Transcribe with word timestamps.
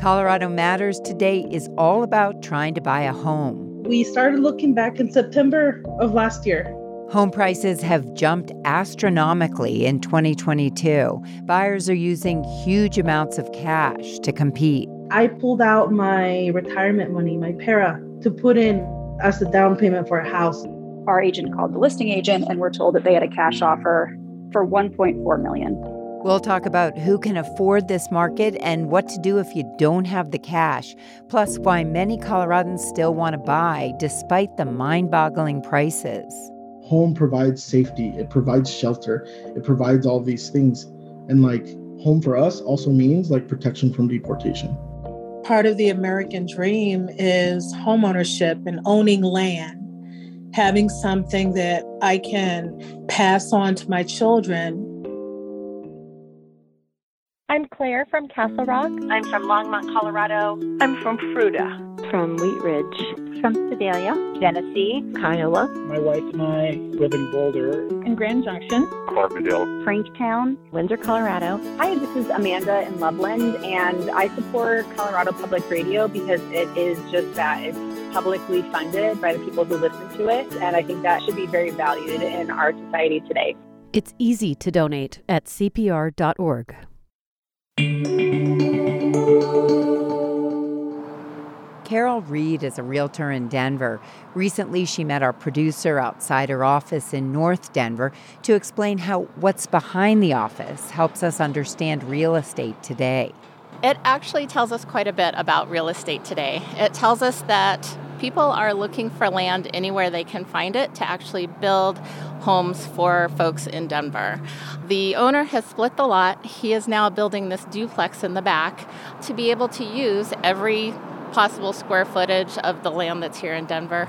Colorado 0.00 0.48
Matters 0.48 1.00
today 1.00 1.44
is 1.50 1.68
all 1.76 2.04
about 2.04 2.40
trying 2.40 2.72
to 2.74 2.80
buy 2.80 3.00
a 3.00 3.12
home. 3.12 3.82
We 3.82 4.04
started 4.04 4.38
looking 4.38 4.72
back 4.72 5.00
in 5.00 5.10
September 5.10 5.82
of 5.98 6.14
last 6.14 6.46
year. 6.46 6.72
Home 7.10 7.32
prices 7.32 7.82
have 7.82 8.14
jumped 8.14 8.52
astronomically 8.64 9.86
in 9.86 9.98
2022. 9.98 11.20
Buyers 11.46 11.90
are 11.90 11.94
using 11.94 12.44
huge 12.64 12.96
amounts 12.96 13.38
of 13.38 13.50
cash 13.50 14.20
to 14.20 14.30
compete. 14.30 14.88
I 15.10 15.26
pulled 15.26 15.60
out 15.60 15.90
my 15.90 16.48
retirement 16.48 17.12
money, 17.12 17.36
my 17.36 17.52
PERA, 17.58 18.00
to 18.22 18.30
put 18.30 18.56
in 18.56 18.86
as 19.20 19.42
a 19.42 19.50
down 19.50 19.74
payment 19.74 20.06
for 20.06 20.18
a 20.18 20.30
house. 20.30 20.64
Our 21.08 21.20
agent 21.20 21.56
called 21.56 21.74
the 21.74 21.78
listing 21.78 22.10
agent 22.10 22.44
and 22.48 22.60
we're 22.60 22.70
told 22.70 22.94
that 22.94 23.02
they 23.02 23.14
had 23.14 23.24
a 23.24 23.28
cash 23.28 23.62
offer 23.62 24.16
for 24.52 24.64
1.4 24.64 25.42
million. 25.42 25.97
We'll 26.28 26.40
talk 26.40 26.66
about 26.66 26.98
who 26.98 27.18
can 27.18 27.38
afford 27.38 27.88
this 27.88 28.10
market 28.10 28.54
and 28.60 28.90
what 28.90 29.08
to 29.08 29.18
do 29.18 29.38
if 29.38 29.56
you 29.56 29.64
don't 29.78 30.04
have 30.04 30.30
the 30.30 30.38
cash, 30.38 30.94
plus 31.30 31.58
why 31.58 31.84
many 31.84 32.18
Coloradans 32.18 32.80
still 32.80 33.14
want 33.14 33.32
to 33.32 33.38
buy 33.38 33.94
despite 33.98 34.54
the 34.58 34.66
mind-boggling 34.66 35.62
prices. 35.62 36.30
Home 36.84 37.14
provides 37.14 37.64
safety, 37.64 38.08
it 38.10 38.28
provides 38.28 38.70
shelter, 38.70 39.24
it 39.56 39.64
provides 39.64 40.04
all 40.04 40.20
these 40.20 40.50
things. 40.50 40.84
And 41.30 41.40
like 41.40 41.66
home 42.04 42.20
for 42.20 42.36
us 42.36 42.60
also 42.60 42.90
means 42.90 43.30
like 43.30 43.48
protection 43.48 43.94
from 43.94 44.08
deportation. 44.08 44.76
Part 45.44 45.64
of 45.64 45.78
the 45.78 45.88
American 45.88 46.44
dream 46.44 47.08
is 47.08 47.72
homeownership 47.72 48.66
and 48.66 48.80
owning 48.84 49.22
land 49.22 49.78
having 50.54 50.88
something 50.88 51.52
that 51.54 51.84
I 52.02 52.18
can 52.18 53.06
pass 53.08 53.52
on 53.52 53.74
to 53.76 53.88
my 53.88 54.02
children. 54.02 54.97
I'm 57.50 57.66
Claire 57.66 58.04
from 58.10 58.28
Castle 58.28 58.66
Rock. 58.66 58.92
I'm 59.08 59.24
from 59.24 59.44
Longmont, 59.44 59.98
Colorado. 59.98 60.60
I'm 60.82 61.00
from 61.00 61.16
Fruita. 61.16 62.10
From 62.10 62.36
Wheat 62.36 62.62
Ridge. 62.62 63.40
From 63.40 63.54
Sedalia. 63.70 64.12
Genesee. 64.38 65.02
Kiowa. 65.14 65.66
My 65.88 65.98
wife 65.98 66.22
and 66.34 66.42
I 66.42 66.72
live 66.72 67.14
in 67.14 67.30
Boulder. 67.30 67.88
In 68.04 68.14
Grand 68.16 68.44
Junction. 68.44 68.84
Carbondale. 69.06 69.64
Franktown. 69.82 70.58
Windsor, 70.72 70.98
Colorado. 70.98 71.56
Hi, 71.78 71.94
this 71.94 72.16
is 72.16 72.28
Amanda 72.28 72.82
in 72.82 73.00
Loveland, 73.00 73.56
and 73.64 74.10
I 74.10 74.28
support 74.34 74.84
Colorado 74.94 75.32
Public 75.32 75.70
Radio 75.70 76.06
because 76.06 76.42
it 76.52 76.68
is 76.76 76.98
just 77.10 77.34
that. 77.36 77.62
It's 77.62 77.78
publicly 78.12 78.60
funded 78.60 79.22
by 79.22 79.32
the 79.32 79.42
people 79.42 79.64
who 79.64 79.78
listen 79.78 80.18
to 80.18 80.28
it, 80.28 80.52
and 80.56 80.76
I 80.76 80.82
think 80.82 81.00
that 81.00 81.22
should 81.22 81.36
be 81.36 81.46
very 81.46 81.70
valued 81.70 82.20
in 82.20 82.50
our 82.50 82.74
society 82.74 83.20
today. 83.20 83.56
It's 83.94 84.12
easy 84.18 84.54
to 84.56 84.70
donate 84.70 85.22
at 85.30 85.46
CPR.org. 85.46 86.76
Carol 91.84 92.22
Reed 92.22 92.64
is 92.64 92.76
a 92.76 92.82
realtor 92.82 93.30
in 93.30 93.46
Denver. 93.48 94.00
Recently, 94.34 94.84
she 94.84 95.04
met 95.04 95.22
our 95.22 95.32
producer 95.32 95.98
outside 95.98 96.48
her 96.48 96.64
office 96.64 97.14
in 97.14 97.32
North 97.32 97.72
Denver 97.72 98.12
to 98.42 98.54
explain 98.54 98.98
how 98.98 99.22
what's 99.36 99.66
behind 99.66 100.22
the 100.22 100.32
office 100.32 100.90
helps 100.90 101.22
us 101.22 101.40
understand 101.40 102.02
real 102.04 102.34
estate 102.34 102.82
today. 102.82 103.32
It 103.84 103.96
actually 104.02 104.48
tells 104.48 104.72
us 104.72 104.84
quite 104.84 105.06
a 105.06 105.12
bit 105.12 105.34
about 105.36 105.70
real 105.70 105.88
estate 105.88 106.24
today. 106.24 106.60
It 106.72 106.94
tells 106.94 107.22
us 107.22 107.42
that 107.42 107.96
people 108.18 108.42
are 108.42 108.74
looking 108.74 109.10
for 109.10 109.28
land 109.30 109.68
anywhere 109.72 110.10
they 110.10 110.24
can 110.24 110.44
find 110.44 110.76
it 110.76 110.94
to 110.96 111.08
actually 111.08 111.46
build 111.46 111.98
homes 112.40 112.86
for 112.86 113.28
folks 113.30 113.66
in 113.66 113.88
Denver. 113.88 114.40
The 114.86 115.16
owner 115.16 115.44
has 115.44 115.64
split 115.64 115.96
the 115.96 116.06
lot. 116.06 116.44
He 116.44 116.72
is 116.72 116.88
now 116.88 117.10
building 117.10 117.48
this 117.48 117.64
duplex 117.66 118.24
in 118.24 118.34
the 118.34 118.42
back 118.42 118.88
to 119.22 119.34
be 119.34 119.50
able 119.50 119.68
to 119.68 119.84
use 119.84 120.32
every 120.42 120.94
possible 121.32 121.72
square 121.72 122.04
footage 122.04 122.56
of 122.58 122.82
the 122.82 122.90
land 122.90 123.22
that's 123.22 123.38
here 123.38 123.54
in 123.54 123.66
Denver. 123.66 124.08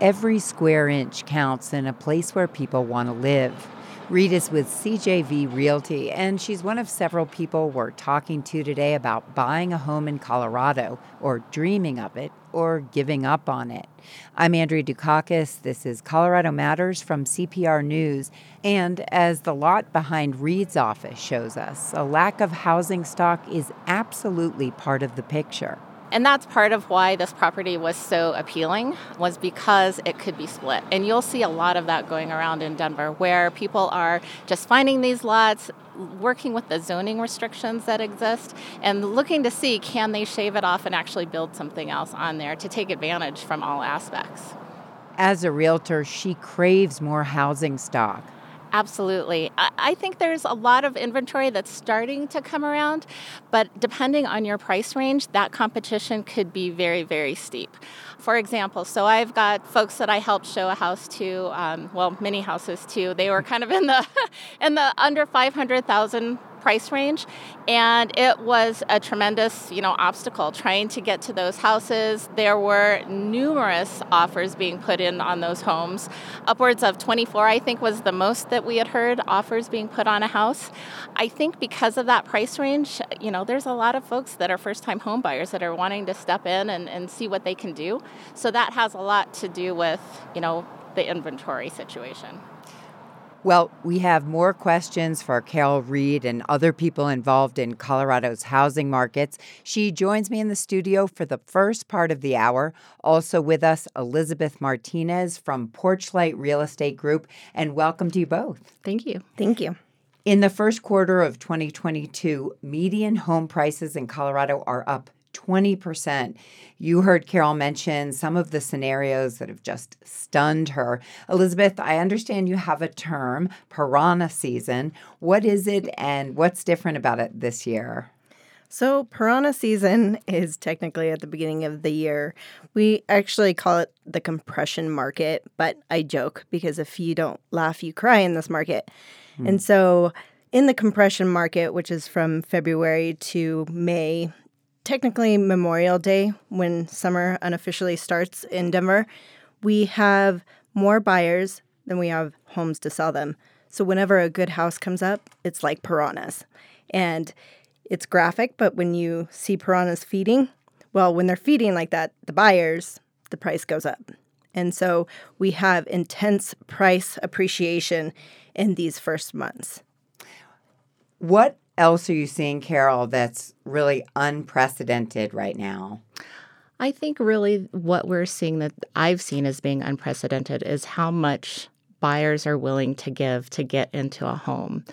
Every 0.00 0.38
square 0.38 0.88
inch 0.88 1.24
counts 1.24 1.72
in 1.72 1.86
a 1.86 1.92
place 1.92 2.34
where 2.34 2.48
people 2.48 2.84
want 2.84 3.08
to 3.08 3.12
live. 3.12 3.68
Reed 4.10 4.34
is 4.34 4.50
with 4.50 4.68
CJV 4.68 5.50
Realty, 5.54 6.12
and 6.12 6.38
she's 6.38 6.62
one 6.62 6.76
of 6.76 6.90
several 6.90 7.24
people 7.24 7.70
we're 7.70 7.90
talking 7.90 8.42
to 8.42 8.62
today 8.62 8.94
about 8.94 9.34
buying 9.34 9.72
a 9.72 9.78
home 9.78 10.06
in 10.08 10.18
Colorado, 10.18 10.98
or 11.22 11.38
dreaming 11.50 11.98
of 11.98 12.14
it, 12.14 12.30
or 12.52 12.80
giving 12.80 13.24
up 13.24 13.48
on 13.48 13.70
it. 13.70 13.86
I'm 14.36 14.54
Andrea 14.54 14.82
Dukakis. 14.82 15.62
This 15.62 15.86
is 15.86 16.02
Colorado 16.02 16.50
Matters 16.50 17.00
from 17.00 17.24
CPR 17.24 17.82
News. 17.82 18.30
And 18.62 19.00
as 19.10 19.40
the 19.40 19.54
lot 19.54 19.90
behind 19.90 20.36
Reed's 20.36 20.76
office 20.76 21.18
shows 21.18 21.56
us, 21.56 21.94
a 21.94 22.04
lack 22.04 22.42
of 22.42 22.52
housing 22.52 23.04
stock 23.04 23.42
is 23.50 23.72
absolutely 23.86 24.70
part 24.70 25.02
of 25.02 25.16
the 25.16 25.22
picture. 25.22 25.78
And 26.14 26.24
that's 26.24 26.46
part 26.46 26.70
of 26.70 26.88
why 26.88 27.16
this 27.16 27.32
property 27.32 27.76
was 27.76 27.96
so 27.96 28.34
appealing 28.34 28.96
was 29.18 29.36
because 29.36 29.98
it 30.04 30.16
could 30.16 30.38
be 30.38 30.46
split. 30.46 30.84
And 30.92 31.04
you'll 31.04 31.22
see 31.22 31.42
a 31.42 31.48
lot 31.48 31.76
of 31.76 31.86
that 31.86 32.08
going 32.08 32.30
around 32.30 32.62
in 32.62 32.76
Denver 32.76 33.10
where 33.10 33.50
people 33.50 33.88
are 33.90 34.20
just 34.46 34.68
finding 34.68 35.00
these 35.00 35.24
lots, 35.24 35.72
working 36.20 36.52
with 36.52 36.68
the 36.68 36.78
zoning 36.78 37.20
restrictions 37.20 37.86
that 37.86 38.00
exist 38.00 38.54
and 38.80 39.16
looking 39.16 39.42
to 39.42 39.50
see 39.50 39.80
can 39.80 40.12
they 40.12 40.24
shave 40.24 40.54
it 40.54 40.62
off 40.62 40.86
and 40.86 40.94
actually 40.94 41.26
build 41.26 41.56
something 41.56 41.90
else 41.90 42.14
on 42.14 42.38
there 42.38 42.54
to 42.54 42.68
take 42.68 42.90
advantage 42.90 43.40
from 43.40 43.64
all 43.64 43.82
aspects. 43.82 44.54
As 45.18 45.42
a 45.42 45.50
realtor, 45.50 46.04
she 46.04 46.34
craves 46.34 47.00
more 47.00 47.24
housing 47.24 47.76
stock. 47.76 48.22
Absolutely. 48.74 49.52
I 49.56 49.94
think 49.94 50.18
there's 50.18 50.44
a 50.44 50.52
lot 50.52 50.84
of 50.84 50.96
inventory 50.96 51.48
that's 51.48 51.70
starting 51.70 52.26
to 52.26 52.42
come 52.42 52.64
around, 52.64 53.06
but 53.52 53.68
depending 53.78 54.26
on 54.26 54.44
your 54.44 54.58
price 54.58 54.96
range, 54.96 55.28
that 55.28 55.52
competition 55.52 56.24
could 56.24 56.52
be 56.52 56.70
very, 56.70 57.04
very 57.04 57.36
steep. 57.36 57.70
For 58.18 58.36
example, 58.36 58.84
so 58.84 59.06
I've 59.06 59.32
got 59.32 59.64
folks 59.64 59.98
that 59.98 60.10
I 60.10 60.18
helped 60.18 60.46
show 60.46 60.68
a 60.70 60.74
house 60.74 61.06
to, 61.18 61.50
um, 61.52 61.88
well, 61.94 62.16
many 62.18 62.40
houses 62.40 62.84
too. 62.86 63.14
They 63.14 63.30
were 63.30 63.44
kind 63.44 63.62
of 63.62 63.70
in 63.70 63.86
the 63.86 64.04
in 64.60 64.74
the 64.74 64.92
under 64.98 65.24
five 65.24 65.54
hundred 65.54 65.86
thousand 65.86 66.40
price 66.64 66.90
range 66.90 67.26
and 67.68 68.10
it 68.16 68.38
was 68.40 68.82
a 68.88 68.98
tremendous 68.98 69.70
you 69.70 69.82
know 69.82 69.94
obstacle 69.98 70.50
trying 70.50 70.88
to 70.88 71.00
get 71.02 71.20
to 71.20 71.32
those 71.34 71.58
houses. 71.58 72.30
There 72.36 72.58
were 72.58 73.04
numerous 73.06 74.00
offers 74.10 74.54
being 74.54 74.78
put 74.78 74.98
in 74.98 75.20
on 75.20 75.40
those 75.40 75.60
homes. 75.60 76.08
Upwards 76.46 76.82
of 76.82 76.96
24 76.96 77.46
i 77.46 77.58
think 77.58 77.82
was 77.82 78.00
the 78.00 78.12
most 78.12 78.48
that 78.48 78.64
we 78.64 78.78
had 78.78 78.88
heard 78.88 79.20
offers 79.28 79.68
being 79.68 79.88
put 79.88 80.06
on 80.06 80.22
a 80.22 80.26
house. 80.26 80.70
I 81.16 81.28
think 81.28 81.60
because 81.60 81.98
of 81.98 82.06
that 82.06 82.24
price 82.24 82.58
range 82.58 82.90
you 83.20 83.30
know 83.30 83.44
there's 83.44 83.66
a 83.66 83.76
lot 83.84 83.94
of 83.94 84.02
folks 84.02 84.32
that 84.36 84.50
are 84.50 84.56
first 84.56 84.82
time 84.82 85.00
home 85.00 85.20
buyers 85.20 85.50
that 85.50 85.62
are 85.62 85.74
wanting 85.74 86.06
to 86.06 86.14
step 86.14 86.46
in 86.46 86.70
and, 86.70 86.88
and 86.88 87.10
see 87.10 87.28
what 87.28 87.44
they 87.44 87.54
can 87.54 87.72
do. 87.74 88.00
So 88.32 88.50
that 88.50 88.72
has 88.72 88.94
a 88.94 89.04
lot 89.12 89.34
to 89.42 89.48
do 89.48 89.74
with 89.74 90.00
you 90.34 90.40
know 90.40 90.66
the 90.94 91.04
inventory 91.14 91.68
situation 91.68 92.40
well, 93.44 93.70
we 93.84 93.98
have 93.98 94.26
more 94.26 94.54
questions 94.54 95.22
for 95.22 95.40
Carol 95.42 95.82
Reed 95.82 96.24
and 96.24 96.42
other 96.48 96.72
people 96.72 97.08
involved 97.08 97.58
in 97.58 97.74
Colorado's 97.74 98.44
housing 98.44 98.88
markets. 98.88 99.36
She 99.62 99.92
joins 99.92 100.30
me 100.30 100.40
in 100.40 100.48
the 100.48 100.56
studio 100.56 101.06
for 101.06 101.26
the 101.26 101.40
first 101.46 101.86
part 101.86 102.10
of 102.10 102.22
the 102.22 102.36
hour. 102.36 102.72
Also 103.02 103.42
with 103.42 103.62
us, 103.62 103.86
Elizabeth 103.94 104.60
Martinez 104.62 105.36
from 105.36 105.68
Porchlight 105.68 106.34
Real 106.36 106.62
Estate 106.62 106.96
Group. 106.96 107.26
And 107.54 107.74
welcome 107.74 108.10
to 108.12 108.18
you 108.18 108.26
both. 108.26 108.72
Thank 108.82 109.04
you. 109.04 109.22
Thank 109.36 109.60
you. 109.60 109.76
In 110.24 110.40
the 110.40 110.48
first 110.48 110.82
quarter 110.82 111.20
of 111.20 111.38
2022, 111.38 112.56
median 112.62 113.16
home 113.16 113.46
prices 113.46 113.94
in 113.94 114.06
Colorado 114.06 114.64
are 114.66 114.84
up 114.86 115.10
20%. 115.34 116.36
You 116.78 117.02
heard 117.02 117.26
Carol 117.26 117.54
mention 117.54 118.12
some 118.12 118.36
of 118.36 118.50
the 118.50 118.60
scenarios 118.60 119.38
that 119.38 119.48
have 119.48 119.62
just 119.62 119.96
stunned 120.04 120.70
her. 120.70 121.00
Elizabeth, 121.28 121.78
I 121.78 121.98
understand 121.98 122.48
you 122.48 122.56
have 122.56 122.82
a 122.82 122.88
term, 122.88 123.48
piranha 123.68 124.30
season. 124.30 124.92
What 125.20 125.44
is 125.44 125.66
it 125.66 125.88
and 125.98 126.36
what's 126.36 126.64
different 126.64 126.96
about 126.96 127.20
it 127.20 127.38
this 127.38 127.66
year? 127.66 128.10
So, 128.68 129.04
piranha 129.04 129.52
season 129.52 130.18
is 130.26 130.56
technically 130.56 131.10
at 131.10 131.20
the 131.20 131.28
beginning 131.28 131.64
of 131.64 131.82
the 131.82 131.92
year. 131.92 132.34
We 132.74 133.04
actually 133.08 133.54
call 133.54 133.78
it 133.78 133.92
the 134.04 134.20
compression 134.20 134.90
market, 134.90 135.44
but 135.56 135.78
I 135.90 136.02
joke 136.02 136.44
because 136.50 136.80
if 136.80 136.98
you 136.98 137.14
don't 137.14 137.38
laugh, 137.52 137.84
you 137.84 137.92
cry 137.92 138.18
in 138.18 138.34
this 138.34 138.50
market. 138.50 138.90
Mm. 139.38 139.48
And 139.50 139.62
so, 139.62 140.12
in 140.50 140.66
the 140.66 140.74
compression 140.74 141.28
market, 141.28 141.72
which 141.72 141.90
is 141.90 142.08
from 142.08 142.42
February 142.42 143.14
to 143.14 143.64
May, 143.70 144.32
technically 144.84 145.36
Memorial 145.38 145.98
Day 145.98 146.32
when 146.50 146.86
summer 146.86 147.38
unofficially 147.42 147.96
starts 147.96 148.44
in 148.44 148.70
Denver, 148.70 149.06
we 149.62 149.86
have 149.86 150.44
more 150.74 151.00
buyers 151.00 151.62
than 151.86 151.98
we 151.98 152.08
have 152.08 152.34
homes 152.44 152.78
to 152.80 152.90
sell 152.90 153.10
them. 153.10 153.36
So 153.68 153.82
whenever 153.82 154.20
a 154.20 154.30
good 154.30 154.50
house 154.50 154.78
comes 154.78 155.02
up, 155.02 155.30
it's 155.42 155.62
like 155.62 155.82
piranhas. 155.82 156.44
And 156.90 157.32
it's 157.84 158.06
graphic, 158.06 158.56
but 158.56 158.76
when 158.76 158.94
you 158.94 159.26
see 159.30 159.56
piranhas 159.56 160.04
feeding, 160.04 160.48
well, 160.92 161.14
when 161.14 161.26
they're 161.26 161.36
feeding 161.36 161.74
like 161.74 161.90
that, 161.90 162.12
the 162.26 162.32
buyers, 162.32 163.00
the 163.30 163.36
price 163.36 163.64
goes 163.64 163.84
up. 163.84 164.12
And 164.54 164.72
so 164.74 165.06
we 165.38 165.50
have 165.52 165.86
intense 165.88 166.54
price 166.66 167.18
appreciation 167.22 168.12
in 168.54 168.76
these 168.76 168.98
first 168.98 169.34
months. 169.34 169.82
What 171.18 171.58
else 171.76 172.08
are 172.08 172.14
you 172.14 172.26
seeing, 172.26 172.60
Carol, 172.60 173.06
that's 173.06 173.54
really 173.64 174.04
unprecedented 174.16 175.34
right 175.34 175.56
now? 175.56 176.00
I 176.80 176.90
think 176.90 177.20
really 177.20 177.68
what 177.72 178.08
we're 178.08 178.26
seeing 178.26 178.58
that 178.58 178.72
I've 178.96 179.22
seen 179.22 179.46
as 179.46 179.60
being 179.60 179.82
unprecedented 179.82 180.62
is 180.62 180.84
how 180.84 181.10
much 181.10 181.68
buyers 182.00 182.46
are 182.46 182.58
willing 182.58 182.94
to 182.96 183.10
give 183.10 183.48
to 183.50 183.62
get 183.62 183.88
into 183.92 184.26
a 184.26 184.34
home. 184.34 184.84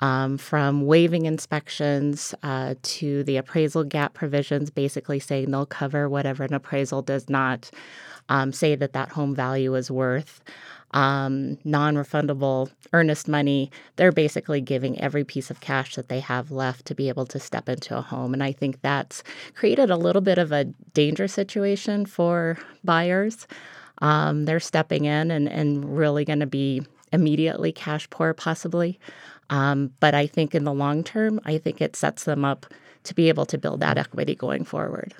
Um, 0.00 0.38
from 0.38 0.86
waiving 0.86 1.24
inspections 1.24 2.34
uh, 2.42 2.74
to 2.82 3.22
the 3.24 3.36
appraisal 3.36 3.84
gap 3.84 4.12
provisions, 4.12 4.68
basically 4.68 5.20
saying 5.20 5.50
they'll 5.50 5.66
cover 5.66 6.08
whatever 6.08 6.42
an 6.42 6.52
appraisal 6.52 7.00
does 7.00 7.30
not 7.30 7.70
um, 8.28 8.52
say 8.52 8.74
that 8.74 8.92
that 8.92 9.10
home 9.10 9.34
value 9.34 9.74
is 9.74 9.90
worth 9.90 10.42
um, 10.94 11.58
non 11.64 11.96
refundable 11.96 12.70
earnest 12.92 13.28
money, 13.28 13.70
they're 13.96 14.12
basically 14.12 14.60
giving 14.60 14.98
every 15.00 15.24
piece 15.24 15.50
of 15.50 15.60
cash 15.60 15.96
that 15.96 16.08
they 16.08 16.20
have 16.20 16.50
left 16.50 16.86
to 16.86 16.94
be 16.94 17.08
able 17.08 17.26
to 17.26 17.38
step 17.38 17.68
into 17.68 17.98
a 17.98 18.00
home. 18.00 18.32
And 18.32 18.42
I 18.42 18.52
think 18.52 18.80
that's 18.80 19.22
created 19.54 19.90
a 19.90 19.96
little 19.96 20.22
bit 20.22 20.38
of 20.38 20.52
a 20.52 20.64
dangerous 20.94 21.34
situation 21.34 22.06
for 22.06 22.56
buyers. 22.84 23.46
Um, 23.98 24.44
they're 24.44 24.60
stepping 24.60 25.04
in 25.04 25.30
and, 25.30 25.48
and 25.48 25.96
really 25.96 26.24
going 26.24 26.40
to 26.40 26.46
be 26.46 26.82
immediately 27.12 27.72
cash 27.72 28.08
poor, 28.10 28.32
possibly. 28.32 28.98
Um, 29.50 29.92
but 30.00 30.14
I 30.14 30.26
think 30.26 30.54
in 30.54 30.64
the 30.64 30.72
long 30.72 31.04
term, 31.04 31.40
I 31.44 31.58
think 31.58 31.80
it 31.80 31.96
sets 31.96 32.24
them 32.24 32.44
up 32.44 32.66
to 33.04 33.14
be 33.14 33.28
able 33.28 33.46
to 33.46 33.58
build 33.58 33.80
that 33.80 33.98
equity 33.98 34.34
going 34.34 34.64
forward. 34.64 35.12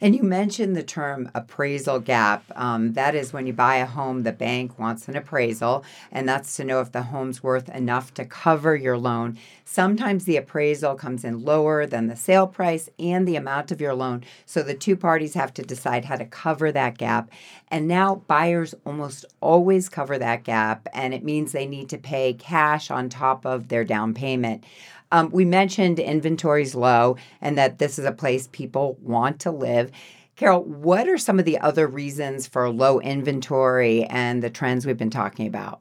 And 0.00 0.14
you 0.14 0.22
mentioned 0.22 0.76
the 0.76 0.84
term 0.84 1.28
appraisal 1.34 1.98
gap. 1.98 2.44
Um, 2.54 2.92
that 2.92 3.16
is 3.16 3.32
when 3.32 3.48
you 3.48 3.52
buy 3.52 3.76
a 3.76 3.86
home, 3.86 4.22
the 4.22 4.32
bank 4.32 4.78
wants 4.78 5.08
an 5.08 5.16
appraisal, 5.16 5.84
and 6.12 6.28
that's 6.28 6.54
to 6.56 6.64
know 6.64 6.80
if 6.80 6.92
the 6.92 7.02
home's 7.02 7.42
worth 7.42 7.68
enough 7.70 8.14
to 8.14 8.24
cover 8.24 8.76
your 8.76 8.96
loan. 8.96 9.38
Sometimes 9.64 10.24
the 10.24 10.36
appraisal 10.36 10.94
comes 10.94 11.24
in 11.24 11.44
lower 11.44 11.84
than 11.84 12.06
the 12.06 12.16
sale 12.16 12.46
price 12.46 12.88
and 12.98 13.26
the 13.26 13.36
amount 13.36 13.72
of 13.72 13.80
your 13.80 13.94
loan. 13.94 14.24
So 14.46 14.62
the 14.62 14.74
two 14.74 14.96
parties 14.96 15.34
have 15.34 15.52
to 15.54 15.62
decide 15.62 16.04
how 16.04 16.16
to 16.16 16.24
cover 16.24 16.70
that 16.70 16.96
gap. 16.96 17.30
And 17.68 17.88
now 17.88 18.22
buyers 18.28 18.74
almost 18.86 19.24
always 19.40 19.88
cover 19.88 20.16
that 20.18 20.44
gap, 20.44 20.86
and 20.94 21.12
it 21.12 21.24
means 21.24 21.50
they 21.50 21.66
need 21.66 21.88
to 21.90 21.98
pay 21.98 22.34
cash 22.34 22.90
on 22.90 23.08
top 23.08 23.44
of 23.44 23.68
their 23.68 23.84
down 23.84 24.14
payment. 24.14 24.64
Um, 25.10 25.30
we 25.30 25.44
mentioned 25.44 25.98
inventory's 25.98 26.74
low 26.74 27.16
and 27.40 27.56
that 27.58 27.78
this 27.78 27.98
is 27.98 28.04
a 28.04 28.12
place 28.12 28.48
people 28.52 28.98
want 29.00 29.40
to 29.40 29.50
live. 29.50 29.90
Carol, 30.36 30.62
what 30.62 31.08
are 31.08 31.18
some 31.18 31.38
of 31.38 31.44
the 31.44 31.58
other 31.58 31.86
reasons 31.86 32.46
for 32.46 32.70
low 32.70 33.00
inventory 33.00 34.04
and 34.04 34.42
the 34.42 34.50
trends 34.50 34.86
we've 34.86 34.96
been 34.96 35.10
talking 35.10 35.46
about? 35.46 35.80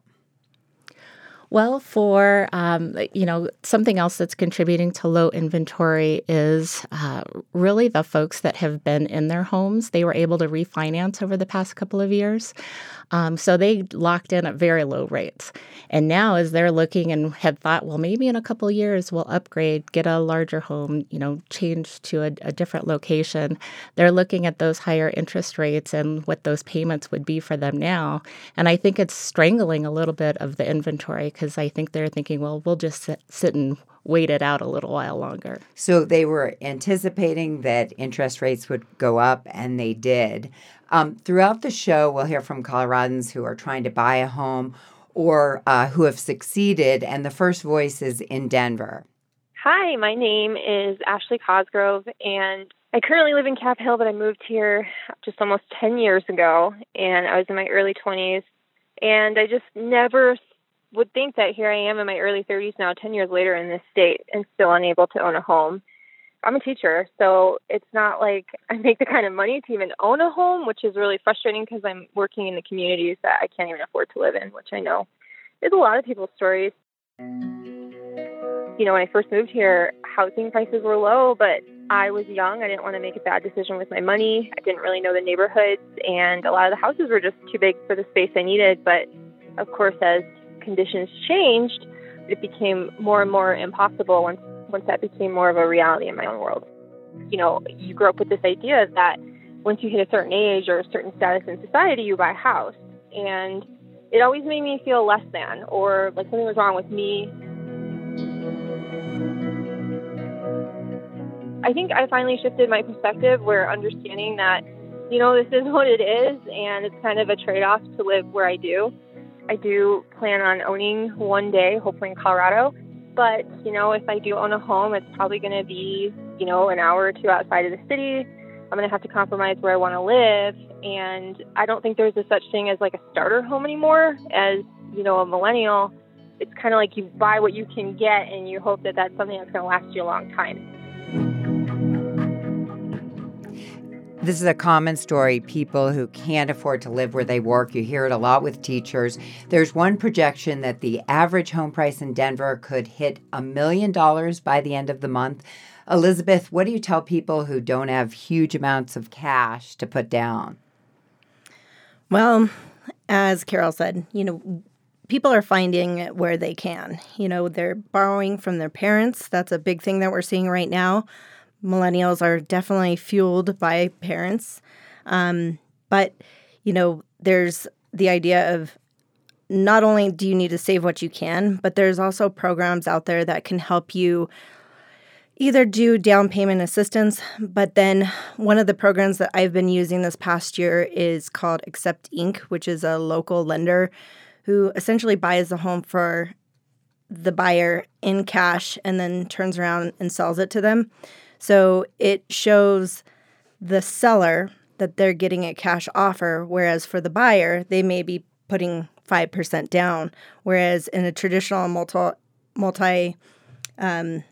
Well, 1.49 1.79
for 1.79 2.49
um, 2.51 2.94
you 3.13 3.25
know 3.25 3.49
something 3.63 3.97
else 3.97 4.17
that's 4.17 4.35
contributing 4.35 4.91
to 4.94 5.07
low 5.07 5.29
inventory 5.29 6.21
is 6.27 6.85
uh, 6.91 7.23
really 7.53 7.88
the 7.88 8.03
folks 8.03 8.41
that 8.41 8.57
have 8.57 8.83
been 8.83 9.07
in 9.07 9.29
their 9.29 9.44
homes. 9.44 9.91
They 9.91 10.03
were 10.03 10.13
able 10.13 10.38
to 10.39 10.49
refinance 10.49 11.21
over 11.23 11.38
the 11.38 11.45
past 11.45 11.77
couple 11.77 12.01
of 12.01 12.11
years, 12.11 12.53
um, 13.11 13.38
so 13.38 13.55
they 13.55 13.83
locked 13.94 14.33
in 14.33 14.45
at 14.45 14.55
very 14.55 14.83
low 14.83 15.07
rates. 15.07 15.53
And 15.89 16.09
now, 16.09 16.35
as 16.35 16.51
they're 16.51 16.71
looking 16.71 17.13
and 17.13 17.33
had 17.33 17.59
thought, 17.59 17.85
well, 17.85 17.97
maybe 17.97 18.27
in 18.27 18.35
a 18.35 18.41
couple 18.41 18.67
of 18.67 18.73
years 18.73 19.11
we'll 19.11 19.25
upgrade, 19.29 19.89
get 19.94 20.05
a 20.05 20.19
larger 20.19 20.59
home, 20.59 21.05
you 21.11 21.19
know, 21.19 21.41
change 21.49 22.01
to 22.03 22.23
a, 22.23 22.31
a 22.41 22.51
different 22.51 22.88
location. 22.88 23.57
They're 23.95 24.11
looking 24.11 24.45
at 24.45 24.59
those 24.59 24.79
higher 24.79 25.13
interest 25.15 25.57
rates 25.57 25.94
and 25.94 26.27
what 26.27 26.44
those 26.44 26.63
payments 26.63 27.09
would 27.11 27.25
be 27.25 27.39
for 27.39 27.55
them 27.55 27.77
now. 27.77 28.21
And 28.57 28.67
I 28.67 28.75
think 28.75 28.99
it's 28.99 29.13
strangling 29.13 29.85
a 29.85 29.91
little 29.91 30.13
bit 30.13 30.35
of 30.38 30.57
the 30.57 30.69
inventory 30.69 31.31
because 31.38 31.56
I 31.60 31.69
think 31.69 31.92
they're 31.92 32.07
thinking, 32.07 32.39
well, 32.39 32.62
we'll 32.66 32.78
just 32.78 33.04
sit, 33.04 33.22
sit 33.30 33.54
and 33.54 33.78
wait 34.04 34.31
it 34.31 34.42
out 34.42 34.60
a 34.60 34.66
little 34.66 34.92
while 34.92 35.18
longer. 35.18 35.62
So 35.75 36.04
they 36.04 36.25
were 36.25 36.56
anticipating 36.62 37.62
that 37.62 37.94
interest 37.95 38.42
rates 38.42 38.68
would 38.69 38.86
go 38.98 39.19
up, 39.19 39.44
and 39.51 39.80
they 39.80 39.94
did. 39.94 40.50
Um, 40.89 41.16
throughout 41.18 41.62
the 41.62 41.69
show, 41.69 42.10
we'll 42.10 42.25
hear 42.25 42.42
from 42.42 42.63
Coloradans 42.63 43.31
who 43.31 43.44
are 43.44 43.54
trying 43.54 43.84
to 43.84 43.92
buy 43.92 44.16
a 44.16 44.28
home 44.28 44.74
or 45.13 45.62
uh, 45.68 45.89
who 45.89 46.04
have 46.04 46.18
succeeded, 46.18 47.04
and 47.04 47.24
the 47.24 47.30
first 47.30 47.62
voice 47.62 48.01
is 48.01 48.22
in 48.22 48.48
Denver. 48.48 49.06
Hi, 49.63 49.95
my 49.95 50.16
name 50.16 50.57
is 50.57 50.98
Ashley 51.06 51.38
Cosgrove, 51.38 52.07
and 52.22 52.74
I 52.95 53.00
currently 53.00 53.36
live 53.36 53.45
in 53.45 53.56
Cap 53.56 53.78
Hill, 53.80 54.00
but 54.00 54.07
I 54.07 54.12
moved 54.12 54.42
here 54.48 54.88
just 55.24 55.40
almost 55.40 55.63
10 55.80 56.00
years 56.00 56.24
ago, 56.30 56.74
and 56.95 57.28
I 57.28 57.38
was 57.38 57.45
in 57.48 57.56
my 57.56 57.68
early 57.68 57.94
20s. 57.94 58.42
And 59.00 59.38
I 59.38 59.45
just 59.45 59.66
never 59.75 60.40
would 60.94 61.12
think 61.13 61.36
that 61.36 61.54
here 61.56 61.69
I 61.69 61.89
am 61.89 62.00
in 62.00 62.07
my 62.07 62.18
early 62.18 62.44
30s 62.44 62.74
now, 62.80 62.94
10 62.94 63.13
years 63.13 63.30
later 63.30 63.56
in 63.56 63.69
this 63.69 63.81
state, 63.92 64.22
and 64.34 64.45
still 64.54 64.74
unable 64.74 65.07
to 65.07 65.19
own 65.19 65.36
a 65.36 65.42
home. 65.42 65.81
I'm 66.44 66.56
a 66.56 66.60
teacher, 66.60 67.07
so 67.18 67.57
it's 67.69 67.88
not 67.94 68.19
like 68.22 68.45
I 68.69 68.75
make 68.75 69.00
the 69.00 69.06
kind 69.06 69.25
of 69.25 69.34
money 69.34 69.62
to 69.66 69.74
even 69.74 69.92
own 70.00 70.22
a 70.22 70.31
home, 70.31 70.66
which 70.66 70.84
is 70.84 70.95
really 70.95 71.19
frustrating 71.24 71.66
because 71.66 71.81
I'm 71.84 72.07
working 72.16 72.48
in 72.48 72.56
the 72.56 72.62
communities 72.62 73.18
that 73.24 73.39
I 73.42 73.48
can't 73.48 73.69
even 73.69 73.81
afford 73.81 74.10
to 74.13 74.19
live 74.19 74.36
in, 74.36 74.50
which 74.50 74.69
I 74.72 74.80
know 74.80 75.07
is 75.62 75.72
a 75.74 75.78
lot 75.78 75.98
of 75.98 76.06
people's 76.06 76.30
stories. 76.36 76.72
You 77.19 78.86
know, 78.86 78.94
when 78.94 79.01
I 79.01 79.10
first 79.12 79.31
moved 79.31 79.50
here, 79.50 79.94
housing 80.04 80.51
prices 80.51 80.83
were 80.83 80.98
low, 80.98 81.36
but 81.38 81.62
I 81.90 82.12
was 82.12 82.28
young. 82.28 82.62
I 82.62 82.68
didn't 82.68 82.83
want 82.83 82.95
to 82.95 83.00
make 83.00 83.16
a 83.16 83.19
bad 83.19 83.42
decision 83.42 83.78
with 83.78 83.90
my 83.90 84.00
money. 84.00 84.51
I 84.56 84.62
didn't 84.62 84.81
really 84.81 85.01
know 85.01 85.13
the 85.13 85.22
neighborhoods, 85.22 85.81
and 86.07 86.45
a 86.45 86.51
lot 86.51 86.72
of 86.72 86.78
the 86.78 86.81
houses 86.81 87.10
were 87.10 87.19
just 87.19 87.38
too 87.51 87.57
big 87.57 87.75
for 87.88 87.95
the 87.95 88.06
space 88.12 88.30
I 88.36 88.44
needed. 88.44 88.83
But 88.83 89.07
of 89.57 89.72
course, 89.72 89.95
as 90.01 90.22
conditions 90.68 91.08
changed, 91.30 91.88
it 92.28 92.42
became 92.42 92.92
more 93.00 93.22
and 93.22 93.31
more 93.31 93.56
impossible 93.56 94.22
once 94.24 94.42
once 94.68 94.84
that 94.86 95.00
became 95.00 95.31
more 95.31 95.50
of 95.50 95.56
a 95.56 95.66
reality 95.66 96.10
in 96.10 96.16
my 96.18 96.25
own 96.25 96.42
world. 96.42 96.66
You 97.30 97.38
know, 97.38 97.62
you 97.78 97.94
grow 97.94 98.10
up 98.10 98.19
with 98.19 98.28
this 98.28 98.42
idea 98.44 98.86
that 98.96 99.16
once 99.64 99.80
you 99.81 99.90
hit 99.90 100.06
a 100.06 100.12
certain 100.12 100.34
age 100.34 100.68
or 100.68 100.80
a 100.80 100.84
certain 100.92 101.14
status 101.16 101.48
in 101.48 101.58
society, 101.66 102.04
you 102.04 102.18
buy 102.18 102.31
a 102.31 102.34
house. 102.34 102.75
And 103.16 103.66
it 104.12 104.22
always 104.22 104.44
made 104.44 104.60
me 104.60 104.81
feel 104.84 105.06
less 105.06 105.24
than 105.31 105.64
or 105.69 106.12
like 106.18 106.25
something 106.25 106.46
was 106.46 106.58
wrong 106.58 106.75
with 106.75 106.90
me. 106.92 107.31
I 111.64 111.72
think 111.72 111.94
I 111.94 112.08
finally 112.08 112.38
shifted 112.44 112.69
my 112.69 112.81
perspective 112.81 113.42
where 113.42 113.72
understanding 113.72 114.36
that, 114.36 114.66
you 115.10 115.18
know, 115.18 115.34
this 115.34 115.52
is 115.54 115.64
what 115.64 115.88
it 115.88 116.02
is 116.02 116.38
and 116.52 116.86
it's 116.86 116.96
kind 117.02 117.19
of 117.19 117.30
a 117.30 117.38
trade 117.38 117.64
off 117.64 117.81
to 117.98 118.04
live 118.04 118.28
where 118.34 118.48
I 118.48 118.58
do. 118.58 118.92
I 119.49 119.55
do 119.55 120.05
plan 120.19 120.41
on 120.41 120.61
owning 120.61 121.09
one 121.17 121.51
day, 121.51 121.77
hopefully 121.77 122.09
in 122.11 122.15
Colorado. 122.15 122.73
But, 123.15 123.45
you 123.65 123.71
know, 123.71 123.94
if 123.94 124.07
I 124.07 124.19
do 124.19 124.35
own 124.35 124.53
a 124.53 124.59
home, 124.59 124.94
it's 124.94 125.05
probably 125.15 125.39
going 125.39 125.57
to 125.57 125.63
be, 125.63 126.13
you 126.38 126.45
know, 126.45 126.69
an 126.69 126.79
hour 126.79 127.05
or 127.05 127.13
two 127.13 127.29
outside 127.29 127.65
of 127.65 127.71
the 127.71 127.79
city. 127.88 128.27
I'm 128.69 128.77
going 128.77 128.83
to 128.83 128.89
have 128.89 129.01
to 129.01 129.07
compromise 129.07 129.57
where 129.59 129.73
I 129.73 129.77
want 129.77 129.94
to 129.94 130.01
live. 130.01 130.56
And 130.83 131.44
I 131.56 131.66
don't 131.66 131.81
think 131.81 131.97
there's 131.97 132.16
a 132.18 132.23
such 132.30 132.44
thing 132.51 132.69
as 132.69 132.77
like 132.80 132.94
a 132.94 132.99
starter 133.11 133.42
home 133.42 133.66
anymore. 133.66 134.18
As, 134.31 134.59
you 134.94 135.04
know, 135.04 135.19
a 135.19 135.25
millennial, 135.25 135.92
it's 136.39 136.51
kind 136.61 136.73
of 136.73 136.77
like 136.77 136.95
you 136.95 137.06
buy 137.18 137.39
what 137.39 137.54
you 137.54 137.66
can 137.73 137.97
get 137.97 138.27
and 138.27 138.49
you 138.49 138.59
hope 138.59 138.83
that 138.83 138.95
that's 138.95 139.16
something 139.18 139.37
that's 139.37 139.51
going 139.51 139.63
to 139.63 139.68
last 139.68 139.95
you 139.95 140.04
a 140.04 140.06
long 140.06 140.30
time. 140.33 140.77
This 144.24 144.42
is 144.42 144.47
a 144.47 144.54
common 144.56 144.95
story. 144.95 145.40
People 145.40 145.92
who 145.92 146.07
can't 146.07 146.50
afford 146.50 146.81
to 146.81 146.90
live 146.90 147.14
where 147.14 147.24
they 147.24 147.40
work, 147.40 147.76
you 147.76 147.83
hear 147.83 148.07
it 148.07 148.12
a 148.12 148.18
lot 148.18 148.42
with 148.42 148.64
teachers. 148.64 149.19
There's 149.50 149.76
one 149.76 149.95
projection 149.95 150.62
that 150.62 150.81
the 150.81 151.02
average 151.07 151.52
home 151.52 151.71
price 151.71 152.02
in 152.02 152.14
Denver 152.14 152.57
could 152.57 152.88
hit 152.88 153.19
a 153.31 153.44
million 153.44 153.92
dollars 153.92 154.40
by 154.40 154.59
the 154.59 154.74
end 154.74 154.90
of 154.90 155.02
the 155.02 155.07
month. 155.07 155.44
Elizabeth, 155.90 156.52
what 156.52 156.66
do 156.66 156.71
you 156.71 156.80
tell 156.80 157.02
people 157.02 157.45
who 157.45 157.62
don't 157.62 157.90
have 157.90 158.12
huge 158.12 158.56
amounts 158.56 158.95
of 158.95 159.12
cash 159.12 159.76
to 159.76 159.86
put 159.86 160.09
down? 160.09 160.57
Well, 162.09 162.50
as 163.07 163.44
Carol 163.44 163.71
said, 163.71 164.07
you 164.14 164.24
know, 164.24 164.64
people 165.09 165.31
are 165.31 165.44
finding 165.44 166.07
where 166.07 166.38
they 166.38 166.56
can. 166.56 167.00
You 167.18 167.30
know, 167.30 167.50
they're 167.50 167.76
borrowing 167.76 168.40
from 168.40 168.57
their 168.57 168.69
parents. 168.69 169.28
That's 169.28 169.52
a 169.52 169.59
big 169.59 169.83
thing 169.83 170.00
that 170.00 170.12
we're 170.12 170.24
seeing 170.24 170.50
right 170.50 170.69
now 170.69 171.06
millennials 171.64 172.21
are 172.21 172.40
definitely 172.40 172.95
fueled 172.95 173.57
by 173.59 173.90
parents. 174.02 174.61
Um, 175.06 175.59
but, 175.90 176.14
you 176.64 176.73
know, 176.73 177.04
there's 177.19 177.68
the 177.94 178.09
idea 178.09 178.54
of 178.54 178.78
not 179.49 179.83
only 179.83 180.11
do 180.11 180.28
you 180.28 180.35
need 180.35 180.49
to 180.49 180.57
save 180.57 180.83
what 180.83 181.02
you 181.02 181.09
can, 181.09 181.56
but 181.56 181.76
there's 181.76 181.99
also 181.99 182.30
programs 182.30 182.87
out 182.87 183.06
there 183.06 183.23
that 183.26 183.44
can 183.44 183.59
help 183.59 183.95
you 183.95 184.30
either 185.37 185.66
do 185.66 185.97
down 185.97 186.28
payment 186.28 186.61
assistance, 186.61 187.21
but 187.40 187.76
then 187.76 188.11
one 188.37 188.57
of 188.57 188.68
the 188.68 188.73
programs 188.73 189.19
that 189.19 189.30
I've 189.33 189.54
been 189.54 189.69
using 189.69 190.02
this 190.02 190.16
past 190.16 190.57
year 190.57 190.90
is 190.92 191.30
called 191.30 191.61
Accept 191.68 192.11
Inc., 192.11 192.37
which 192.49 192.68
is 192.68 192.83
a 192.83 192.97
local 192.97 193.45
lender 193.45 193.92
who 194.44 194.71
essentially 194.76 195.16
buys 195.16 195.49
the 195.49 195.57
home 195.57 195.83
for 195.83 196.33
the 197.09 197.31
buyer 197.31 197.85
in 198.02 198.23
cash 198.23 198.78
and 198.83 198.99
then 198.99 199.26
turns 199.28 199.59
around 199.59 199.94
and 199.99 200.11
sells 200.11 200.40
it 200.40 200.49
to 200.49 200.61
them. 200.61 200.90
So 201.39 201.85
it 201.99 202.23
shows 202.29 203.03
the 203.59 203.81
seller 203.81 204.51
that 204.77 204.97
they're 204.97 205.13
getting 205.13 205.44
a 205.44 205.53
cash 205.53 205.87
offer, 205.95 206.45
whereas 206.45 206.85
for 206.85 207.01
the 207.01 207.09
buyer, 207.09 207.63
they 207.63 207.81
may 207.81 208.03
be 208.03 208.23
putting 208.47 208.87
5% 209.07 209.69
down. 209.69 210.11
Whereas 210.44 210.87
in 210.89 211.06
a 211.06 211.11
traditional 211.11 211.67
multi, 211.67 212.11
multi 212.56 213.15
um, 213.77 214.23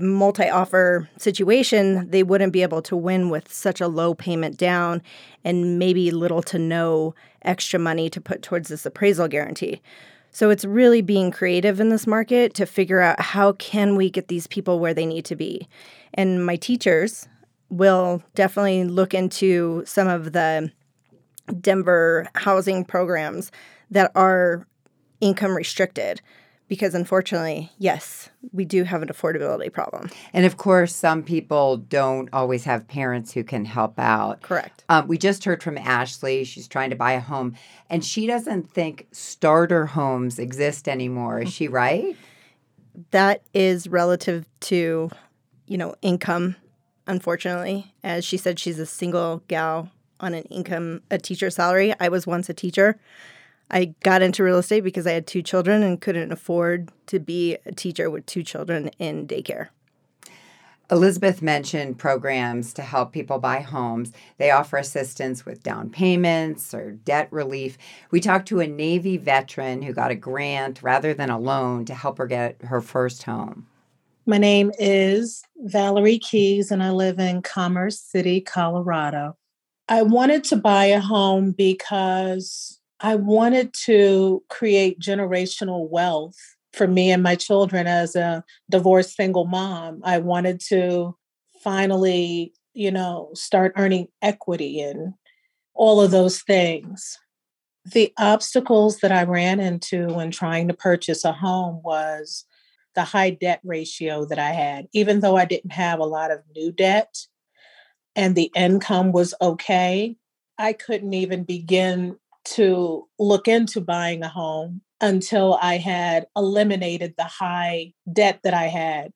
multi 0.00 0.48
offer 0.48 1.08
situation, 1.16 2.10
they 2.10 2.22
wouldn't 2.22 2.52
be 2.52 2.62
able 2.62 2.82
to 2.82 2.96
win 2.96 3.30
with 3.30 3.52
such 3.52 3.80
a 3.80 3.88
low 3.88 4.14
payment 4.14 4.56
down 4.56 5.02
and 5.44 5.78
maybe 5.78 6.10
little 6.10 6.42
to 6.42 6.58
no 6.58 7.14
extra 7.42 7.78
money 7.78 8.10
to 8.10 8.20
put 8.20 8.42
towards 8.42 8.68
this 8.68 8.84
appraisal 8.84 9.28
guarantee. 9.28 9.80
So 10.38 10.50
it's 10.50 10.64
really 10.64 11.02
being 11.02 11.32
creative 11.32 11.80
in 11.80 11.88
this 11.88 12.06
market 12.06 12.54
to 12.54 12.64
figure 12.64 13.00
out 13.00 13.20
how 13.20 13.54
can 13.54 13.96
we 13.96 14.08
get 14.08 14.28
these 14.28 14.46
people 14.46 14.78
where 14.78 14.94
they 14.94 15.04
need 15.04 15.24
to 15.24 15.34
be. 15.34 15.66
And 16.14 16.46
my 16.46 16.54
teachers 16.54 17.26
will 17.70 18.22
definitely 18.36 18.84
look 18.84 19.14
into 19.14 19.82
some 19.84 20.06
of 20.06 20.30
the 20.30 20.70
Denver 21.60 22.28
housing 22.36 22.84
programs 22.84 23.50
that 23.90 24.12
are 24.14 24.64
income 25.20 25.56
restricted 25.56 26.20
because 26.68 26.94
unfortunately, 26.94 27.72
yes, 27.78 28.28
we 28.52 28.64
do 28.64 28.84
have 28.84 29.02
an 29.02 29.08
affordability 29.08 29.72
problem. 29.72 30.10
And 30.32 30.44
of 30.44 30.58
course, 30.58 30.94
some 30.94 31.22
people 31.22 31.78
don't 31.78 32.28
always 32.32 32.64
have 32.64 32.86
parents 32.86 33.32
who 33.32 33.42
can 33.42 33.64
help 33.64 33.98
out. 33.98 34.42
Correct. 34.42 34.84
Um, 34.88 35.08
we 35.08 35.18
just 35.18 35.44
heard 35.44 35.62
from 35.62 35.78
Ashley. 35.78 36.44
She's 36.44 36.68
trying 36.68 36.90
to 36.90 36.96
buy 36.96 37.12
a 37.12 37.20
home, 37.20 37.56
and 37.88 38.04
she 38.04 38.26
doesn't 38.26 38.70
think 38.70 39.06
starter 39.12 39.86
homes 39.86 40.38
exist 40.38 40.88
anymore. 40.88 41.40
Is 41.40 41.52
she 41.52 41.68
right? 41.68 42.16
That 43.10 43.42
is 43.54 43.88
relative 43.88 44.46
to, 44.60 45.10
you 45.66 45.78
know, 45.78 45.94
income, 46.02 46.56
unfortunately. 47.06 47.92
As 48.04 48.24
she 48.24 48.36
said, 48.36 48.58
she's 48.58 48.78
a 48.78 48.86
single 48.86 49.42
gal 49.48 49.90
on 50.20 50.34
an 50.34 50.42
income, 50.44 51.02
a 51.10 51.18
teacher 51.18 51.48
salary. 51.48 51.94
I 52.00 52.08
was 52.08 52.26
once 52.26 52.48
a 52.48 52.54
teacher. 52.54 52.98
I 53.70 53.94
got 54.02 54.22
into 54.22 54.42
real 54.42 54.58
estate 54.58 54.80
because 54.80 55.06
I 55.06 55.12
had 55.12 55.26
two 55.26 55.42
children 55.42 55.82
and 55.82 56.00
couldn't 56.00 56.32
afford 56.32 56.90
to 57.06 57.18
be 57.18 57.58
a 57.66 57.72
teacher 57.72 58.08
with 58.08 58.26
two 58.26 58.42
children 58.42 58.90
in 58.98 59.26
daycare. 59.26 59.68
Elizabeth 60.90 61.42
mentioned 61.42 61.98
programs 61.98 62.72
to 62.72 62.80
help 62.80 63.12
people 63.12 63.38
buy 63.38 63.60
homes. 63.60 64.10
They 64.38 64.50
offer 64.50 64.78
assistance 64.78 65.44
with 65.44 65.62
down 65.62 65.90
payments 65.90 66.72
or 66.72 66.92
debt 66.92 67.28
relief. 67.30 67.76
We 68.10 68.20
talked 68.20 68.48
to 68.48 68.60
a 68.60 68.66
Navy 68.66 69.18
veteran 69.18 69.82
who 69.82 69.92
got 69.92 70.10
a 70.10 70.14
grant 70.14 70.82
rather 70.82 71.12
than 71.12 71.28
a 71.28 71.38
loan 71.38 71.84
to 71.86 71.94
help 71.94 72.16
her 72.16 72.26
get 72.26 72.62
her 72.62 72.80
first 72.80 73.24
home. 73.24 73.66
My 74.24 74.38
name 74.38 74.72
is 74.78 75.42
Valerie 75.58 76.18
Keys, 76.18 76.70
and 76.70 76.82
I 76.82 76.90
live 76.90 77.18
in 77.18 77.42
Commerce 77.42 78.00
City, 78.00 78.40
Colorado. 78.40 79.36
I 79.90 80.02
wanted 80.02 80.44
to 80.44 80.56
buy 80.56 80.86
a 80.86 81.00
home 81.00 81.52
because 81.52 82.77
I 83.00 83.14
wanted 83.14 83.72
to 83.84 84.42
create 84.48 85.00
generational 85.00 85.88
wealth 85.88 86.36
for 86.72 86.86
me 86.86 87.10
and 87.10 87.22
my 87.22 87.36
children 87.36 87.86
as 87.86 88.16
a 88.16 88.44
divorced 88.70 89.14
single 89.16 89.46
mom. 89.46 90.00
I 90.04 90.18
wanted 90.18 90.60
to 90.68 91.16
finally, 91.62 92.52
you 92.74 92.90
know, 92.90 93.30
start 93.34 93.72
earning 93.76 94.08
equity 94.20 94.80
and 94.80 95.14
all 95.74 96.00
of 96.00 96.10
those 96.10 96.42
things. 96.42 97.18
The 97.84 98.12
obstacles 98.18 98.98
that 98.98 99.12
I 99.12 99.22
ran 99.22 99.60
into 99.60 100.08
when 100.08 100.30
trying 100.30 100.68
to 100.68 100.74
purchase 100.74 101.24
a 101.24 101.32
home 101.32 101.80
was 101.84 102.44
the 102.94 103.04
high 103.04 103.30
debt 103.30 103.60
ratio 103.64 104.24
that 104.26 104.38
I 104.38 104.50
had. 104.50 104.88
Even 104.92 105.20
though 105.20 105.36
I 105.36 105.44
didn't 105.44 105.72
have 105.72 106.00
a 106.00 106.04
lot 106.04 106.32
of 106.32 106.40
new 106.54 106.72
debt 106.72 107.16
and 108.16 108.34
the 108.34 108.50
income 108.56 109.12
was 109.12 109.34
okay, 109.40 110.16
I 110.58 110.72
couldn't 110.72 111.14
even 111.14 111.44
begin 111.44 112.16
to 112.54 113.06
look 113.18 113.48
into 113.48 113.80
buying 113.80 114.22
a 114.22 114.28
home 114.28 114.82
until 115.00 115.58
I 115.60 115.76
had 115.76 116.26
eliminated 116.36 117.14
the 117.16 117.24
high 117.24 117.92
debt 118.12 118.40
that 118.44 118.54
I 118.54 118.64
had. 118.64 119.12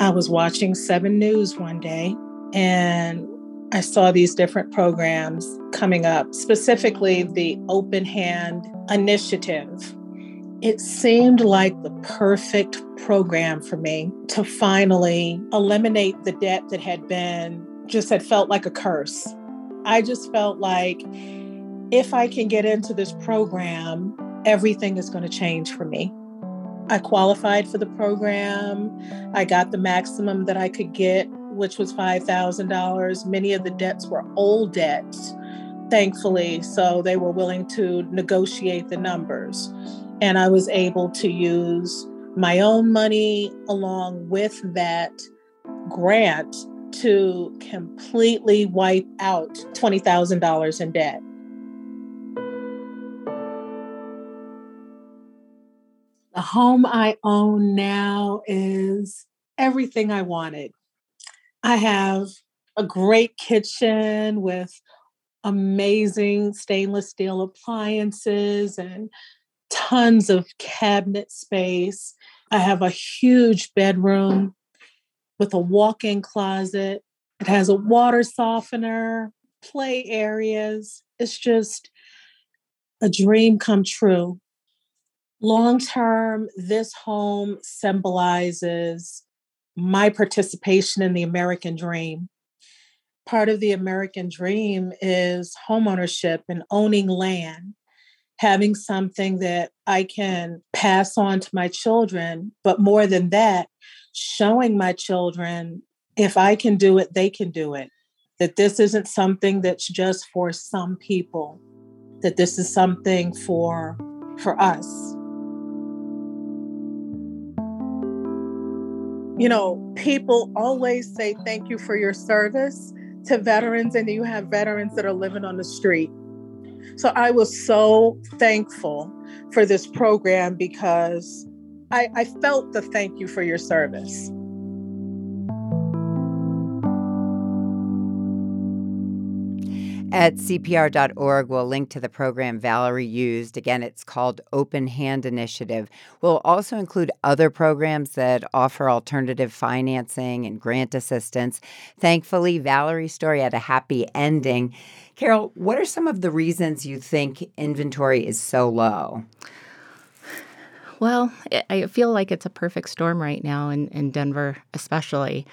I 0.00 0.10
was 0.10 0.28
watching 0.28 0.74
7 0.74 1.18
News 1.18 1.56
one 1.56 1.80
day 1.80 2.16
and 2.52 3.28
I 3.72 3.80
saw 3.80 4.12
these 4.12 4.34
different 4.34 4.72
programs 4.72 5.48
coming 5.72 6.06
up, 6.06 6.34
specifically 6.34 7.22
the 7.22 7.58
Open 7.68 8.04
Hand 8.04 8.66
Initiative. 8.90 9.96
It 10.60 10.80
seemed 10.80 11.40
like 11.40 11.80
the 11.82 11.90
perfect 12.02 12.82
program 12.98 13.60
for 13.60 13.76
me 13.76 14.10
to 14.28 14.44
finally 14.44 15.40
eliminate 15.52 16.22
the 16.24 16.32
debt 16.32 16.62
that 16.70 16.80
had 16.80 17.06
been 17.06 17.66
just 17.86 18.08
had 18.08 18.22
felt 18.22 18.48
like 18.48 18.64
a 18.64 18.70
curse. 18.70 19.26
I 19.84 20.02
just 20.02 20.32
felt 20.32 20.58
like 20.58 21.02
if 21.90 22.14
I 22.14 22.28
can 22.28 22.48
get 22.48 22.64
into 22.64 22.94
this 22.94 23.12
program, 23.12 24.16
everything 24.46 24.96
is 24.96 25.10
going 25.10 25.22
to 25.22 25.28
change 25.28 25.72
for 25.72 25.84
me. 25.84 26.12
I 26.88 26.98
qualified 26.98 27.68
for 27.68 27.78
the 27.78 27.86
program. 27.86 28.90
I 29.34 29.44
got 29.44 29.70
the 29.70 29.78
maximum 29.78 30.44
that 30.46 30.56
I 30.56 30.68
could 30.68 30.92
get, 30.92 31.28
which 31.30 31.78
was 31.78 31.92
$5,000. 31.92 33.26
Many 33.26 33.52
of 33.52 33.64
the 33.64 33.70
debts 33.70 34.06
were 34.06 34.24
old 34.36 34.72
debts, 34.72 35.34
thankfully, 35.90 36.62
so 36.62 37.00
they 37.00 37.16
were 37.16 37.30
willing 37.30 37.66
to 37.68 38.02
negotiate 38.04 38.88
the 38.88 38.96
numbers. 38.96 39.72
And 40.20 40.38
I 40.38 40.48
was 40.48 40.68
able 40.68 41.08
to 41.10 41.30
use 41.30 42.06
my 42.36 42.58
own 42.60 42.92
money 42.92 43.52
along 43.68 44.28
with 44.28 44.60
that 44.74 45.12
grant 45.88 46.54
to 47.00 47.56
completely 47.60 48.66
wipe 48.66 49.06
out 49.20 49.54
$20,000 49.72 50.80
in 50.80 50.92
debt. 50.92 51.20
The 56.34 56.40
home 56.40 56.84
I 56.84 57.16
own 57.22 57.74
now 57.74 58.42
is 58.46 59.26
everything 59.56 60.10
I 60.10 60.22
wanted. 60.22 60.72
I 61.62 61.76
have 61.76 62.28
a 62.76 62.82
great 62.82 63.36
kitchen 63.36 64.42
with 64.42 64.80
amazing 65.44 66.54
stainless 66.54 67.10
steel 67.10 67.42
appliances 67.42 68.78
and 68.78 69.10
tons 69.70 70.30
of 70.30 70.46
cabinet 70.58 71.30
space. 71.30 72.14
I 72.50 72.58
have 72.58 72.82
a 72.82 72.90
huge 72.90 73.72
bedroom 73.74 74.54
with 75.38 75.54
a 75.54 75.58
walk 75.58 76.04
in 76.04 76.22
closet. 76.22 77.02
It 77.40 77.46
has 77.46 77.68
a 77.68 77.74
water 77.74 78.22
softener, 78.22 79.32
play 79.62 80.04
areas. 80.04 81.02
It's 81.18 81.38
just 81.38 81.90
a 83.00 83.08
dream 83.08 83.58
come 83.58 83.84
true. 83.84 84.40
Long 85.40 85.78
term, 85.78 86.48
this 86.56 86.94
home 86.94 87.58
symbolizes 87.62 89.22
my 89.76 90.08
participation 90.08 91.02
in 91.02 91.12
the 91.12 91.22
American 91.22 91.76
dream. 91.76 92.28
Part 93.26 93.48
of 93.48 93.60
the 93.60 93.72
American 93.72 94.28
dream 94.28 94.92
is 95.00 95.56
homeownership 95.68 96.40
and 96.48 96.62
owning 96.70 97.08
land, 97.08 97.74
having 98.38 98.74
something 98.74 99.40
that 99.40 99.70
I 99.86 100.04
can 100.04 100.62
pass 100.72 101.18
on 101.18 101.40
to 101.40 101.50
my 101.52 101.68
children. 101.68 102.52
But 102.62 102.80
more 102.80 103.06
than 103.06 103.30
that, 103.30 103.68
showing 104.14 104.78
my 104.78 104.92
children 104.92 105.82
if 106.16 106.36
I 106.36 106.54
can 106.54 106.76
do 106.76 106.98
it, 106.98 107.12
they 107.12 107.28
can 107.28 107.50
do 107.50 107.74
it. 107.74 107.90
That 108.38 108.56
this 108.56 108.80
isn't 108.80 109.08
something 109.08 109.60
that's 109.60 109.86
just 109.86 110.26
for 110.32 110.52
some 110.52 110.96
people, 110.96 111.60
that 112.22 112.36
this 112.36 112.58
is 112.58 112.72
something 112.72 113.34
for 113.34 113.98
for 114.38 114.60
us. 114.60 114.86
you 119.36 119.48
know, 119.48 119.92
people 119.96 120.52
always 120.54 121.12
say 121.14 121.34
thank 121.44 121.68
you 121.68 121.78
for 121.78 121.96
your 121.96 122.12
service 122.12 122.92
to 123.26 123.38
veterans, 123.38 123.94
and 123.94 124.08
you 124.08 124.22
have 124.22 124.46
veterans 124.46 124.94
that 124.94 125.04
are 125.04 125.12
living 125.12 125.44
on 125.44 125.56
the 125.56 125.64
street. 125.64 126.10
So 126.96 127.08
I 127.16 127.30
was 127.30 127.66
so 127.66 128.18
thankful 128.38 129.10
for 129.52 129.64
this 129.66 129.86
program 129.86 130.54
because 130.54 131.46
I, 131.94 132.10
I 132.16 132.24
felt 132.24 132.72
the 132.72 132.82
thank 132.82 133.20
you 133.20 133.28
for 133.28 133.42
your 133.42 133.56
service. 133.56 134.28
At 140.12 140.36
CPR.org, 140.36 141.48
we'll 141.48 141.66
link 141.66 141.90
to 141.90 142.00
the 142.00 142.08
program 142.08 142.58
Valerie 142.58 143.04
used. 143.04 143.56
Again, 143.56 143.84
it's 143.84 144.02
called 144.02 144.40
Open 144.52 144.88
Hand 144.88 145.24
Initiative. 145.24 145.88
We'll 146.20 146.40
also 146.44 146.78
include 146.78 147.12
other 147.22 147.48
programs 147.48 148.10
that 148.10 148.42
offer 148.52 148.90
alternative 148.90 149.52
financing 149.52 150.46
and 150.46 150.60
grant 150.60 150.96
assistance. 150.96 151.60
Thankfully, 151.98 152.58
Valerie's 152.58 153.14
story 153.14 153.40
had 153.40 153.54
a 153.54 153.58
happy 153.58 154.06
ending. 154.16 154.74
Carol, 155.14 155.52
what 155.54 155.78
are 155.78 155.84
some 155.84 156.08
of 156.08 156.22
the 156.22 156.30
reasons 156.32 156.84
you 156.84 156.98
think 156.98 157.50
inventory 157.56 158.26
is 158.26 158.40
so 158.40 158.68
low? 158.68 159.24
Well, 161.00 161.32
I 161.70 161.86
feel 161.86 162.12
like 162.12 162.30
it's 162.30 162.46
a 162.46 162.50
perfect 162.50 162.88
storm 162.88 163.20
right 163.20 163.42
now 163.42 163.68
in, 163.70 163.88
in 163.88 164.10
Denver, 164.10 164.56
especially. 164.74 165.46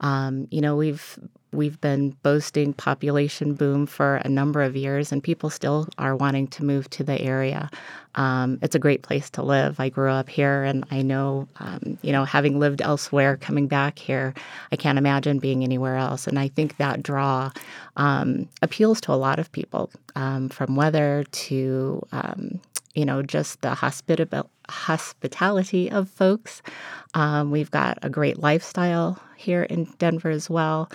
Um, 0.00 0.46
you 0.50 0.60
know, 0.60 0.76
we've 0.76 1.18
we've 1.52 1.80
been 1.80 2.10
boasting 2.22 2.74
population 2.74 3.54
boom 3.54 3.86
for 3.86 4.16
a 4.16 4.28
number 4.28 4.62
of 4.62 4.76
years, 4.76 5.10
and 5.10 5.22
people 5.22 5.48
still 5.48 5.88
are 5.98 6.14
wanting 6.14 6.46
to 6.48 6.64
move 6.64 6.88
to 6.90 7.02
the 7.02 7.20
area. 7.20 7.70
Um, 8.14 8.58
it's 8.62 8.74
a 8.74 8.78
great 8.78 9.02
place 9.02 9.30
to 9.30 9.42
live. 9.42 9.80
I 9.80 9.88
grew 9.88 10.10
up 10.10 10.28
here, 10.28 10.64
and 10.64 10.84
I 10.90 11.02
know, 11.02 11.48
um, 11.58 11.98
you 12.02 12.12
know, 12.12 12.24
having 12.24 12.58
lived 12.58 12.82
elsewhere, 12.82 13.36
coming 13.38 13.68
back 13.68 13.98
here, 13.98 14.34
I 14.70 14.76
can't 14.76 14.98
imagine 14.98 15.38
being 15.38 15.62
anywhere 15.64 15.96
else. 15.96 16.26
And 16.26 16.38
I 16.38 16.48
think 16.48 16.76
that 16.76 17.02
draw 17.02 17.50
um, 17.96 18.48
appeals 18.62 19.00
to 19.02 19.12
a 19.12 19.14
lot 19.14 19.38
of 19.38 19.50
people, 19.52 19.90
um, 20.14 20.48
from 20.50 20.76
weather 20.76 21.24
to 21.30 22.06
um, 22.12 22.60
you 22.96 23.04
know, 23.04 23.22
just 23.22 23.60
the 23.60 23.74
hospitable 23.74 24.50
hospitality 24.68 25.88
of 25.90 26.08
folks. 26.08 26.62
Um, 27.14 27.52
we've 27.52 27.70
got 27.70 27.98
a 28.02 28.10
great 28.10 28.38
lifestyle 28.40 29.20
here 29.36 29.62
in 29.62 29.84
Denver 29.98 30.30
as 30.30 30.50
well. 30.50 30.90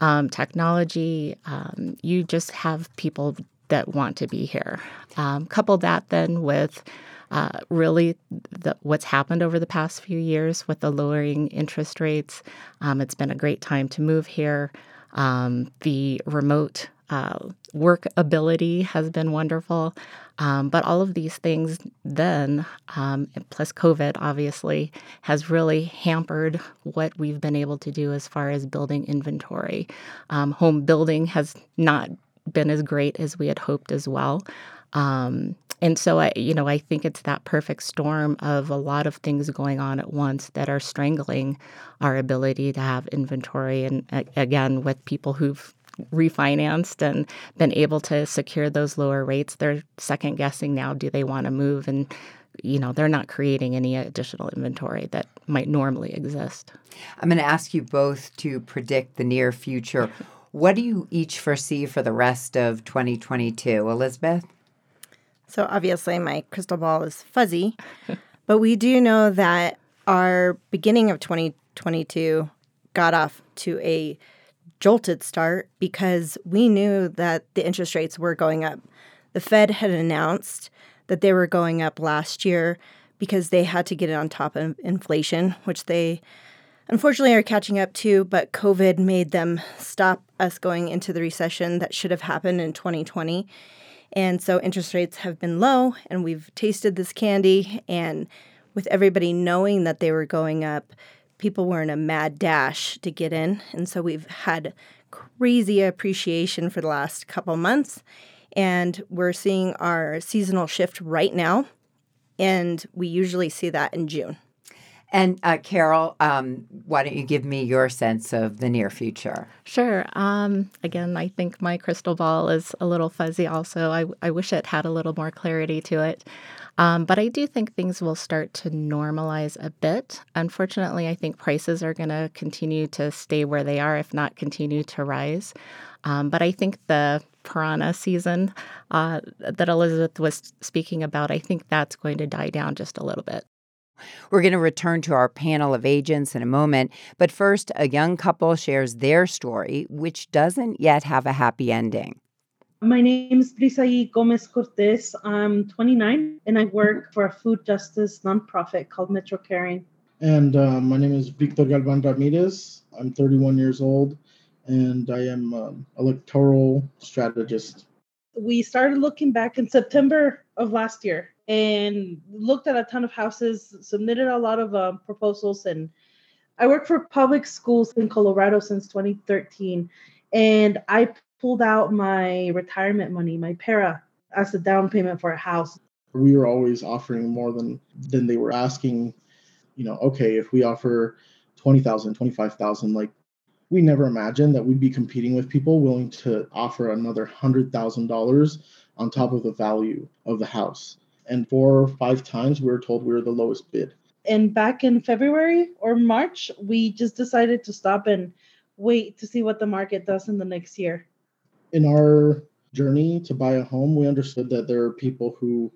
Um, 0.00 0.28
technology, 0.28 1.36
um, 1.46 1.96
you 2.02 2.24
just 2.24 2.50
have 2.50 2.94
people 2.96 3.36
that 3.68 3.94
want 3.94 4.16
to 4.18 4.26
be 4.26 4.44
here. 4.44 4.80
Um, 5.16 5.46
couple 5.46 5.78
that 5.78 6.08
then 6.08 6.42
with 6.42 6.82
uh, 7.30 7.60
really 7.70 8.16
the, 8.50 8.76
what's 8.82 9.04
happened 9.04 9.42
over 9.42 9.58
the 9.58 9.66
past 9.66 10.02
few 10.02 10.18
years 10.18 10.66
with 10.68 10.80
the 10.80 10.90
lowering 10.90 11.46
interest 11.48 12.00
rates. 12.00 12.42
Um, 12.80 13.00
it's 13.00 13.14
been 13.14 13.30
a 13.30 13.36
great 13.36 13.60
time 13.60 13.88
to 13.90 14.02
move 14.02 14.26
here. 14.26 14.72
Um, 15.12 15.70
the 15.80 16.20
remote 16.26 16.88
uh, 17.10 17.38
work 17.74 18.06
ability 18.16 18.82
has 18.82 19.10
been 19.10 19.32
wonderful. 19.32 19.94
Um, 20.38 20.68
but 20.68 20.84
all 20.84 21.00
of 21.00 21.14
these 21.14 21.36
things, 21.36 21.78
then, 22.04 22.66
um, 22.96 23.28
plus 23.50 23.70
COVID, 23.70 24.16
obviously, 24.18 24.90
has 25.22 25.50
really 25.50 25.84
hampered 25.84 26.56
what 26.82 27.16
we've 27.18 27.40
been 27.40 27.54
able 27.54 27.78
to 27.78 27.92
do 27.92 28.12
as 28.12 28.26
far 28.26 28.50
as 28.50 28.66
building 28.66 29.06
inventory. 29.06 29.86
Um, 30.30 30.52
home 30.52 30.82
building 30.82 31.26
has 31.26 31.54
not 31.76 32.10
been 32.52 32.70
as 32.70 32.82
great 32.82 33.20
as 33.20 33.38
we 33.38 33.46
had 33.46 33.58
hoped 33.58 33.92
as 33.92 34.08
well. 34.08 34.42
Um, 34.92 35.54
and 35.80 35.98
so 35.98 36.18
I, 36.18 36.32
you 36.34 36.54
know, 36.54 36.66
I 36.66 36.78
think 36.78 37.04
it's 37.04 37.22
that 37.22 37.44
perfect 37.44 37.82
storm 37.82 38.36
of 38.40 38.70
a 38.70 38.76
lot 38.76 39.06
of 39.06 39.16
things 39.16 39.50
going 39.50 39.80
on 39.80 40.00
at 40.00 40.12
once 40.12 40.50
that 40.54 40.68
are 40.68 40.80
strangling 40.80 41.58
our 42.00 42.16
ability 42.16 42.72
to 42.72 42.80
have 42.80 43.06
inventory. 43.08 43.84
And 43.84 44.04
again, 44.34 44.82
with 44.82 45.04
people 45.04 45.34
who've 45.34 45.74
refinanced 46.12 47.02
and 47.02 47.28
been 47.56 47.72
able 47.74 48.00
to 48.00 48.26
secure 48.26 48.70
those 48.70 48.98
lower 48.98 49.24
rates, 49.24 49.56
they're 49.56 49.82
second 49.98 50.36
guessing 50.36 50.74
now 50.74 50.94
do 50.94 51.10
they 51.10 51.24
want 51.24 51.44
to 51.44 51.50
move? 51.50 51.88
And, 51.88 52.12
you 52.62 52.78
know, 52.78 52.92
they're 52.92 53.08
not 53.08 53.28
creating 53.28 53.76
any 53.76 53.96
additional 53.96 54.48
inventory 54.50 55.06
that 55.12 55.26
might 55.46 55.68
normally 55.68 56.12
exist. 56.12 56.72
I'm 57.20 57.28
going 57.28 57.38
to 57.38 57.44
ask 57.44 57.74
you 57.74 57.82
both 57.82 58.34
to 58.38 58.60
predict 58.60 59.16
the 59.16 59.24
near 59.24 59.52
future. 59.52 60.10
What 60.52 60.76
do 60.76 60.82
you 60.82 61.08
each 61.10 61.40
foresee 61.40 61.86
for 61.86 62.02
the 62.02 62.12
rest 62.12 62.56
of 62.56 62.84
2022? 62.84 63.88
Elizabeth? 63.90 64.44
So, 65.48 65.66
obviously, 65.68 66.18
my 66.18 66.44
crystal 66.50 66.76
ball 66.76 67.02
is 67.02 67.22
fuzzy, 67.22 67.76
but 68.46 68.58
we 68.58 68.76
do 68.76 69.00
know 69.00 69.30
that 69.30 69.78
our 70.06 70.58
beginning 70.70 71.10
of 71.10 71.20
2022 71.20 72.50
got 72.92 73.14
off 73.14 73.42
to 73.56 73.78
a 73.80 74.18
jolted 74.84 75.22
start 75.22 75.70
because 75.78 76.36
we 76.44 76.68
knew 76.68 77.08
that 77.08 77.46
the 77.54 77.66
interest 77.66 77.94
rates 77.94 78.18
were 78.18 78.34
going 78.34 78.66
up. 78.66 78.78
The 79.32 79.40
Fed 79.40 79.70
had 79.70 79.90
announced 79.90 80.68
that 81.06 81.22
they 81.22 81.32
were 81.32 81.46
going 81.46 81.80
up 81.80 81.98
last 81.98 82.44
year 82.44 82.76
because 83.18 83.48
they 83.48 83.64
had 83.64 83.86
to 83.86 83.96
get 83.96 84.10
it 84.10 84.12
on 84.12 84.28
top 84.28 84.56
of 84.56 84.78
inflation, 84.80 85.54
which 85.64 85.86
they 85.86 86.20
unfortunately 86.86 87.32
are 87.32 87.42
catching 87.42 87.78
up 87.78 87.94
to, 87.94 88.24
but 88.26 88.52
COVID 88.52 88.98
made 88.98 89.30
them 89.30 89.58
stop 89.78 90.22
us 90.38 90.58
going 90.58 90.88
into 90.88 91.14
the 91.14 91.22
recession 91.22 91.78
that 91.78 91.94
should 91.94 92.10
have 92.10 92.20
happened 92.20 92.60
in 92.60 92.74
2020. 92.74 93.48
And 94.12 94.42
so 94.42 94.60
interest 94.60 94.92
rates 94.92 95.16
have 95.16 95.38
been 95.38 95.60
low, 95.60 95.94
and 96.08 96.22
we've 96.22 96.50
tasted 96.54 96.96
this 96.96 97.14
candy. 97.14 97.82
And 97.88 98.26
with 98.74 98.86
everybody 98.88 99.32
knowing 99.32 99.84
that 99.84 100.00
they 100.00 100.12
were 100.12 100.26
going 100.26 100.62
up, 100.62 100.92
people 101.44 101.66
were 101.66 101.82
in 101.82 101.90
a 101.90 101.96
mad 101.96 102.38
dash 102.38 102.96
to 102.96 103.10
get 103.10 103.30
in. 103.30 103.60
And 103.72 103.86
so 103.86 104.00
we've 104.00 104.26
had 104.26 104.72
crazy 105.10 105.82
appreciation 105.82 106.70
for 106.70 106.80
the 106.80 106.88
last 106.88 107.26
couple 107.26 107.54
months. 107.58 108.02
And 108.56 109.02
we're 109.10 109.34
seeing 109.34 109.74
our 109.74 110.22
seasonal 110.22 110.66
shift 110.66 111.02
right 111.02 111.34
now. 111.34 111.66
And 112.38 112.82
we 112.94 113.08
usually 113.08 113.50
see 113.50 113.68
that 113.68 113.92
in 113.92 114.08
June. 114.08 114.38
And 115.14 115.38
uh, 115.44 115.58
Carol, 115.62 116.16
um, 116.18 116.66
why 116.86 117.04
don't 117.04 117.14
you 117.14 117.22
give 117.22 117.44
me 117.44 117.62
your 117.62 117.88
sense 117.88 118.32
of 118.32 118.58
the 118.58 118.68
near 118.68 118.90
future? 118.90 119.46
Sure. 119.64 120.04
Um, 120.14 120.72
again, 120.82 121.16
I 121.16 121.28
think 121.28 121.62
my 121.62 121.78
crystal 121.78 122.16
ball 122.16 122.48
is 122.48 122.74
a 122.80 122.86
little 122.86 123.08
fuzzy 123.08 123.46
also. 123.46 123.92
I, 123.92 124.06
I 124.22 124.32
wish 124.32 124.52
it 124.52 124.66
had 124.66 124.84
a 124.84 124.90
little 124.90 125.14
more 125.16 125.30
clarity 125.30 125.80
to 125.82 126.00
it. 126.02 126.24
Um, 126.78 127.04
but 127.04 127.20
I 127.20 127.28
do 127.28 127.46
think 127.46 127.76
things 127.76 128.02
will 128.02 128.16
start 128.16 128.52
to 128.54 128.70
normalize 128.70 129.56
a 129.64 129.70
bit. 129.70 130.20
Unfortunately, 130.34 131.06
I 131.06 131.14
think 131.14 131.38
prices 131.38 131.84
are 131.84 131.94
going 131.94 132.08
to 132.08 132.28
continue 132.34 132.88
to 132.88 133.12
stay 133.12 133.44
where 133.44 133.62
they 133.62 133.78
are, 133.78 133.96
if 133.96 134.12
not 134.12 134.34
continue 134.34 134.82
to 134.82 135.04
rise. 135.04 135.54
Um, 136.02 136.28
but 136.28 136.42
I 136.42 136.50
think 136.50 136.78
the 136.88 137.22
piranha 137.44 137.94
season 137.94 138.52
uh, 138.90 139.20
that 139.38 139.68
Elizabeth 139.68 140.18
was 140.18 140.52
speaking 140.60 141.04
about, 141.04 141.30
I 141.30 141.38
think 141.38 141.68
that's 141.68 141.94
going 141.94 142.18
to 142.18 142.26
die 142.26 142.50
down 142.50 142.74
just 142.74 142.98
a 142.98 143.04
little 143.04 143.22
bit. 143.22 143.44
We're 144.30 144.42
going 144.42 144.52
to 144.52 144.58
return 144.58 145.00
to 145.02 145.14
our 145.14 145.28
panel 145.28 145.74
of 145.74 145.86
agents 145.86 146.34
in 146.34 146.42
a 146.42 146.46
moment, 146.46 146.92
but 147.18 147.30
first, 147.30 147.70
a 147.76 147.88
young 147.88 148.16
couple 148.16 148.54
shares 148.56 148.96
their 148.96 149.26
story, 149.26 149.86
which 149.88 150.30
doesn't 150.30 150.80
yet 150.80 151.04
have 151.04 151.26
a 151.26 151.32
happy 151.32 151.72
ending. 151.72 152.20
My 152.80 153.00
name 153.00 153.40
is 153.40 153.54
Brisaí 153.54 154.10
Gomez 154.12 154.46
Cortez. 154.46 155.16
I'm 155.24 155.66
29 155.68 156.40
and 156.44 156.58
I 156.58 156.66
work 156.66 157.14
for 157.14 157.24
a 157.24 157.32
food 157.32 157.64
justice 157.64 158.20
nonprofit 158.20 158.90
called 158.90 159.10
Metro 159.10 159.38
Caring. 159.38 159.86
And 160.20 160.54
uh, 160.54 160.80
my 160.80 160.98
name 160.98 161.14
is 161.14 161.30
Victor 161.30 161.64
Galvan 161.64 162.02
Ramirez. 162.02 162.82
I'm 162.98 163.12
31 163.12 163.56
years 163.56 163.80
old 163.80 164.18
and 164.66 165.10
I 165.10 165.20
am 165.20 165.54
um, 165.54 165.86
electoral 165.98 166.86
strategist. 166.98 167.86
We 168.36 168.62
started 168.62 168.98
looking 168.98 169.32
back 169.32 169.56
in 169.56 169.68
September 169.68 170.44
of 170.56 170.72
last 170.72 171.04
year 171.04 171.33
and 171.48 172.20
looked 172.30 172.66
at 172.66 172.76
a 172.76 172.84
ton 172.84 173.04
of 173.04 173.12
houses, 173.12 173.76
submitted 173.80 174.28
a 174.28 174.38
lot 174.38 174.58
of 174.58 174.74
um, 174.74 175.00
proposals, 175.06 175.66
and 175.66 175.90
I 176.58 176.66
work 176.66 176.86
for 176.86 177.00
public 177.00 177.46
schools 177.46 177.92
in 177.94 178.08
Colorado 178.08 178.60
since 178.60 178.86
2013. 178.88 179.90
And 180.32 180.78
I 180.88 181.08
pulled 181.40 181.62
out 181.62 181.92
my 181.92 182.48
retirement 182.48 183.12
money, 183.12 183.36
my 183.36 183.54
PERA, 183.54 184.02
as 184.36 184.54
a 184.54 184.58
down 184.58 184.88
payment 184.88 185.20
for 185.20 185.32
a 185.32 185.36
house. 185.36 185.78
We 186.12 186.36
were 186.36 186.46
always 186.46 186.82
offering 186.82 187.28
more 187.28 187.52
than 187.52 187.80
than 188.08 188.26
they 188.26 188.36
were 188.36 188.52
asking. 188.52 189.14
You 189.74 189.84
know, 189.84 189.96
okay, 189.98 190.36
if 190.36 190.52
we 190.52 190.62
offer 190.62 191.16
20,000, 191.56 192.14
25,000, 192.14 192.94
like 192.94 193.10
we 193.70 193.80
never 193.80 194.06
imagined 194.06 194.54
that 194.54 194.64
we'd 194.64 194.78
be 194.78 194.90
competing 194.90 195.34
with 195.34 195.48
people 195.48 195.80
willing 195.80 196.10
to 196.10 196.46
offer 196.52 196.92
another 196.92 197.26
$100,000 197.26 198.58
on 198.96 199.10
top 199.10 199.32
of 199.32 199.42
the 199.42 199.52
value 199.52 200.06
of 200.26 200.38
the 200.38 200.46
house. 200.46 200.98
And 201.26 201.48
four 201.48 201.80
or 201.80 201.88
five 201.88 202.22
times 202.22 202.60
we 202.60 202.66
were 202.66 202.80
told 202.80 203.04
we 203.04 203.14
were 203.14 203.22
the 203.22 203.30
lowest 203.30 203.70
bid. 203.72 203.94
And 204.26 204.54
back 204.54 204.84
in 204.84 205.00
February 205.00 205.70
or 205.80 205.96
March, 205.96 206.50
we 206.62 206.92
just 206.92 207.16
decided 207.16 207.64
to 207.64 207.72
stop 207.72 208.06
and 208.06 208.32
wait 208.76 209.18
to 209.18 209.26
see 209.26 209.42
what 209.42 209.58
the 209.58 209.66
market 209.66 210.06
does 210.06 210.28
in 210.28 210.38
the 210.38 210.44
next 210.44 210.78
year 210.78 211.06
in 211.74 211.84
our 211.84 212.44
journey 212.72 213.20
to 213.20 213.34
buy 213.34 213.54
a 213.54 213.64
home, 213.64 213.94
we 213.94 214.06
understood 214.06 214.48
that 214.48 214.66
there 214.66 214.82
are 214.82 214.92
people 214.92 215.36
who 215.38 215.70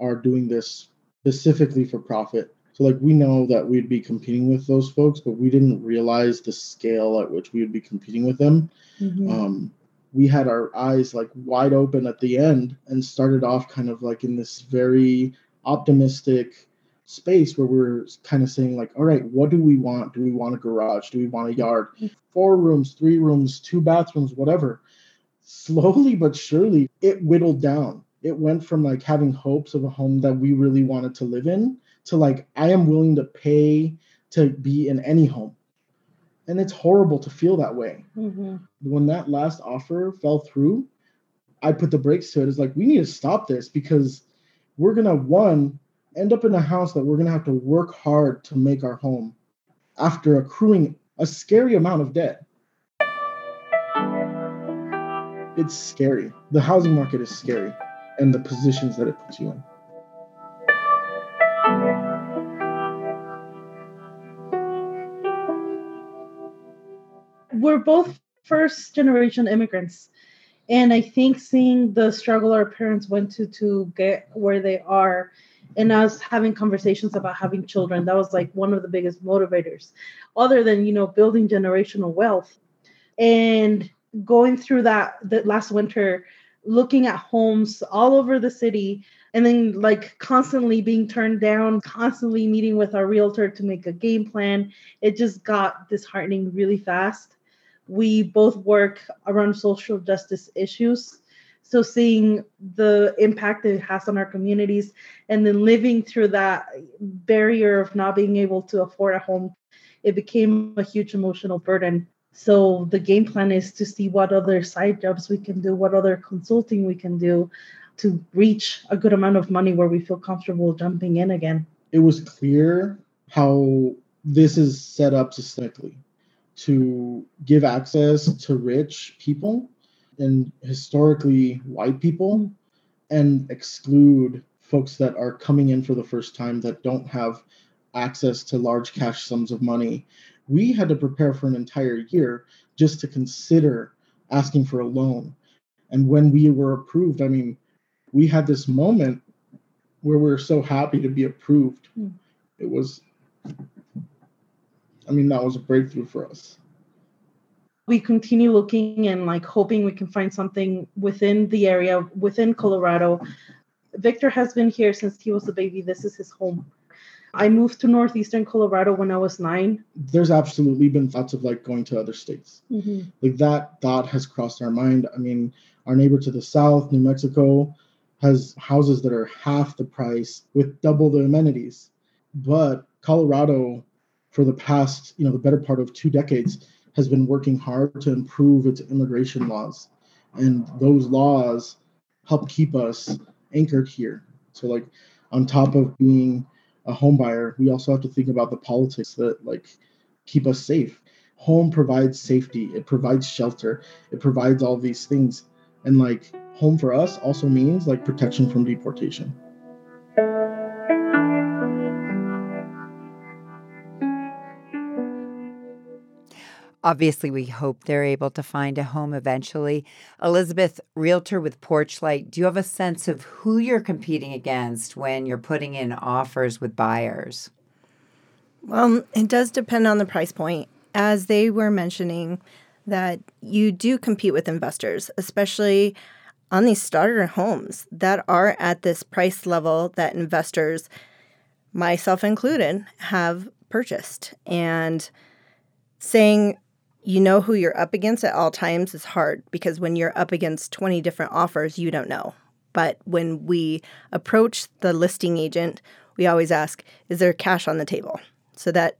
are 0.00 0.16
doing 0.16 0.48
this 0.48 0.88
specifically 1.20 1.84
for 1.84 1.98
profit. 1.98 2.54
So, 2.72 2.84
like, 2.84 2.96
we 3.00 3.12
know 3.12 3.46
that 3.46 3.66
we'd 3.66 3.88
be 3.88 4.00
competing 4.00 4.48
with 4.48 4.66
those 4.66 4.90
folks, 4.90 5.20
but 5.20 5.32
we 5.32 5.50
didn't 5.50 5.82
realize 5.82 6.40
the 6.40 6.52
scale 6.52 7.20
at 7.20 7.30
which 7.30 7.52
we 7.52 7.60
would 7.60 7.72
be 7.72 7.80
competing 7.80 8.24
with 8.24 8.38
them. 8.38 8.70
Mm-hmm. 9.00 9.30
Um, 9.30 9.72
we 10.12 10.26
had 10.26 10.48
our 10.48 10.74
eyes 10.76 11.14
like 11.14 11.30
wide 11.34 11.72
open 11.72 12.06
at 12.06 12.18
the 12.20 12.38
end 12.38 12.76
and 12.88 13.04
started 13.04 13.44
off 13.44 13.68
kind 13.68 13.88
of 13.88 14.02
like 14.02 14.24
in 14.24 14.36
this 14.36 14.60
very 14.62 15.32
optimistic 15.64 16.68
space 17.04 17.56
where 17.56 17.66
we're 17.66 18.06
kind 18.22 18.42
of 18.42 18.50
saying 18.50 18.76
like 18.76 18.90
all 18.96 19.04
right 19.04 19.24
what 19.26 19.50
do 19.50 19.62
we 19.62 19.76
want 19.76 20.12
do 20.14 20.22
we 20.22 20.32
want 20.32 20.54
a 20.54 20.58
garage 20.58 21.10
do 21.10 21.18
we 21.18 21.26
want 21.26 21.50
a 21.50 21.54
yard 21.54 21.88
mm-hmm. 21.96 22.06
four 22.32 22.56
rooms 22.56 22.94
three 22.94 23.18
rooms 23.18 23.60
two 23.60 23.80
bathrooms 23.80 24.32
whatever 24.34 24.80
slowly 25.42 26.14
but 26.14 26.34
surely 26.34 26.90
it 27.00 27.22
whittled 27.22 27.60
down. 27.60 28.04
It 28.22 28.36
went 28.36 28.64
from 28.64 28.84
like 28.84 29.02
having 29.02 29.32
hopes 29.32 29.74
of 29.74 29.84
a 29.84 29.90
home 29.90 30.20
that 30.20 30.34
we 30.34 30.52
really 30.52 30.84
wanted 30.84 31.14
to 31.16 31.24
live 31.24 31.46
in 31.46 31.78
to 32.04 32.16
like 32.16 32.46
I 32.56 32.70
am 32.70 32.86
willing 32.86 33.16
to 33.16 33.24
pay 33.24 33.96
to 34.30 34.50
be 34.50 34.88
in 34.88 35.00
any 35.00 35.26
home. 35.26 35.56
And 36.52 36.60
it's 36.60 36.74
horrible 36.74 37.18
to 37.18 37.30
feel 37.30 37.56
that 37.56 37.74
way. 37.74 38.04
Mm-hmm. 38.14 38.56
When 38.82 39.06
that 39.06 39.30
last 39.30 39.62
offer 39.62 40.12
fell 40.12 40.40
through, 40.40 40.86
I 41.62 41.72
put 41.72 41.90
the 41.90 41.96
brakes 41.96 42.30
to 42.32 42.42
it. 42.42 42.48
It's 42.50 42.58
like 42.58 42.76
we 42.76 42.84
need 42.84 42.98
to 42.98 43.06
stop 43.06 43.46
this 43.46 43.70
because 43.70 44.20
we're 44.76 44.92
gonna 44.92 45.14
one 45.14 45.78
end 46.14 46.30
up 46.34 46.44
in 46.44 46.54
a 46.54 46.60
house 46.60 46.92
that 46.92 47.06
we're 47.06 47.16
gonna 47.16 47.30
have 47.30 47.46
to 47.46 47.54
work 47.54 47.94
hard 47.94 48.44
to 48.44 48.58
make 48.58 48.84
our 48.84 48.96
home 48.96 49.34
after 49.96 50.36
accruing 50.36 50.94
a 51.16 51.24
scary 51.24 51.74
amount 51.74 52.02
of 52.02 52.12
debt. 52.12 52.44
it's 55.56 55.74
scary. 55.74 56.30
The 56.50 56.60
housing 56.60 56.94
market 56.94 57.22
is 57.22 57.30
scary, 57.30 57.72
and 58.18 58.34
the 58.34 58.40
positions 58.40 58.98
that 58.98 59.08
it 59.08 59.18
puts 59.24 59.40
you 59.40 59.52
in. 59.52 59.64
We're 67.62 67.78
both 67.78 68.18
first 68.42 68.92
generation 68.92 69.46
immigrants. 69.46 70.08
And 70.68 70.92
I 70.92 71.00
think 71.00 71.38
seeing 71.38 71.92
the 71.92 72.10
struggle 72.10 72.52
our 72.52 72.66
parents 72.66 73.08
went 73.08 73.30
to 73.32 73.46
to 73.46 73.92
get 73.96 74.28
where 74.34 74.60
they 74.60 74.80
are 74.80 75.30
and 75.76 75.92
us 75.92 76.20
having 76.20 76.54
conversations 76.54 77.14
about 77.14 77.36
having 77.36 77.64
children, 77.64 78.04
that 78.04 78.16
was 78.16 78.32
like 78.32 78.52
one 78.52 78.74
of 78.74 78.82
the 78.82 78.88
biggest 78.88 79.24
motivators, 79.24 79.92
other 80.36 80.64
than, 80.64 80.84
you 80.84 80.92
know, 80.92 81.06
building 81.06 81.48
generational 81.48 82.12
wealth. 82.12 82.58
And 83.16 83.88
going 84.24 84.56
through 84.56 84.82
that, 84.82 85.18
that 85.22 85.46
last 85.46 85.70
winter, 85.70 86.26
looking 86.64 87.06
at 87.06 87.16
homes 87.16 87.82
all 87.82 88.16
over 88.16 88.40
the 88.40 88.50
city 88.50 89.04
and 89.34 89.46
then 89.46 89.80
like 89.80 90.18
constantly 90.18 90.80
being 90.82 91.08
turned 91.08 91.40
down 91.40 91.80
constantly 91.80 92.46
meeting 92.46 92.76
with 92.76 92.94
our 92.94 93.06
realtor 93.06 93.48
to 93.48 93.64
make 93.64 93.86
a 93.86 93.92
game 93.92 94.30
plan 94.30 94.72
it 95.00 95.16
just 95.16 95.42
got 95.42 95.88
disheartening 95.88 96.54
really 96.54 96.76
fast 96.76 97.34
we 97.88 98.22
both 98.22 98.56
work 98.56 99.00
around 99.26 99.54
social 99.54 99.98
justice 99.98 100.50
issues. 100.54 101.18
So 101.62 101.82
seeing 101.82 102.44
the 102.74 103.14
impact 103.18 103.64
it 103.64 103.80
has 103.80 104.08
on 104.08 104.18
our 104.18 104.26
communities 104.26 104.92
and 105.28 105.46
then 105.46 105.64
living 105.64 106.02
through 106.02 106.28
that 106.28 106.66
barrier 107.00 107.80
of 107.80 107.94
not 107.94 108.14
being 108.14 108.36
able 108.36 108.62
to 108.62 108.82
afford 108.82 109.14
a 109.14 109.18
home 109.18 109.54
it 110.02 110.14
became 110.14 110.74
a 110.76 110.82
huge 110.82 111.14
emotional 111.14 111.58
burden. 111.58 112.06
So 112.32 112.86
the 112.90 112.98
game 112.98 113.24
plan 113.24 113.52
is 113.52 113.72
to 113.74 113.86
see 113.86 114.08
what 114.08 114.32
other 114.32 114.62
side 114.62 115.00
jobs 115.00 115.28
we 115.28 115.38
can 115.38 115.60
do, 115.60 115.74
what 115.74 115.94
other 115.94 116.16
consulting 116.16 116.86
we 116.86 116.94
can 116.94 117.18
do 117.18 117.50
to 117.98 118.24
reach 118.32 118.80
a 118.90 118.96
good 118.96 119.12
amount 119.12 119.36
of 119.36 119.50
money 119.50 119.74
where 119.74 119.88
we 119.88 120.00
feel 120.00 120.16
comfortable 120.16 120.72
jumping 120.72 121.18
in 121.18 121.30
again. 121.30 121.66
It 121.92 121.98
was 121.98 122.20
clear 122.20 122.98
how 123.28 123.92
this 124.24 124.56
is 124.56 124.82
set 124.82 125.14
up 125.14 125.32
systemically 125.32 125.94
to 126.64 127.24
give 127.44 127.64
access 127.64 128.32
to 128.34 128.56
rich 128.56 129.16
people 129.18 129.68
and 130.18 130.52
historically 130.62 131.54
white 131.64 132.00
people 132.00 132.50
and 133.10 133.50
exclude 133.50 134.42
folks 134.60 134.96
that 134.96 135.16
are 135.16 135.32
coming 135.32 135.70
in 135.70 135.82
for 135.82 135.94
the 135.94 136.04
first 136.04 136.34
time 136.36 136.60
that 136.60 136.82
don't 136.82 137.06
have 137.06 137.42
access 137.94 138.42
to 138.42 138.56
large 138.58 138.92
cash 138.94 139.24
sums 139.24 139.50
of 139.50 139.60
money 139.60 140.06
we 140.48 140.72
had 140.72 140.88
to 140.88 140.96
prepare 140.96 141.34
for 141.34 141.46
an 141.46 141.56
entire 141.56 141.98
year 142.10 142.44
just 142.76 143.00
to 143.00 143.08
consider 143.08 143.92
asking 144.30 144.64
for 144.64 144.80
a 144.80 144.86
loan. 144.86 145.34
And 145.90 146.08
when 146.08 146.30
we 146.30 146.50
were 146.50 146.74
approved, 146.74 147.22
I 147.22 147.28
mean, 147.28 147.56
we 148.12 148.26
had 148.26 148.46
this 148.46 148.68
moment 148.68 149.22
where 150.00 150.18
we 150.18 150.30
were 150.30 150.38
so 150.38 150.62
happy 150.62 151.00
to 151.00 151.08
be 151.08 151.24
approved. 151.24 151.88
Mm. 151.98 152.12
It 152.58 152.68
was, 152.68 153.00
I 155.08 155.12
mean, 155.12 155.28
that 155.28 155.42
was 155.42 155.56
a 155.56 155.60
breakthrough 155.60 156.06
for 156.06 156.28
us. 156.28 156.58
We 157.86 157.98
continue 157.98 158.52
looking 158.52 159.08
and 159.08 159.26
like 159.26 159.44
hoping 159.44 159.84
we 159.84 159.92
can 159.92 160.06
find 160.06 160.32
something 160.32 160.86
within 160.96 161.48
the 161.48 161.66
area, 161.66 162.00
within 162.18 162.54
Colorado. 162.54 163.20
Victor 163.94 164.30
has 164.30 164.54
been 164.54 164.70
here 164.70 164.92
since 164.92 165.20
he 165.20 165.32
was 165.32 165.48
a 165.48 165.52
baby. 165.52 165.82
This 165.82 166.04
is 166.04 166.14
his 166.14 166.30
home. 166.30 166.64
I 167.34 167.48
moved 167.48 167.80
to 167.80 167.88
northeastern 167.88 168.44
Colorado 168.44 168.94
when 168.94 169.10
I 169.10 169.16
was 169.16 169.40
nine. 169.40 169.84
There's 169.96 170.30
absolutely 170.30 170.88
been 170.88 171.10
thoughts 171.10 171.32
of 171.32 171.44
like 171.44 171.64
going 171.64 171.84
to 171.84 171.98
other 171.98 172.12
states. 172.12 172.62
Mm-hmm. 172.70 173.08
Like 173.22 173.36
that 173.38 173.80
thought 173.80 174.06
has 174.08 174.26
crossed 174.26 174.60
our 174.62 174.70
mind. 174.70 175.08
I 175.14 175.18
mean, 175.18 175.52
our 175.86 175.96
neighbor 175.96 176.18
to 176.18 176.30
the 176.30 176.42
south, 176.42 176.92
New 176.92 177.00
Mexico, 177.00 177.74
has 178.20 178.54
houses 178.58 179.02
that 179.02 179.12
are 179.12 179.26
half 179.26 179.76
the 179.76 179.84
price 179.84 180.42
with 180.54 180.80
double 180.82 181.10
the 181.10 181.24
amenities. 181.24 181.90
But 182.34 182.86
Colorado, 183.00 183.82
for 184.32 184.44
the 184.44 184.52
past, 184.52 185.14
you 185.18 185.24
know, 185.24 185.30
the 185.30 185.38
better 185.38 185.60
part 185.60 185.78
of 185.78 185.92
two 185.92 186.10
decades, 186.10 186.66
has 186.96 187.08
been 187.08 187.26
working 187.26 187.58
hard 187.58 188.00
to 188.00 188.12
improve 188.12 188.66
its 188.66 188.80
immigration 188.80 189.48
laws. 189.48 189.88
And 190.34 190.68
those 190.80 191.06
laws 191.06 191.76
help 192.26 192.48
keep 192.48 192.74
us 192.74 193.18
anchored 193.54 193.88
here. 193.88 194.24
So 194.52 194.66
like 194.66 194.86
on 195.30 195.46
top 195.46 195.74
of 195.74 195.96
being 195.98 196.46
a 196.86 196.92
home 196.92 197.16
buyer, 197.16 197.54
we 197.58 197.70
also 197.70 197.92
have 197.92 198.00
to 198.02 198.08
think 198.08 198.28
about 198.28 198.50
the 198.50 198.56
politics 198.56 199.14
that 199.14 199.44
like 199.44 199.66
keep 200.26 200.46
us 200.46 200.60
safe. 200.60 201.00
Home 201.36 201.70
provides 201.70 202.20
safety, 202.20 202.66
it 202.74 202.86
provides 202.86 203.28
shelter, 203.28 203.82
it 204.10 204.20
provides 204.20 204.62
all 204.62 204.76
these 204.76 205.06
things. 205.06 205.44
And 205.84 205.98
like 205.98 206.32
home 206.54 206.78
for 206.78 206.94
us 206.94 207.18
also 207.18 207.48
means 207.48 207.86
like 207.86 208.04
protection 208.04 208.48
from 208.50 208.64
deportation. 208.64 209.34
Obviously, 216.84 217.30
we 217.30 217.46
hope 217.46 217.84
they're 217.84 218.02
able 218.02 218.30
to 218.30 218.42
find 218.42 218.76
a 218.76 218.82
home 218.82 219.14
eventually. 219.14 219.84
Elizabeth, 220.22 220.80
realtor 220.96 221.40
with 221.40 221.60
Porchlight, 221.60 222.30
do 222.30 222.40
you 222.40 222.44
have 222.44 222.56
a 222.56 222.62
sense 222.62 223.06
of 223.06 223.22
who 223.22 223.58
you're 223.58 223.80
competing 223.80 224.32
against 224.32 224.96
when 224.96 225.24
you're 225.24 225.38
putting 225.38 225.74
in 225.74 225.92
offers 225.92 226.60
with 226.60 226.74
buyers? 226.74 227.50
Well, 228.62 229.04
it 229.14 229.28
does 229.28 229.50
depend 229.50 229.86
on 229.86 229.98
the 229.98 230.06
price 230.06 230.32
point. 230.32 230.68
As 230.94 231.26
they 231.26 231.50
were 231.50 231.70
mentioning, 231.70 232.40
that 232.86 233.20
you 233.40 233.70
do 233.70 233.96
compete 233.96 234.32
with 234.32 234.48
investors, 234.48 235.10
especially 235.16 235.94
on 236.50 236.64
these 236.64 236.82
starter 236.82 237.26
homes 237.26 237.86
that 237.92 238.24
are 238.28 238.56
at 238.58 238.82
this 238.82 239.02
price 239.02 239.46
level 239.46 239.90
that 239.96 240.14
investors, 240.14 240.88
myself 241.72 242.24
included, 242.24 242.84
have 242.98 243.48
purchased. 243.70 244.34
And 244.46 245.08
saying 245.98 246.58
you 247.02 247.20
know 247.20 247.40
who 247.40 247.54
you're 247.54 247.78
up 247.78 247.94
against 247.94 248.24
at 248.24 248.34
all 248.34 248.50
times 248.50 248.94
is 248.94 249.04
hard 249.04 249.42
because 249.50 249.80
when 249.80 249.96
you're 249.96 250.16
up 250.16 250.32
against 250.32 250.72
20 250.72 251.00
different 251.00 251.32
offers, 251.32 251.78
you 251.78 251.90
don't 251.90 252.08
know. 252.08 252.34
But 252.72 252.98
when 253.04 253.44
we 253.44 253.82
approach 254.12 254.68
the 254.80 254.92
listing 254.92 255.36
agent, 255.36 255.82
we 256.16 256.26
always 256.26 256.52
ask, 256.52 256.82
is 257.08 257.18
there 257.18 257.32
cash 257.32 257.68
on 257.68 257.78
the 257.78 257.84
table? 257.84 258.20
So 258.56 258.70
that 258.72 258.98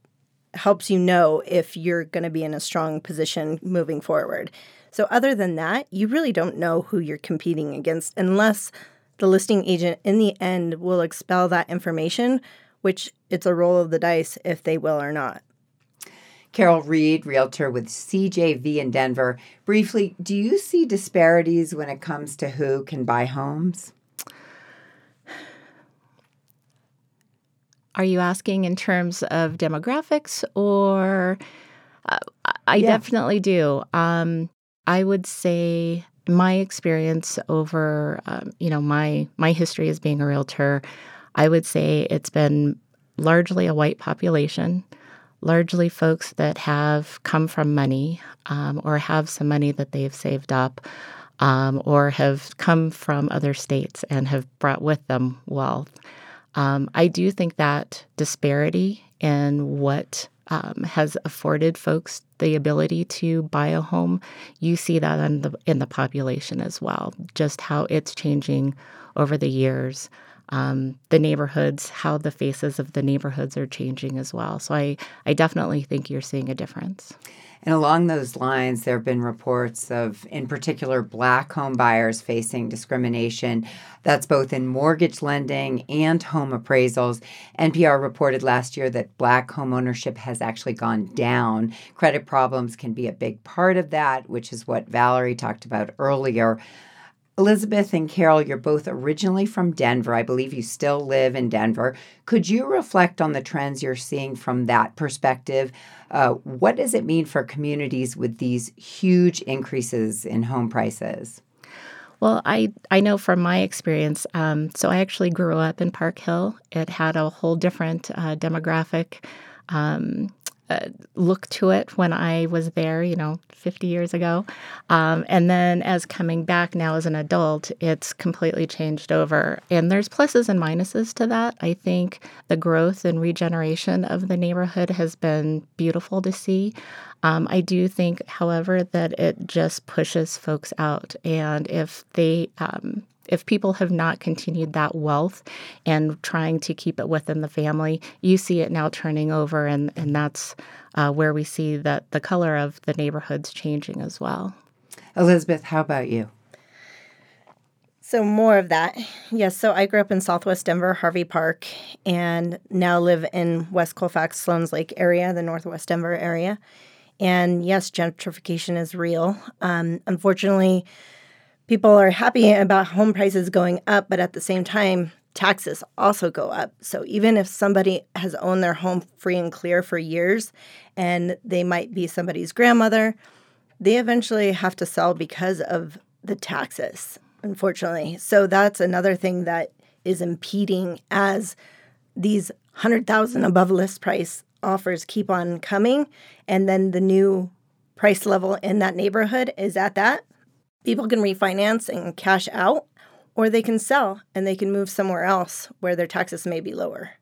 helps 0.54 0.90
you 0.90 0.98
know 0.98 1.42
if 1.46 1.76
you're 1.76 2.04
going 2.04 2.24
to 2.24 2.30
be 2.30 2.44
in 2.44 2.54
a 2.54 2.60
strong 2.60 3.00
position 3.00 3.58
moving 3.62 4.00
forward. 4.00 4.50
So, 4.90 5.06
other 5.10 5.34
than 5.34 5.54
that, 5.56 5.86
you 5.90 6.06
really 6.06 6.32
don't 6.32 6.58
know 6.58 6.82
who 6.82 6.98
you're 6.98 7.16
competing 7.16 7.74
against 7.74 8.12
unless 8.18 8.70
the 9.18 9.26
listing 9.26 9.64
agent 9.64 10.00
in 10.04 10.18
the 10.18 10.38
end 10.40 10.74
will 10.74 11.00
expel 11.00 11.48
that 11.48 11.70
information, 11.70 12.42
which 12.82 13.10
it's 13.30 13.46
a 13.46 13.54
roll 13.54 13.78
of 13.78 13.90
the 13.90 13.98
dice 13.98 14.36
if 14.44 14.62
they 14.62 14.76
will 14.76 15.00
or 15.00 15.12
not. 15.12 15.42
Carol 16.52 16.82
Reed, 16.82 17.24
realtor 17.24 17.70
with 17.70 17.88
CJV 17.88 18.76
in 18.76 18.90
Denver. 18.90 19.38
Briefly, 19.64 20.14
do 20.22 20.36
you 20.36 20.58
see 20.58 20.84
disparities 20.84 21.74
when 21.74 21.88
it 21.88 22.00
comes 22.00 22.36
to 22.36 22.50
who 22.50 22.84
can 22.84 23.04
buy 23.04 23.24
homes? 23.24 23.92
Are 27.94 28.04
you 28.04 28.20
asking 28.20 28.64
in 28.64 28.76
terms 28.76 29.22
of 29.24 29.52
demographics 29.52 30.44
or? 30.54 31.38
Uh, 32.06 32.18
I 32.66 32.76
yeah. 32.76 32.86
definitely 32.88 33.40
do. 33.40 33.82
Um, 33.92 34.48
I 34.86 35.04
would 35.04 35.26
say 35.26 36.04
my 36.28 36.54
experience 36.54 37.38
over, 37.48 38.20
um, 38.26 38.52
you 38.58 38.70
know, 38.70 38.80
my 38.80 39.28
my 39.36 39.52
history 39.52 39.88
as 39.88 40.00
being 40.00 40.20
a 40.20 40.26
realtor, 40.26 40.82
I 41.34 41.48
would 41.48 41.66
say 41.66 42.06
it's 42.10 42.30
been 42.30 42.78
largely 43.18 43.66
a 43.66 43.74
white 43.74 43.98
population 43.98 44.84
largely 45.42 45.88
folks 45.88 46.32
that 46.34 46.56
have 46.58 47.22
come 47.24 47.46
from 47.48 47.74
money 47.74 48.20
um, 48.46 48.80
or 48.84 48.98
have 48.98 49.28
some 49.28 49.48
money 49.48 49.72
that 49.72 49.92
they've 49.92 50.14
saved 50.14 50.52
up 50.52 50.80
um, 51.40 51.82
or 51.84 52.10
have 52.10 52.56
come 52.56 52.90
from 52.90 53.28
other 53.30 53.52
states 53.52 54.04
and 54.04 54.28
have 54.28 54.46
brought 54.58 54.80
with 54.80 55.06
them 55.08 55.40
wealth. 55.46 55.92
Um, 56.54 56.88
I 56.94 57.08
do 57.08 57.30
think 57.30 57.56
that 57.56 58.04
disparity 58.16 59.04
in 59.20 59.78
what 59.78 60.28
um, 60.48 60.84
has 60.84 61.16
afforded 61.24 61.78
folks 61.78 62.22
the 62.38 62.54
ability 62.56 63.04
to 63.04 63.44
buy 63.44 63.68
a 63.68 63.80
home, 63.80 64.20
you 64.60 64.76
see 64.76 64.98
that 64.98 65.18
in 65.20 65.42
the 65.42 65.54
in 65.66 65.78
the 65.78 65.86
population 65.86 66.60
as 66.60 66.82
well. 66.82 67.14
Just 67.34 67.60
how 67.60 67.86
it's 67.88 68.14
changing 68.14 68.74
over 69.16 69.38
the 69.38 69.48
years 69.48 70.10
um, 70.50 70.98
the 71.08 71.18
neighborhoods, 71.18 71.88
how 71.88 72.18
the 72.18 72.30
faces 72.30 72.78
of 72.78 72.92
the 72.92 73.02
neighborhoods 73.02 73.56
are 73.56 73.66
changing 73.66 74.18
as 74.18 74.34
well. 74.34 74.58
So 74.58 74.74
I, 74.74 74.96
I 75.26 75.32
definitely 75.32 75.82
think 75.82 76.10
you're 76.10 76.20
seeing 76.20 76.48
a 76.48 76.54
difference. 76.54 77.14
And 77.64 77.74
along 77.74 78.08
those 78.08 78.34
lines, 78.34 78.82
there 78.82 78.96
have 78.96 79.04
been 79.04 79.22
reports 79.22 79.90
of, 79.90 80.26
in 80.30 80.48
particular, 80.48 81.00
black 81.00 81.52
home 81.52 81.74
buyers 81.74 82.20
facing 82.20 82.68
discrimination. 82.68 83.68
That's 84.02 84.26
both 84.26 84.52
in 84.52 84.66
mortgage 84.66 85.22
lending 85.22 85.82
and 85.88 86.20
home 86.20 86.50
appraisals. 86.50 87.22
NPR 87.60 88.02
reported 88.02 88.42
last 88.42 88.76
year 88.76 88.90
that 88.90 89.16
black 89.16 89.48
home 89.52 89.72
ownership 89.72 90.18
has 90.18 90.40
actually 90.40 90.72
gone 90.72 91.14
down. 91.14 91.72
Credit 91.94 92.26
problems 92.26 92.74
can 92.74 92.94
be 92.94 93.06
a 93.06 93.12
big 93.12 93.42
part 93.44 93.76
of 93.76 93.90
that, 93.90 94.28
which 94.28 94.52
is 94.52 94.66
what 94.66 94.88
Valerie 94.88 95.36
talked 95.36 95.64
about 95.64 95.90
earlier. 96.00 96.58
Elizabeth 97.38 97.94
and 97.94 98.10
Carol, 98.10 98.42
you're 98.42 98.58
both 98.58 98.86
originally 98.86 99.46
from 99.46 99.72
Denver. 99.72 100.14
I 100.14 100.22
believe 100.22 100.52
you 100.52 100.62
still 100.62 101.00
live 101.00 101.34
in 101.34 101.48
Denver. 101.48 101.96
Could 102.26 102.48
you 102.48 102.66
reflect 102.66 103.22
on 103.22 103.32
the 103.32 103.42
trends 103.42 103.82
you're 103.82 103.96
seeing 103.96 104.36
from 104.36 104.66
that 104.66 104.96
perspective? 104.96 105.72
Uh, 106.10 106.34
what 106.44 106.76
does 106.76 106.92
it 106.92 107.04
mean 107.04 107.24
for 107.24 107.42
communities 107.42 108.16
with 108.16 108.36
these 108.36 108.70
huge 108.76 109.40
increases 109.42 110.26
in 110.26 110.42
home 110.42 110.68
prices? 110.68 111.40
Well, 112.20 112.42
I, 112.44 112.72
I 112.90 113.00
know 113.00 113.18
from 113.18 113.40
my 113.40 113.60
experience, 113.60 114.26
um, 114.34 114.70
so 114.76 114.90
I 114.90 114.98
actually 114.98 115.30
grew 115.30 115.56
up 115.56 115.80
in 115.80 115.90
Park 115.90 116.18
Hill. 116.18 116.56
It 116.70 116.88
had 116.88 117.16
a 117.16 117.30
whole 117.30 117.56
different 117.56 118.10
uh, 118.10 118.36
demographic 118.36 119.24
um, 119.70 120.28
uh, 120.72 120.88
look 121.14 121.48
to 121.48 121.70
it 121.70 121.96
when 121.96 122.12
I 122.12 122.46
was 122.46 122.70
there, 122.70 123.02
you 123.02 123.16
know, 123.16 123.38
50 123.50 123.86
years 123.86 124.14
ago. 124.14 124.44
Um, 124.90 125.24
and 125.28 125.50
then 125.50 125.82
as 125.82 126.06
coming 126.06 126.44
back 126.44 126.74
now 126.74 126.94
as 126.96 127.06
an 127.06 127.14
adult, 127.14 127.70
it's 127.80 128.12
completely 128.12 128.66
changed 128.66 129.12
over. 129.12 129.60
And 129.70 129.90
there's 129.90 130.08
pluses 130.08 130.48
and 130.48 130.60
minuses 130.60 131.12
to 131.14 131.26
that. 131.28 131.56
I 131.60 131.74
think 131.74 132.20
the 132.48 132.56
growth 132.56 133.04
and 133.04 133.20
regeneration 133.20 134.04
of 134.04 134.28
the 134.28 134.36
neighborhood 134.36 134.90
has 134.90 135.14
been 135.14 135.66
beautiful 135.76 136.22
to 136.22 136.32
see. 136.32 136.74
Um, 137.22 137.46
I 137.50 137.60
do 137.60 137.86
think, 137.86 138.26
however, 138.26 138.82
that 138.82 139.12
it 139.18 139.46
just 139.46 139.86
pushes 139.86 140.36
folks 140.36 140.72
out. 140.78 141.14
And 141.24 141.68
if 141.70 142.04
they, 142.14 142.48
um, 142.58 143.04
if 143.28 143.46
people 143.46 143.74
have 143.74 143.90
not 143.90 144.20
continued 144.20 144.72
that 144.72 144.94
wealth 144.94 145.42
and 145.86 146.22
trying 146.22 146.60
to 146.60 146.74
keep 146.74 146.98
it 146.98 147.08
within 147.08 147.40
the 147.40 147.48
family, 147.48 148.00
you 148.20 148.36
see 148.36 148.60
it 148.60 148.72
now 148.72 148.88
turning 148.88 149.32
over, 149.32 149.66
and, 149.66 149.92
and 149.96 150.14
that's 150.14 150.54
uh, 150.94 151.10
where 151.10 151.32
we 151.32 151.44
see 151.44 151.76
that 151.76 152.10
the 152.10 152.20
color 152.20 152.56
of 152.56 152.80
the 152.82 152.94
neighborhoods 152.94 153.52
changing 153.52 154.00
as 154.00 154.20
well. 154.20 154.54
Elizabeth, 155.16 155.64
how 155.64 155.80
about 155.80 156.08
you? 156.08 156.28
So, 158.00 158.22
more 158.22 158.58
of 158.58 158.68
that. 158.68 158.98
Yes, 159.30 159.56
so 159.56 159.72
I 159.72 159.86
grew 159.86 160.00
up 160.00 160.12
in 160.12 160.20
southwest 160.20 160.66
Denver, 160.66 160.92
Harvey 160.92 161.24
Park, 161.24 161.66
and 162.04 162.58
now 162.68 163.00
live 163.00 163.24
in 163.32 163.66
West 163.70 163.94
Colfax, 163.94 164.38
Sloan's 164.38 164.70
Lake 164.70 164.92
area, 164.98 165.32
the 165.32 165.42
northwest 165.42 165.88
Denver 165.88 166.14
area. 166.14 166.58
And 167.20 167.64
yes, 167.64 167.90
gentrification 167.90 168.76
is 168.76 168.94
real. 168.94 169.38
Um, 169.60 170.00
unfortunately, 170.06 170.84
people 171.72 171.92
are 171.92 172.10
happy 172.10 172.52
about 172.52 172.88
home 172.88 173.14
prices 173.14 173.48
going 173.48 173.80
up, 173.86 174.06
but 174.10 174.20
at 174.20 174.34
the 174.34 174.42
same 174.42 174.62
time, 174.62 175.10
taxes 175.32 175.82
also 175.96 176.30
go 176.30 176.50
up. 176.50 176.70
So 176.82 177.02
even 177.06 177.38
if 177.38 177.46
somebody 177.46 178.02
has 178.14 178.34
owned 178.34 178.62
their 178.62 178.74
home 178.74 179.02
free 179.16 179.38
and 179.38 179.50
clear 179.50 179.82
for 179.82 179.96
years 179.96 180.52
and 180.98 181.38
they 181.42 181.64
might 181.64 181.94
be 181.94 182.06
somebody's 182.06 182.52
grandmother, 182.52 183.14
they 183.80 183.96
eventually 183.96 184.52
have 184.52 184.76
to 184.76 184.84
sell 184.84 185.14
because 185.14 185.62
of 185.62 185.96
the 186.22 186.36
taxes, 186.36 187.18
unfortunately. 187.42 188.18
So 188.18 188.46
that's 188.46 188.78
another 188.78 189.16
thing 189.16 189.44
that 189.44 189.72
is 190.04 190.20
impeding 190.20 191.00
as 191.10 191.56
these 192.14 192.50
100,000 192.74 193.46
above 193.46 193.70
list 193.70 194.02
price 194.02 194.44
offers 194.62 195.06
keep 195.06 195.30
on 195.30 195.58
coming 195.58 196.06
and 196.46 196.68
then 196.68 196.90
the 196.90 197.00
new 197.00 197.50
price 197.96 198.26
level 198.26 198.56
in 198.56 198.78
that 198.80 198.94
neighborhood 198.94 199.54
is 199.56 199.74
at 199.74 199.94
that 199.94 200.22
people 200.84 201.08
can 201.08 201.20
refinance 201.20 201.88
and 201.88 202.16
cash 202.16 202.48
out, 202.52 202.86
or 203.34 203.48
they 203.48 203.62
can 203.62 203.78
sell 203.78 204.20
and 204.34 204.46
they 204.46 204.56
can 204.56 204.72
move 204.72 204.90
somewhere 204.90 205.24
else 205.24 205.68
where 205.80 205.96
their 205.96 206.06
taxes 206.06 206.46
may 206.46 206.60
be 206.60 206.74
lower. 206.74 207.12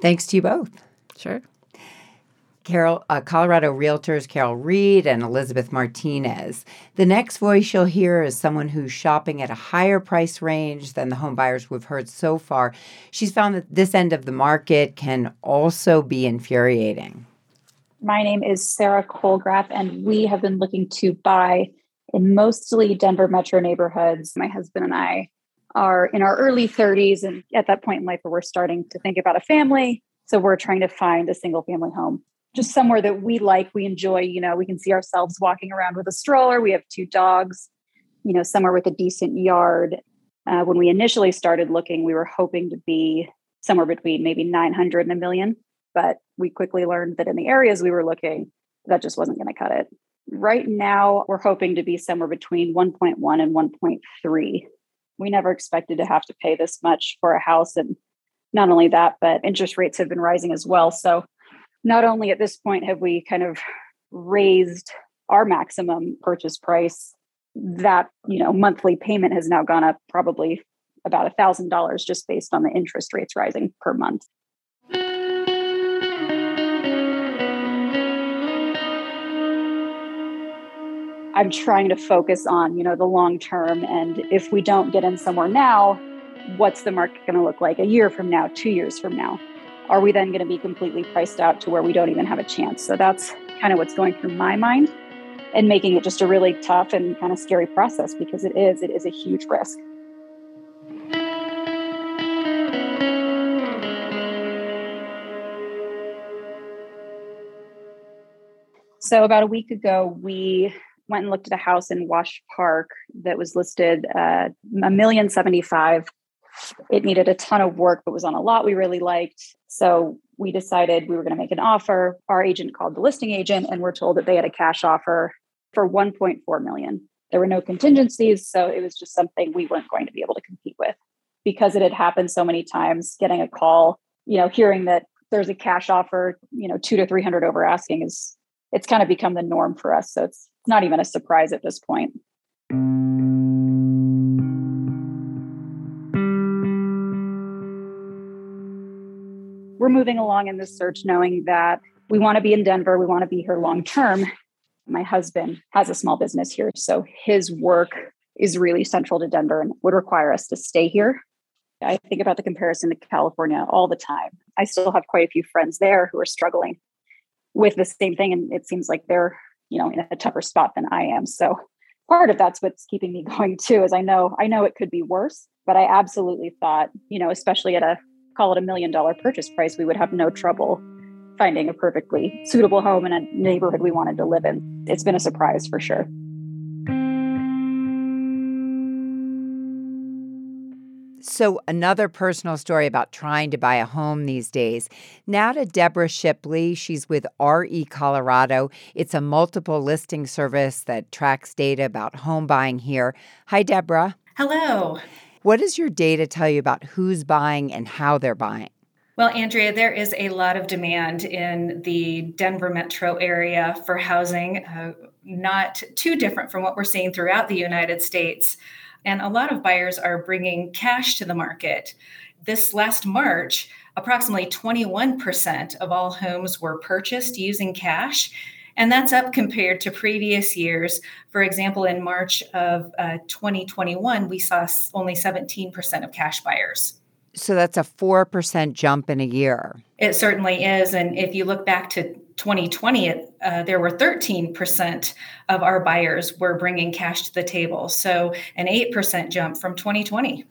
Thanks 0.00 0.26
to 0.28 0.36
you 0.36 0.42
both. 0.42 0.70
Sure. 1.16 1.42
Carol, 2.64 3.04
uh, 3.10 3.20
Colorado 3.20 3.72
Realtors 3.72 4.28
Carol 4.28 4.56
Reed 4.56 5.06
and 5.06 5.22
Elizabeth 5.22 5.72
Martinez. 5.72 6.64
The 6.94 7.06
next 7.06 7.38
voice 7.38 7.72
you'll 7.72 7.86
hear 7.86 8.22
is 8.22 8.36
someone 8.36 8.68
who's 8.68 8.92
shopping 8.92 9.42
at 9.42 9.50
a 9.50 9.54
higher 9.54 9.98
price 9.98 10.40
range 10.40 10.92
than 10.92 11.08
the 11.08 11.16
home 11.16 11.34
buyers 11.34 11.70
we've 11.70 11.84
heard 11.84 12.08
so 12.08 12.38
far. 12.38 12.72
She's 13.10 13.32
found 13.32 13.56
that 13.56 13.74
this 13.74 13.94
end 13.94 14.12
of 14.12 14.26
the 14.26 14.32
market 14.32 14.94
can 14.94 15.34
also 15.42 16.02
be 16.02 16.24
infuriating. 16.24 17.26
My 18.00 18.22
name 18.22 18.42
is 18.42 18.68
Sarah 18.68 19.04
Colgraf, 19.04 19.66
and 19.70 20.04
we 20.04 20.26
have 20.26 20.40
been 20.40 20.58
looking 20.58 20.88
to 20.90 21.14
buy 21.14 21.70
in 22.12 22.34
mostly 22.34 22.94
Denver 22.94 23.28
metro 23.28 23.60
neighborhoods. 23.60 24.32
My 24.36 24.46
husband 24.46 24.84
and 24.84 24.94
I 24.94 25.28
are 25.74 26.06
in 26.06 26.22
our 26.22 26.36
early 26.36 26.68
30s 26.68 27.22
and 27.22 27.42
at 27.54 27.66
that 27.66 27.82
point 27.82 28.00
in 28.00 28.06
life 28.06 28.20
where 28.22 28.32
we're 28.32 28.42
starting 28.42 28.84
to 28.90 28.98
think 28.98 29.16
about 29.18 29.36
a 29.36 29.40
family. 29.40 30.02
So 30.26 30.38
we're 30.38 30.56
trying 30.56 30.80
to 30.80 30.88
find 30.88 31.28
a 31.28 31.34
single 31.34 31.62
family 31.62 31.90
home, 31.94 32.22
just 32.54 32.72
somewhere 32.72 33.02
that 33.02 33.22
we 33.22 33.38
like, 33.38 33.70
we 33.74 33.86
enjoy. 33.86 34.20
You 34.20 34.40
know, 34.40 34.56
we 34.56 34.66
can 34.66 34.78
see 34.78 34.92
ourselves 34.92 35.38
walking 35.40 35.72
around 35.72 35.96
with 35.96 36.06
a 36.06 36.12
stroller. 36.12 36.60
We 36.60 36.72
have 36.72 36.82
two 36.90 37.06
dogs, 37.06 37.68
you 38.24 38.32
know, 38.32 38.42
somewhere 38.42 38.72
with 38.72 38.86
a 38.86 38.90
decent 38.90 39.38
yard. 39.38 39.96
Uh, 40.46 40.62
when 40.62 40.78
we 40.78 40.88
initially 40.88 41.32
started 41.32 41.70
looking, 41.70 42.04
we 42.04 42.14
were 42.14 42.24
hoping 42.24 42.70
to 42.70 42.76
be 42.86 43.28
somewhere 43.60 43.86
between 43.86 44.22
maybe 44.22 44.44
900 44.44 45.00
and 45.00 45.12
a 45.12 45.14
million. 45.14 45.56
But 45.94 46.18
we 46.36 46.50
quickly 46.50 46.84
learned 46.84 47.18
that 47.18 47.28
in 47.28 47.36
the 47.36 47.48
areas 47.48 47.82
we 47.82 47.90
were 47.90 48.04
looking, 48.04 48.50
that 48.86 49.02
just 49.02 49.18
wasn't 49.18 49.38
going 49.38 49.52
to 49.52 49.58
cut 49.58 49.72
it. 49.72 49.88
Right 50.30 50.66
now, 50.66 51.24
we're 51.28 51.38
hoping 51.38 51.74
to 51.74 51.82
be 51.82 51.96
somewhere 51.96 52.28
between 52.28 52.74
1.1 52.74 53.42
and 53.42 53.54
1.3. 53.54 54.66
We 55.18 55.30
never 55.30 55.50
expected 55.50 55.98
to 55.98 56.06
have 56.06 56.22
to 56.22 56.34
pay 56.40 56.56
this 56.56 56.82
much 56.82 57.18
for 57.20 57.34
a 57.34 57.40
house. 57.40 57.76
And 57.76 57.96
not 58.52 58.70
only 58.70 58.88
that, 58.88 59.16
but 59.20 59.44
interest 59.44 59.76
rates 59.76 59.98
have 59.98 60.08
been 60.08 60.20
rising 60.20 60.52
as 60.52 60.66
well. 60.66 60.90
So, 60.90 61.24
not 61.84 62.04
only 62.04 62.30
at 62.30 62.38
this 62.38 62.56
point 62.56 62.84
have 62.84 63.00
we 63.00 63.24
kind 63.28 63.42
of 63.42 63.58
raised 64.12 64.92
our 65.28 65.44
maximum 65.44 66.16
purchase 66.22 66.56
price, 66.56 67.12
that 67.54 68.08
you 68.26 68.38
know 68.38 68.52
monthly 68.52 68.96
payment 68.96 69.34
has 69.34 69.48
now 69.48 69.62
gone 69.62 69.84
up 69.84 69.98
probably 70.08 70.62
about 71.04 71.26
a 71.26 71.30
thousand 71.30 71.68
dollars 71.68 72.04
just 72.04 72.26
based 72.28 72.54
on 72.54 72.62
the 72.62 72.70
interest 72.70 73.12
rates 73.12 73.36
rising 73.36 73.72
per 73.80 73.92
month. 73.92 74.22
I'm 81.34 81.50
trying 81.50 81.88
to 81.88 81.96
focus 81.96 82.46
on, 82.46 82.76
you 82.76 82.84
know, 82.84 82.94
the 82.94 83.06
long 83.06 83.38
term. 83.38 83.84
And 83.84 84.18
if 84.30 84.52
we 84.52 84.60
don't 84.60 84.90
get 84.90 85.02
in 85.02 85.16
somewhere 85.16 85.48
now, 85.48 85.94
what's 86.58 86.82
the 86.82 86.90
market 86.90 87.24
going 87.26 87.36
to 87.36 87.42
look 87.42 87.60
like 87.60 87.78
a 87.78 87.86
year 87.86 88.10
from 88.10 88.28
now, 88.28 88.50
two 88.54 88.68
years 88.68 88.98
from 88.98 89.16
now? 89.16 89.40
Are 89.88 90.00
we 90.00 90.12
then 90.12 90.28
going 90.28 90.40
to 90.40 90.46
be 90.46 90.58
completely 90.58 91.04
priced 91.04 91.40
out 91.40 91.60
to 91.62 91.70
where 91.70 91.82
we 91.82 91.94
don't 91.94 92.10
even 92.10 92.26
have 92.26 92.38
a 92.38 92.44
chance? 92.44 92.84
So 92.84 92.96
that's 92.96 93.32
kind 93.60 93.72
of 93.72 93.78
what's 93.78 93.94
going 93.94 94.14
through 94.14 94.34
my 94.34 94.56
mind 94.56 94.92
and 95.54 95.68
making 95.68 95.96
it 95.96 96.04
just 96.04 96.20
a 96.20 96.26
really 96.26 96.52
tough 96.54 96.92
and 96.92 97.18
kind 97.18 97.32
of 97.32 97.38
scary 97.38 97.66
process 97.66 98.14
because 98.14 98.44
it 98.44 98.54
is, 98.54 98.82
it 98.82 98.90
is 98.90 99.06
a 99.06 99.10
huge 99.10 99.46
risk. 99.46 99.78
So 108.98 109.24
about 109.24 109.42
a 109.42 109.46
week 109.46 109.70
ago, 109.70 110.16
we 110.22 110.74
went 111.08 111.24
and 111.24 111.30
looked 111.30 111.46
at 111.46 111.58
a 111.58 111.62
house 111.62 111.90
in 111.90 112.08
Wash 112.08 112.42
Park 112.56 112.90
that 113.22 113.38
was 113.38 113.56
listed 113.56 114.06
uh, 114.14 114.48
a 114.82 114.90
million 114.90 115.28
seventy 115.28 115.62
five. 115.62 116.06
It 116.90 117.04
needed 117.04 117.28
a 117.28 117.34
ton 117.34 117.60
of 117.60 117.76
work, 117.76 118.02
but 118.04 118.12
was 118.12 118.24
on 118.24 118.34
a 118.34 118.40
lot 118.40 118.64
we 118.64 118.74
really 118.74 119.00
liked. 119.00 119.42
So 119.68 120.18
we 120.36 120.52
decided 120.52 121.08
we 121.08 121.16
were 121.16 121.22
going 121.22 121.34
to 121.34 121.40
make 121.40 121.52
an 121.52 121.58
offer. 121.58 122.18
Our 122.28 122.44
agent 122.44 122.76
called 122.76 122.94
the 122.94 123.00
listing 123.00 123.30
agent, 123.30 123.68
and 123.70 123.80
we're 123.80 123.92
told 123.92 124.16
that 124.16 124.26
they 124.26 124.36
had 124.36 124.44
a 124.44 124.50
cash 124.50 124.84
offer 124.84 125.32
for 125.72 125.88
1.4 125.88 126.62
million. 126.62 127.08
There 127.30 127.40
were 127.40 127.46
no 127.46 127.62
contingencies, 127.62 128.46
so 128.46 128.66
it 128.66 128.82
was 128.82 128.94
just 128.94 129.14
something 129.14 129.52
we 129.54 129.66
weren't 129.66 129.88
going 129.88 130.06
to 130.06 130.12
be 130.12 130.20
able 130.20 130.34
to 130.34 130.42
compete 130.42 130.76
with 130.78 130.94
because 131.44 131.74
it 131.74 131.82
had 131.82 131.92
happened 131.92 132.30
so 132.30 132.44
many 132.44 132.62
times. 132.62 133.16
Getting 133.18 133.40
a 133.40 133.48
call, 133.48 133.98
you 134.26 134.36
know, 134.36 134.48
hearing 134.48 134.84
that 134.84 135.04
there's 135.30 135.48
a 135.48 135.54
cash 135.54 135.88
offer, 135.88 136.38
you 136.50 136.68
know, 136.68 136.76
two 136.76 136.96
to 136.98 137.06
three 137.06 137.22
hundred 137.22 137.44
over 137.44 137.64
asking 137.64 138.02
is 138.02 138.36
it's 138.70 138.86
kind 138.86 139.02
of 139.02 139.08
become 139.08 139.34
the 139.34 139.42
norm 139.42 139.74
for 139.74 139.94
us. 139.94 140.12
So 140.12 140.24
it's 140.24 140.48
not 140.66 140.84
even 140.84 141.00
a 141.00 141.04
surprise 141.04 141.52
at 141.52 141.62
this 141.62 141.78
point. 141.78 142.12
We're 149.78 149.88
moving 149.88 150.18
along 150.18 150.48
in 150.48 150.58
this 150.58 150.76
search 150.76 151.00
knowing 151.04 151.44
that 151.46 151.80
we 152.08 152.18
want 152.18 152.36
to 152.36 152.42
be 152.42 152.52
in 152.52 152.62
Denver, 152.62 152.98
we 152.98 153.06
want 153.06 153.22
to 153.22 153.26
be 153.26 153.42
here 153.42 153.58
long 153.58 153.82
term. 153.82 154.24
My 154.86 155.02
husband 155.02 155.62
has 155.70 155.88
a 155.88 155.94
small 155.94 156.16
business 156.16 156.52
here, 156.52 156.70
so 156.74 157.04
his 157.24 157.50
work 157.50 157.90
is 158.38 158.58
really 158.58 158.84
central 158.84 159.20
to 159.20 159.28
Denver 159.28 159.60
and 159.60 159.72
would 159.82 159.94
require 159.94 160.32
us 160.32 160.46
to 160.48 160.56
stay 160.56 160.88
here. 160.88 161.20
I 161.82 161.96
think 162.08 162.20
about 162.20 162.36
the 162.36 162.42
comparison 162.42 162.90
to 162.90 162.96
California 162.96 163.64
all 163.68 163.88
the 163.88 163.96
time. 163.96 164.30
I 164.56 164.64
still 164.64 164.92
have 164.92 165.06
quite 165.06 165.28
a 165.28 165.30
few 165.30 165.42
friends 165.42 165.78
there 165.78 166.08
who 166.12 166.20
are 166.20 166.26
struggling 166.26 166.78
with 167.54 167.76
the 167.76 167.84
same 167.84 168.16
thing. 168.16 168.32
And 168.32 168.52
it 168.52 168.66
seems 168.66 168.88
like 168.88 169.06
they're, 169.08 169.38
you 169.72 169.78
know, 169.78 169.90
in 169.90 170.04
a 170.10 170.16
tougher 170.16 170.42
spot 170.42 170.72
than 170.74 170.86
I 170.92 171.04
am. 171.04 171.24
So 171.24 171.58
part 172.08 172.28
of 172.28 172.36
that's 172.36 172.60
what's 172.60 172.84
keeping 172.84 173.12
me 173.12 173.24
going 173.36 173.56
too, 173.56 173.82
is 173.82 173.92
I 173.92 174.02
know, 174.02 174.36
I 174.38 174.46
know 174.46 174.64
it 174.64 174.74
could 174.76 174.90
be 174.90 175.02
worse, 175.02 175.48
but 175.66 175.76
I 175.76 175.86
absolutely 175.86 176.54
thought, 176.60 176.90
you 177.08 177.18
know, 177.18 177.30
especially 177.30 177.74
at 177.76 177.82
a 177.82 177.98
call 178.36 178.52
it 178.52 178.58
a 178.58 178.62
million 178.62 178.90
dollar 178.90 179.14
purchase 179.14 179.50
price, 179.50 179.76
we 179.78 179.84
would 179.84 179.96
have 179.96 180.12
no 180.12 180.30
trouble 180.30 180.80
finding 181.38 181.68
a 181.68 181.74
perfectly 181.74 182.40
suitable 182.44 182.80
home 182.82 183.06
in 183.06 183.12
a 183.12 183.20
neighborhood 183.32 183.80
we 183.80 183.90
wanted 183.90 184.16
to 184.18 184.24
live 184.24 184.44
in. 184.44 184.84
It's 184.86 185.02
been 185.02 185.14
a 185.14 185.20
surprise 185.20 185.66
for 185.66 185.80
sure. 185.80 186.06
So, 191.24 191.60
another 191.68 192.08
personal 192.08 192.56
story 192.56 192.84
about 192.84 193.12
trying 193.12 193.52
to 193.52 193.56
buy 193.56 193.76
a 193.76 193.86
home 193.86 194.26
these 194.26 194.50
days. 194.50 194.88
Now 195.24 195.52
to 195.52 195.64
Deborah 195.64 196.08
Shipley. 196.08 196.74
She's 196.74 197.08
with 197.08 197.26
RE 197.40 197.84
Colorado. 197.84 198.70
It's 198.96 199.14
a 199.14 199.20
multiple 199.20 199.80
listing 199.80 200.26
service 200.26 200.82
that 200.84 201.12
tracks 201.12 201.54
data 201.54 201.84
about 201.84 202.16
home 202.16 202.48
buying 202.48 202.80
here. 202.80 203.14
Hi, 203.46 203.62
Deborah. 203.62 204.16
Hello. 204.36 204.98
What 205.42 205.60
does 205.60 205.78
your 205.78 205.90
data 205.90 206.26
tell 206.26 206.48
you 206.48 206.58
about 206.58 206.82
who's 206.82 207.22
buying 207.22 207.72
and 207.72 207.86
how 207.86 208.18
they're 208.18 208.34
buying? 208.34 208.70
Well, 209.16 209.28
Andrea, 209.28 209.72
there 209.72 209.92
is 209.92 210.12
a 210.18 210.30
lot 210.30 210.56
of 210.56 210.66
demand 210.66 211.24
in 211.24 211.82
the 211.82 212.22
Denver 212.22 212.70
metro 212.70 213.14
area 213.16 213.80
for 213.86 213.96
housing, 213.96 214.64
uh, 214.64 214.94
not 215.22 215.84
too 215.94 216.16
different 216.16 216.50
from 216.50 216.64
what 216.64 216.76
we're 216.76 216.82
seeing 216.82 217.12
throughout 217.12 217.46
the 217.46 217.54
United 217.56 218.02
States. 218.02 218.56
And 219.04 219.20
a 219.20 219.28
lot 219.28 219.52
of 219.52 219.62
buyers 219.62 219.98
are 219.98 220.22
bringing 220.22 220.72
cash 220.72 221.16
to 221.18 221.24
the 221.24 221.34
market. 221.34 221.94
This 222.44 222.74
last 222.74 223.06
March, 223.06 223.68
approximately 223.96 224.46
21% 224.46 225.76
of 225.76 225.92
all 225.92 226.12
homes 226.12 226.60
were 226.60 226.78
purchased 226.78 227.38
using 227.38 227.74
cash. 227.74 228.32
And 228.76 228.90
that's 228.90 229.12
up 229.12 229.32
compared 229.32 229.80
to 229.82 229.90
previous 229.90 230.56
years. 230.56 231.00
For 231.30 231.42
example, 231.42 231.84
in 231.84 232.02
March 232.02 232.42
of 232.54 232.92
uh, 232.98 233.18
2021, 233.28 234.28
we 234.28 234.38
saw 234.38 234.66
only 234.94 235.14
17% 235.14 236.04
of 236.04 236.12
cash 236.12 236.40
buyers. 236.40 236.94
So 237.34 237.54
that's 237.54 237.76
a 237.76 237.82
4% 237.82 238.72
jump 238.72 239.08
in 239.08 239.20
a 239.20 239.26
year. 239.26 239.80
It 239.98 240.14
certainly 240.14 240.64
is. 240.64 240.94
And 240.94 241.18
if 241.18 241.34
you 241.34 241.44
look 241.44 241.64
back 241.64 241.90
to 241.90 242.14
2020, 242.36 243.10
uh, 243.44 243.62
there 243.64 243.80
were 243.80 243.90
13% 243.90 245.14
of 245.48 245.62
our 245.62 245.80
buyers 245.80 246.38
were 246.38 246.56
bringing 246.58 246.92
cash 246.92 247.22
to 247.22 247.34
the 247.34 247.42
table. 247.42 247.88
So 247.88 248.34
an 248.56 248.66
8% 248.66 249.30
jump 249.30 249.56
from 249.56 249.74
2020. 249.74 250.44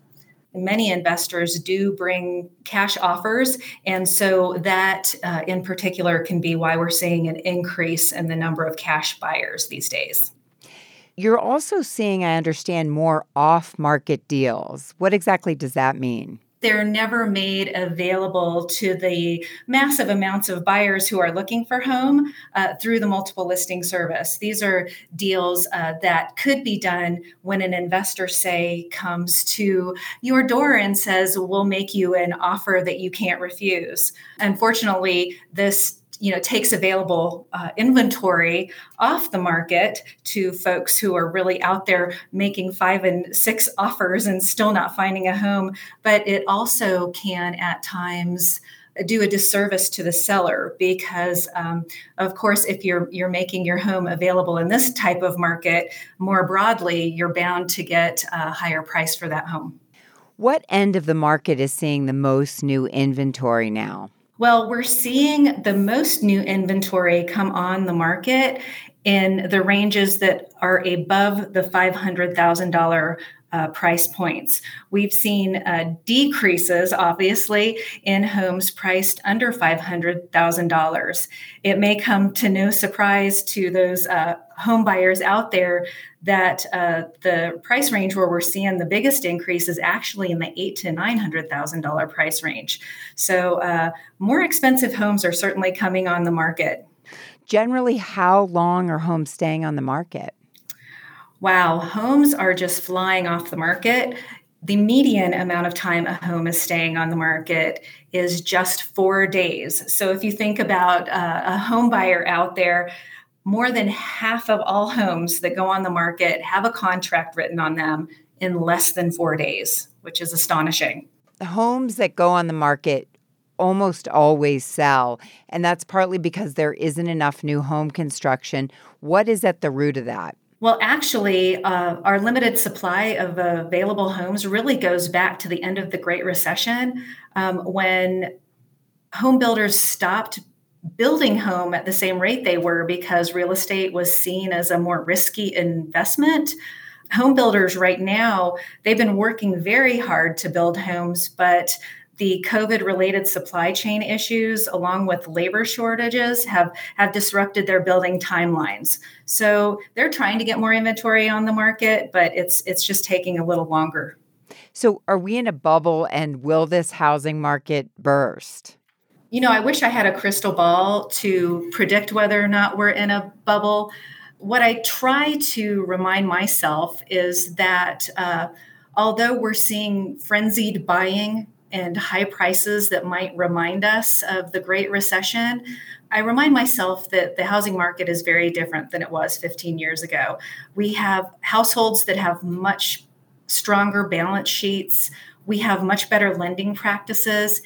Many 0.54 0.92
investors 0.92 1.60
do 1.60 1.94
bring 1.94 2.50
cash 2.66 2.98
offers. 2.98 3.58
And 3.86 4.08
so 4.08 4.58
that 4.60 5.16
uh, 5.24 5.42
in 5.48 5.64
particular 5.64 6.20
can 6.20 6.42
be 6.42 6.56
why 6.56 6.76
we're 6.76 6.90
seeing 6.90 7.30
an 7.30 7.38
increase 7.38 8.12
in 8.12 8.28
the 8.28 8.36
number 8.36 8.66
of 8.66 8.76
cash 8.76 9.18
buyers 9.20 9.68
these 9.68 9.88
days. 9.88 10.32
You're 11.16 11.40
also 11.40 11.82
seeing, 11.82 12.24
I 12.26 12.36
understand, 12.36 12.92
more 12.92 13.26
off 13.36 13.78
market 13.78 14.28
deals. 14.28 14.94
What 14.98 15.14
exactly 15.14 15.56
does 15.56 15.74
that 15.74 15.96
mean? 15.96 16.40
They're 16.62 16.84
never 16.84 17.26
made 17.26 17.72
available 17.76 18.66
to 18.66 18.96
the 18.96 19.46
massive 19.68 20.10
amounts 20.10 20.50
of 20.50 20.64
buyers 20.64 21.08
who 21.08 21.20
are 21.20 21.32
looking 21.32 21.66
for 21.66 21.80
home 21.80 22.34
uh, 22.56 22.76
through 22.76 23.00
the 23.00 23.08
multiple 23.08 23.48
listing 23.48 23.84
service. 23.84 24.38
These 24.38 24.64
are 24.64 24.88
deals 25.16 25.68
uh, 25.74 25.94
that 26.02 26.36
could 26.38 26.64
be 26.64 26.80
done 26.80 27.22
when 27.42 27.62
an 27.62 27.74
investor, 27.74 28.28
say, 28.28 28.88
comes 28.92 29.44
to 29.46 29.96
your 30.22 30.44
door 30.44 30.74
and 30.74 30.98
says, 30.98 31.38
We'll 31.38 31.66
make 31.66 31.94
you 31.94 32.16
an 32.16 32.34
offer 32.34 32.82
that 32.86 33.00
you 33.00 33.12
can't 33.12 33.42
refuse. 33.42 34.14
Unfortunately, 34.40 35.38
this 35.54 36.01
you 36.22 36.32
know 36.32 36.40
takes 36.40 36.72
available 36.72 37.48
uh, 37.52 37.72
inventory 37.76 38.72
off 39.00 39.32
the 39.32 39.40
market 39.40 40.04
to 40.24 40.54
folks 40.54 40.98
who 40.98 41.16
are 41.16 41.30
really 41.30 41.62
out 41.64 41.88
there 41.88 42.14
making 42.32 42.72
five 42.72 43.04
and 43.04 43.36
six 43.36 43.68
offers 43.78 44.28
and 44.28 44.42
still 44.42 44.72
not 44.72 44.96
finding 44.96 45.28
a 45.28 45.36
home. 45.36 45.74
But 46.04 46.26
it 46.28 46.44
also 46.48 47.12
can 47.12 47.56
at 47.56 47.84
times 47.84 48.62
do 49.06 49.22
a 49.22 49.28
disservice 49.28 49.90
to 49.90 50.04
the 50.04 50.12
seller 50.12 50.76
because 50.78 51.48
um, 51.56 51.86
of 52.18 52.36
course 52.36 52.66
if 52.66 52.86
you're 52.86 53.10
you're 53.12 53.30
making 53.30 53.66
your 53.66 53.78
home 53.78 54.06
available 54.06 54.58
in 54.58 54.68
this 54.68 54.94
type 54.94 55.22
of 55.22 55.40
market 55.40 55.94
more 56.20 56.46
broadly 56.46 57.06
you're 57.06 57.34
bound 57.34 57.70
to 57.70 57.84
get 57.84 58.24
a 58.32 58.52
higher 58.52 58.84
price 58.84 59.16
for 59.16 59.28
that 59.28 59.48
home. 59.48 59.80
What 60.36 60.66
end 60.70 60.96
of 60.96 61.06
the 61.06 61.14
market 61.14 61.60
is 61.60 61.72
seeing 61.72 62.06
the 62.06 62.14
most 62.14 62.64
new 62.64 62.86
inventory 62.88 63.70
now 63.70 64.10
well, 64.42 64.68
we're 64.68 64.82
seeing 64.82 65.62
the 65.62 65.76
most 65.76 66.24
new 66.24 66.42
inventory 66.42 67.24
come 67.26 67.52
on 67.52 67.86
the 67.86 67.94
market 67.94 68.60
in 69.04 69.48
the 69.52 69.62
ranges 69.62 70.18
that 70.18 70.52
are 70.62 70.80
above 70.80 71.54
the 71.54 71.62
$500,000 71.62 73.18
uh, 73.52 73.68
price 73.68 74.08
points. 74.08 74.64
We've 74.90 75.14
seen 75.14 75.58
uh, 75.58 75.94
decreases, 76.06 76.92
obviously, 76.92 77.78
in 78.02 78.24
homes 78.24 78.72
priced 78.72 79.22
under 79.26 79.54
$500,000. 79.54 81.28
It 81.64 81.78
may 81.78 81.96
come 81.98 82.34
to 82.34 82.50
no 82.50 82.72
surprise 82.72 83.44
to 83.44 83.70
those 83.70 84.08
uh, 84.08 84.38
home 84.62 84.84
buyers 84.86 85.22
out 85.22 85.52
there 85.52 85.86
that 86.24 86.66
uh, 86.72 87.04
the 87.22 87.60
price 87.64 87.92
range 87.92 88.16
where 88.16 88.30
we're 88.30 88.42
seeing 88.42 88.78
the 88.78 88.86
biggest 88.86 89.26
increase 89.26 89.68
is 89.68 89.80
actually 89.82 90.30
in 90.30 90.40
the 90.40 90.54
eight 90.56 90.76
to 90.78 90.92
nine 90.92 91.18
hundred 91.18 91.50
thousand 91.50 91.82
dollar 91.82 92.08
price 92.08 92.44
range. 92.44 92.80
So 93.16 93.56
uh, 93.62 93.92
more 94.20 94.42
expensive 94.42 94.94
homes 94.94 95.26
are 95.26 95.34
certainly 95.34 95.72
coming 95.72 96.08
on 96.08 96.24
the 96.24 96.32
market. 96.32 96.86
Generally, 97.46 97.98
how 97.98 98.44
long 98.44 98.90
are 98.90 99.00
homes 99.00 99.32
staying 99.32 99.66
on 99.66 99.76
the 99.76 99.82
market? 99.82 100.34
Wow, 101.42 101.80
homes 101.80 102.34
are 102.36 102.54
just 102.54 102.84
flying 102.84 103.28
off 103.28 103.50
the 103.50 103.58
market. 103.58 104.16
The 104.64 104.76
median 104.78 105.34
amount 105.34 105.66
of 105.66 105.74
time 105.74 106.06
a 106.06 106.14
home 106.14 106.46
is 106.46 106.62
staying 106.62 106.96
on 106.96 107.10
the 107.10 107.16
market 107.16 107.84
is 108.14 108.42
just 108.42 108.84
four 108.84 109.26
days. 109.26 109.92
So 109.92 110.12
if 110.12 110.24
you 110.24 110.32
think 110.32 110.60
about 110.60 111.10
uh, 111.10 111.42
a 111.46 111.58
home 111.58 111.90
buyer 111.90 112.28
out 112.28 112.56
there 112.56 112.92
more 113.44 113.72
than 113.72 113.88
half 113.88 114.50
of 114.50 114.60
all 114.62 114.90
homes 114.92 115.40
that 115.40 115.56
go 115.56 115.68
on 115.68 115.84
the 115.84 115.90
market 115.90 116.42
have 116.42 116.66
a 116.66 116.72
contract 116.72 117.36
written 117.36 117.60
on 117.60 117.76
them 117.76 118.08
in 118.40 118.60
less 118.60 118.94
than 118.94 119.12
four 119.12 119.36
days, 119.36 119.88
which 120.02 120.22
is 120.22 120.34
astonishing. 120.34 121.08
The 121.38 121.46
homes 121.46 121.96
that 121.98 122.16
go 122.16 122.30
on 122.30 122.48
the 122.48 122.54
market 122.54 123.08
almost 123.58 124.08
always 124.08 124.66
sell, 124.66 125.20
and 125.50 125.64
that's 125.64 125.84
partly 125.84 126.18
because 126.18 126.56
there 126.56 126.74
isn't 126.74 127.08
enough 127.08 127.44
new 127.44 127.62
home 127.62 127.92
construction. 127.92 128.72
What 129.00 129.30
is 129.30 129.44
at 129.44 129.62
the 129.62 129.70
root 129.70 129.98
of 129.98 130.06
that? 130.06 130.36
Well, 130.60 130.78
actually, 130.82 131.64
uh, 131.64 131.96
our 132.04 132.20
limited 132.20 132.58
supply 132.58 133.06
of 133.06 133.40
available 133.40 134.12
homes 134.12 134.46
really 134.46 134.78
goes 134.78 135.08
back 135.08 135.40
to 135.40 135.48
the 135.48 135.62
end 135.64 135.80
of 135.80 135.90
the 135.90 135.98
Great 135.98 136.24
Recession 136.24 137.04
um, 137.36 137.60
when 137.60 138.38
home 139.14 139.40
builders 139.40 139.78
stopped 139.78 140.40
building 140.96 141.38
home 141.38 141.74
at 141.74 141.86
the 141.86 141.94
same 141.94 142.20
rate 142.20 142.44
they 142.44 142.58
were 142.58 142.86
because 142.86 143.34
real 143.34 143.52
estate 143.52 143.94
was 143.94 144.18
seen 144.18 144.52
as 144.52 144.72
a 144.72 144.80
more 144.80 145.04
risky 145.04 145.54
investment. 145.54 146.52
Home 147.12 147.34
builders 147.34 147.76
right 147.76 148.00
now 148.00 148.56
they've 148.84 148.98
been 148.98 149.18
working 149.18 149.62
very 149.62 150.00
hard 150.00 150.38
to 150.38 150.50
build 150.50 150.78
homes 150.78 151.30
but 151.30 151.78
the 152.18 152.44
covid 152.48 152.84
related 152.84 153.28
supply 153.28 153.72
chain 153.72 154.02
issues 154.02 154.68
along 154.68 155.08
with 155.08 155.28
labor 155.28 155.66
shortages 155.66 156.46
have 156.46 156.72
have 156.96 157.12
disrupted 157.12 157.68
their 157.68 157.82
building 157.82 158.20
timelines. 158.20 159.00
So 159.26 159.80
they're 159.96 160.10
trying 160.10 160.40
to 160.40 160.46
get 160.46 160.60
more 160.60 160.74
inventory 160.74 161.28
on 161.28 161.46
the 161.46 161.54
market 161.54 162.12
but 162.12 162.32
it's 162.36 162.62
it's 162.66 162.84
just 162.84 163.04
taking 163.04 163.38
a 163.38 163.46
little 163.46 163.66
longer. 163.66 164.18
So 164.74 165.02
are 165.08 165.18
we 165.18 165.38
in 165.38 165.48
a 165.48 165.52
bubble 165.52 166.08
and 166.12 166.44
will 166.44 166.66
this 166.66 166.92
housing 166.92 167.42
market 167.42 167.90
burst 167.98 168.78
you 169.32 169.40
know, 169.40 169.50
I 169.50 169.62
wish 169.62 169.82
I 169.82 169.88
had 169.88 170.06
a 170.06 170.12
crystal 170.12 170.52
ball 170.52 171.08
to 171.08 171.70
predict 171.72 172.12
whether 172.12 172.44
or 172.44 172.50
not 172.50 172.78
we're 172.78 172.90
in 172.90 173.10
a 173.10 173.32
bubble. 173.46 173.92
What 174.40 174.62
I 174.62 174.82
try 174.82 175.38
to 175.38 175.86
remind 175.86 176.28
myself 176.28 177.02
is 177.10 177.56
that 177.56 178.10
uh, 178.18 178.50
although 178.98 179.34
we're 179.34 179.54
seeing 179.54 180.18
frenzied 180.18 180.86
buying 180.86 181.48
and 181.72 181.96
high 181.96 182.26
prices 182.26 182.90
that 182.90 183.06
might 183.06 183.36
remind 183.38 183.86
us 183.86 184.22
of 184.24 184.52
the 184.52 184.60
Great 184.60 184.92
Recession, 184.92 185.64
I 186.12 186.20
remind 186.20 186.54
myself 186.54 187.10
that 187.12 187.38
the 187.38 187.46
housing 187.46 187.78
market 187.78 188.10
is 188.10 188.24
very 188.24 188.50
different 188.50 188.92
than 188.92 189.02
it 189.02 189.12
was 189.12 189.38
15 189.38 189.80
years 189.80 190.04
ago. 190.04 190.40
We 190.76 190.92
have 190.96 191.32
households 191.40 192.04
that 192.04 192.18
have 192.18 192.44
much 192.44 193.06
stronger 193.48 194.10
balance 194.10 194.50
sheets, 194.50 195.10
we 195.46 195.60
have 195.60 195.86
much 195.86 196.10
better 196.10 196.36
lending 196.36 196.76
practices 196.76 197.62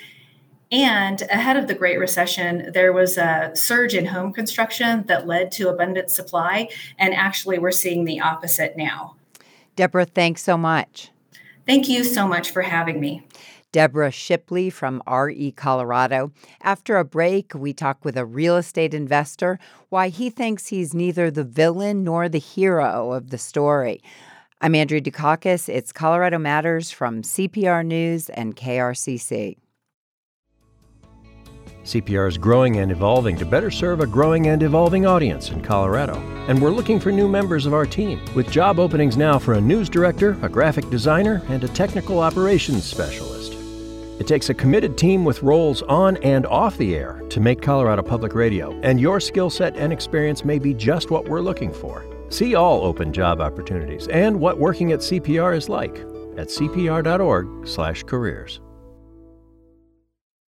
and 0.71 1.21
ahead 1.23 1.57
of 1.57 1.67
the 1.67 1.75
Great 1.75 1.99
Recession, 1.99 2.71
there 2.73 2.91
was 2.91 3.17
a 3.17 3.51
surge 3.53 3.93
in 3.93 4.07
home 4.07 4.33
construction 4.33 5.03
that 5.07 5.27
led 5.27 5.51
to 5.53 5.69
abundant 5.69 6.09
supply. 6.09 6.69
And 6.97 7.13
actually, 7.13 7.59
we're 7.59 7.71
seeing 7.71 8.05
the 8.05 8.19
opposite 8.19 8.75
now. 8.75 9.15
Deborah, 9.75 10.05
thanks 10.05 10.41
so 10.41 10.57
much. 10.57 11.11
Thank 11.67 11.89
you 11.89 12.03
so 12.03 12.27
much 12.27 12.51
for 12.51 12.61
having 12.61 12.99
me. 12.99 13.27
Deborah 13.71 14.11
Shipley 14.11 14.69
from 14.69 15.03
RE 15.05 15.51
Colorado. 15.51 16.31
After 16.61 16.97
a 16.97 17.03
break, 17.03 17.53
we 17.53 17.73
talk 17.73 18.05
with 18.05 18.15
a 18.15 18.25
real 18.25 18.55
estate 18.55 18.93
investor 18.93 19.59
why 19.89 20.07
he 20.07 20.29
thinks 20.29 20.67
he's 20.67 20.93
neither 20.93 21.29
the 21.29 21.43
villain 21.43 22.03
nor 22.03 22.29
the 22.29 22.39
hero 22.39 23.11
of 23.11 23.31
the 23.31 23.37
story. 23.37 24.01
I'm 24.61 24.75
Andrea 24.75 25.01
Dukakis. 25.01 25.67
It's 25.67 25.91
Colorado 25.91 26.37
Matters 26.37 26.89
from 26.89 27.21
CPR 27.21 27.85
News 27.85 28.29
and 28.29 28.55
KRCC. 28.55 29.57
CPR 31.85 32.27
is 32.27 32.37
growing 32.37 32.77
and 32.77 32.91
evolving 32.91 33.37
to 33.37 33.45
better 33.45 33.69
serve 33.69 33.99
a 33.99 34.07
growing 34.07 34.47
and 34.47 34.63
evolving 34.63 35.05
audience 35.05 35.51
in 35.51 35.61
Colorado. 35.61 36.15
And 36.47 36.59
we're 36.59 36.71
looking 36.71 36.99
for 36.99 37.11
new 37.11 37.27
members 37.27 37.67
of 37.67 37.75
our 37.75 37.85
team, 37.85 38.19
with 38.33 38.49
job 38.49 38.79
openings 38.79 39.17
now 39.17 39.37
for 39.37 39.53
a 39.53 39.61
news 39.61 39.87
director, 39.87 40.35
a 40.41 40.49
graphic 40.49 40.89
designer, 40.89 41.43
and 41.47 41.63
a 41.63 41.67
technical 41.67 42.19
operations 42.19 42.83
specialist. 42.83 43.53
It 44.19 44.25
takes 44.25 44.49
a 44.49 44.55
committed 44.55 44.97
team 44.97 45.25
with 45.25 45.43
roles 45.43 45.83
on 45.83 46.17
and 46.17 46.47
off 46.47 46.75
the 46.77 46.95
air 46.95 47.21
to 47.29 47.39
make 47.39 47.61
Colorado 47.61 48.01
Public 48.01 48.33
Radio, 48.33 48.71
and 48.81 48.99
your 48.99 49.19
skill 49.19 49.51
set 49.51 49.77
and 49.77 49.93
experience 49.93 50.43
may 50.43 50.57
be 50.57 50.73
just 50.73 51.11
what 51.11 51.29
we're 51.29 51.41
looking 51.41 51.71
for. 51.71 52.03
See 52.29 52.55
all 52.55 52.81
open 52.81 53.13
job 53.13 53.41
opportunities 53.41 54.07
and 54.07 54.39
what 54.39 54.57
working 54.57 54.91
at 54.91 55.01
CPR 55.01 55.55
is 55.55 55.69
like 55.69 55.99
at 56.37 56.47
cpr.org/careers. 56.47 58.59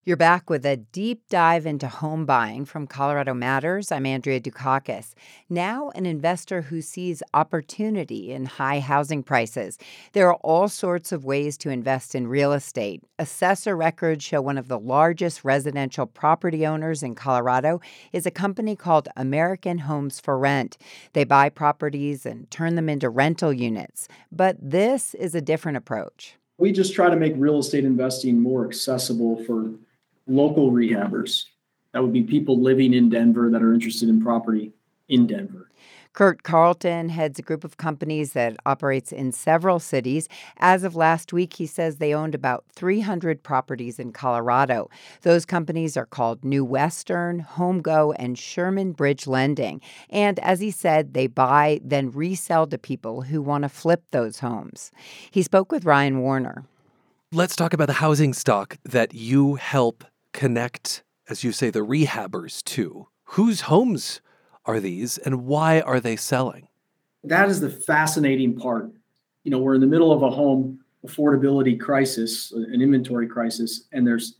You're 0.06 0.16
back 0.16 0.48
with 0.48 0.64
a 0.64 0.76
deep 0.76 1.22
dive 1.28 1.66
into 1.66 1.88
home 1.88 2.26
buying 2.26 2.64
from 2.64 2.86
Colorado 2.86 3.34
Matters. 3.34 3.90
I'm 3.90 4.06
Andrea 4.06 4.40
Dukakis. 4.40 5.14
Now, 5.50 5.90
an 5.96 6.06
investor 6.06 6.62
who 6.62 6.80
sees 6.80 7.24
opportunity 7.34 8.30
in 8.30 8.44
high 8.44 8.78
housing 8.78 9.24
prices. 9.24 9.78
There 10.12 10.28
are 10.28 10.38
all 10.44 10.68
sorts 10.68 11.10
of 11.10 11.24
ways 11.24 11.58
to 11.58 11.70
invest 11.70 12.14
in 12.14 12.28
real 12.28 12.52
estate. 12.52 13.02
Assessor 13.18 13.76
records 13.76 14.24
show 14.24 14.40
one 14.40 14.58
of 14.58 14.68
the 14.68 14.78
largest 14.78 15.44
residential 15.44 16.06
property 16.06 16.64
owners 16.64 17.02
in 17.02 17.16
Colorado 17.16 17.80
is 18.12 18.26
a 18.26 18.30
company 18.30 18.76
called 18.76 19.08
American 19.16 19.78
Homes 19.78 20.20
for 20.20 20.38
Rent. 20.38 20.78
They 21.14 21.24
buy 21.24 21.48
properties 21.48 22.24
and 22.24 22.48
turn 22.48 22.76
them 22.76 22.88
into 22.88 23.10
rental 23.10 23.52
units. 23.52 24.06
But 24.30 24.56
this 24.62 25.14
is 25.14 25.34
a 25.34 25.40
different 25.40 25.78
approach. 25.78 26.36
We 26.58 26.70
just 26.70 26.94
try 26.94 27.10
to 27.10 27.16
make 27.16 27.34
real 27.36 27.58
estate 27.58 27.84
investing 27.84 28.40
more 28.40 28.64
accessible 28.64 29.44
for 29.44 29.72
local 30.26 30.72
rehabbers. 30.72 31.44
That 31.92 32.02
would 32.02 32.12
be 32.12 32.22
people 32.22 32.60
living 32.60 32.92
in 32.92 33.08
Denver 33.08 33.50
that 33.50 33.62
are 33.62 33.72
interested 33.72 34.08
in 34.08 34.22
property 34.22 34.72
in 35.08 35.26
Denver. 35.26 35.70
Kurt 36.16 36.44
Carlton 36.44 37.10
heads 37.10 37.38
a 37.38 37.42
group 37.42 37.62
of 37.62 37.76
companies 37.76 38.32
that 38.32 38.56
operates 38.64 39.12
in 39.12 39.32
several 39.32 39.78
cities. 39.78 40.30
As 40.56 40.82
of 40.82 40.96
last 40.96 41.30
week, 41.30 41.52
he 41.52 41.66
says 41.66 41.96
they 41.96 42.14
owned 42.14 42.34
about 42.34 42.64
300 42.72 43.42
properties 43.42 43.98
in 43.98 44.12
Colorado. 44.12 44.88
Those 45.22 45.44
companies 45.44 45.94
are 45.94 46.06
called 46.06 46.42
New 46.42 46.64
Western, 46.64 47.42
HomeGo, 47.42 48.14
and 48.18 48.38
Sherman 48.38 48.92
Bridge 48.92 49.26
Lending. 49.26 49.82
And 50.08 50.38
as 50.38 50.58
he 50.58 50.70
said, 50.70 51.12
they 51.12 51.26
buy, 51.26 51.80
then 51.84 52.10
resell 52.10 52.66
to 52.68 52.78
people 52.78 53.20
who 53.20 53.42
want 53.42 53.64
to 53.64 53.68
flip 53.68 54.02
those 54.10 54.38
homes. 54.38 54.92
He 55.30 55.42
spoke 55.42 55.70
with 55.70 55.84
Ryan 55.84 56.20
Warner. 56.20 56.64
Let's 57.30 57.56
talk 57.56 57.74
about 57.74 57.88
the 57.88 57.92
housing 57.92 58.32
stock 58.32 58.78
that 58.84 59.12
you 59.12 59.56
help 59.56 60.02
connect, 60.36 61.02
as 61.28 61.42
you 61.42 61.50
say, 61.50 61.70
the 61.70 61.80
rehabbers 61.80 62.62
to? 62.62 63.08
Whose 63.30 63.62
homes 63.62 64.20
are 64.66 64.78
these 64.78 65.18
and 65.18 65.46
why 65.46 65.80
are 65.80 65.98
they 65.98 66.14
selling? 66.14 66.68
That 67.24 67.48
is 67.48 67.60
the 67.60 67.70
fascinating 67.70 68.56
part. 68.56 68.92
You 69.42 69.50
know, 69.50 69.58
we're 69.58 69.74
in 69.74 69.80
the 69.80 69.86
middle 69.86 70.12
of 70.12 70.22
a 70.22 70.30
home 70.30 70.80
affordability 71.04 71.78
crisis, 71.78 72.52
an 72.52 72.80
inventory 72.80 73.26
crisis, 73.26 73.84
and 73.92 74.06
there's 74.06 74.36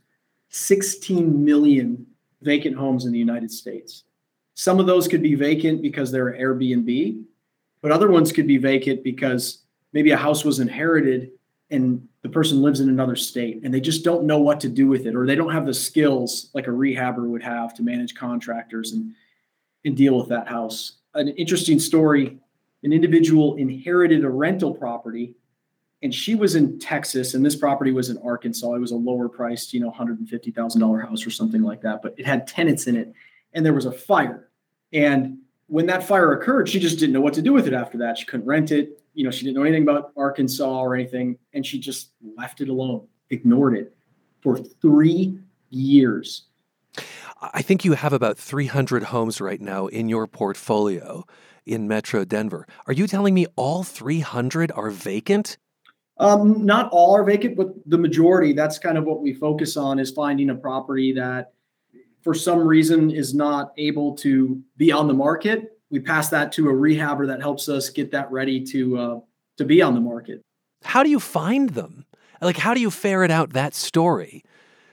16 0.49 1.43
million 1.43 2.05
vacant 2.41 2.77
homes 2.77 3.05
in 3.05 3.11
the 3.11 3.19
United 3.19 3.51
States. 3.51 4.03
Some 4.53 4.79
of 4.79 4.85
those 4.85 5.07
could 5.07 5.21
be 5.21 5.35
vacant 5.35 5.81
because 5.81 6.11
they're 6.11 6.33
Airbnb, 6.33 7.23
but 7.81 7.91
other 7.91 8.09
ones 8.09 8.31
could 8.31 8.47
be 8.47 8.57
vacant 8.57 9.03
because 9.03 9.63
maybe 9.93 10.11
a 10.11 10.17
house 10.17 10.45
was 10.45 10.59
inherited 10.59 11.31
and 11.69 12.07
the 12.21 12.29
person 12.29 12.61
lives 12.61 12.79
in 12.79 12.89
another 12.89 13.15
state 13.15 13.61
and 13.63 13.73
they 13.73 13.81
just 13.81 14.03
don't 14.03 14.23
know 14.23 14.39
what 14.39 14.59
to 14.61 14.69
do 14.69 14.87
with 14.87 15.05
it 15.05 15.15
or 15.15 15.25
they 15.25 15.35
don't 15.35 15.51
have 15.51 15.65
the 15.65 15.73
skills 15.73 16.49
like 16.53 16.67
a 16.67 16.71
rehabber 16.71 17.27
would 17.27 17.43
have 17.43 17.73
to 17.73 17.83
manage 17.83 18.15
contractors 18.15 18.93
and 18.93 19.13
and 19.85 19.95
deal 19.95 20.17
with 20.17 20.27
that 20.29 20.47
house. 20.47 20.97
An 21.13 21.29
interesting 21.29 21.79
story 21.79 22.37
an 22.83 22.93
individual 22.93 23.55
inherited 23.55 24.23
a 24.23 24.29
rental 24.29 24.73
property 24.73 25.35
and 26.03 26.13
she 26.13 26.35
was 26.35 26.55
in 26.55 26.77
texas 26.79 27.33
and 27.33 27.45
this 27.45 27.55
property 27.55 27.91
was 27.91 28.09
in 28.09 28.17
arkansas. 28.19 28.73
It 28.73 28.79
was 28.79 28.91
a 28.91 28.95
lower 28.95 29.27
priced 29.27 29.73
you 29.73 29.79
know 29.79 29.91
$150000 29.91 31.07
house 31.07 31.25
or 31.25 31.31
something 31.31 31.63
like 31.63 31.81
that 31.81 32.01
but 32.01 32.13
it 32.17 32.25
had 32.25 32.47
tenants 32.47 32.87
in 32.87 32.95
it 32.95 33.13
and 33.53 33.65
there 33.65 33.73
was 33.73 33.85
a 33.85 33.91
fire. 33.91 34.49
And 34.93 35.39
when 35.67 35.85
that 35.87 36.03
fire 36.03 36.31
occurred 36.33 36.69
she 36.69 36.79
just 36.79 36.99
didn't 36.99 37.13
know 37.13 37.21
what 37.21 37.33
to 37.33 37.41
do 37.41 37.51
with 37.51 37.67
it 37.67 37.73
after 37.73 37.97
that. 37.99 38.17
She 38.17 38.25
couldn't 38.25 38.45
rent 38.45 38.71
it 38.71 39.01
you 39.17 39.23
know, 39.23 39.31
she 39.31 39.45
didn't 39.45 39.57
know 39.57 39.63
anything 39.63 39.81
about 39.81 40.11
Arkansas 40.15 40.79
or 40.79 40.93
anything, 40.93 41.39
and 41.53 41.65
she 41.65 41.79
just 41.79 42.11
left 42.37 42.61
it 42.61 42.69
alone, 42.69 43.07
ignored 43.31 43.75
it 43.75 43.95
for 44.41 44.57
three 44.57 45.39
years. 45.71 46.43
I 47.41 47.63
think 47.63 47.83
you 47.83 47.93
have 47.93 48.13
about 48.13 48.37
300 48.37 49.01
homes 49.01 49.41
right 49.41 49.59
now 49.59 49.87
in 49.87 50.07
your 50.07 50.27
portfolio 50.27 51.25
in 51.65 51.87
Metro 51.87 52.25
Denver. 52.25 52.67
Are 52.85 52.93
you 52.93 53.07
telling 53.07 53.33
me 53.33 53.47
all 53.55 53.81
300 53.81 54.71
are 54.73 54.91
vacant? 54.91 55.57
Um, 56.19 56.63
not 56.63 56.87
all 56.91 57.15
are 57.15 57.23
vacant, 57.23 57.57
but 57.57 57.69
the 57.87 57.97
majority. 57.97 58.53
That's 58.53 58.77
kind 58.77 58.99
of 58.99 59.05
what 59.05 59.23
we 59.23 59.33
focus 59.33 59.77
on 59.77 59.97
is 59.97 60.11
finding 60.11 60.51
a 60.51 60.55
property 60.55 61.11
that, 61.13 61.53
for 62.21 62.35
some 62.35 62.59
reason, 62.59 63.09
is 63.09 63.33
not 63.33 63.73
able 63.77 64.15
to 64.17 64.61
be 64.77 64.91
on 64.91 65.07
the 65.07 65.13
market 65.15 65.76
we 65.89 65.99
pass 65.99 66.29
that 66.29 66.51
to 66.53 66.69
a 66.69 66.73
rehabber 66.73 67.27
that 67.27 67.41
helps 67.41 67.69
us 67.69 67.89
get 67.89 68.11
that 68.11 68.31
ready 68.31 68.63
to 68.65 68.97
uh, 68.97 69.19
to 69.57 69.65
be 69.65 69.81
on 69.81 69.93
the 69.93 70.01
market. 70.01 70.41
How 70.83 71.03
do 71.03 71.09
you 71.09 71.19
find 71.19 71.71
them? 71.71 72.05
Like, 72.41 72.57
how 72.57 72.73
do 72.73 72.79
you 72.79 72.91
ferret 72.91 73.31
out 73.31 73.53
that 73.53 73.73
story 73.73 74.43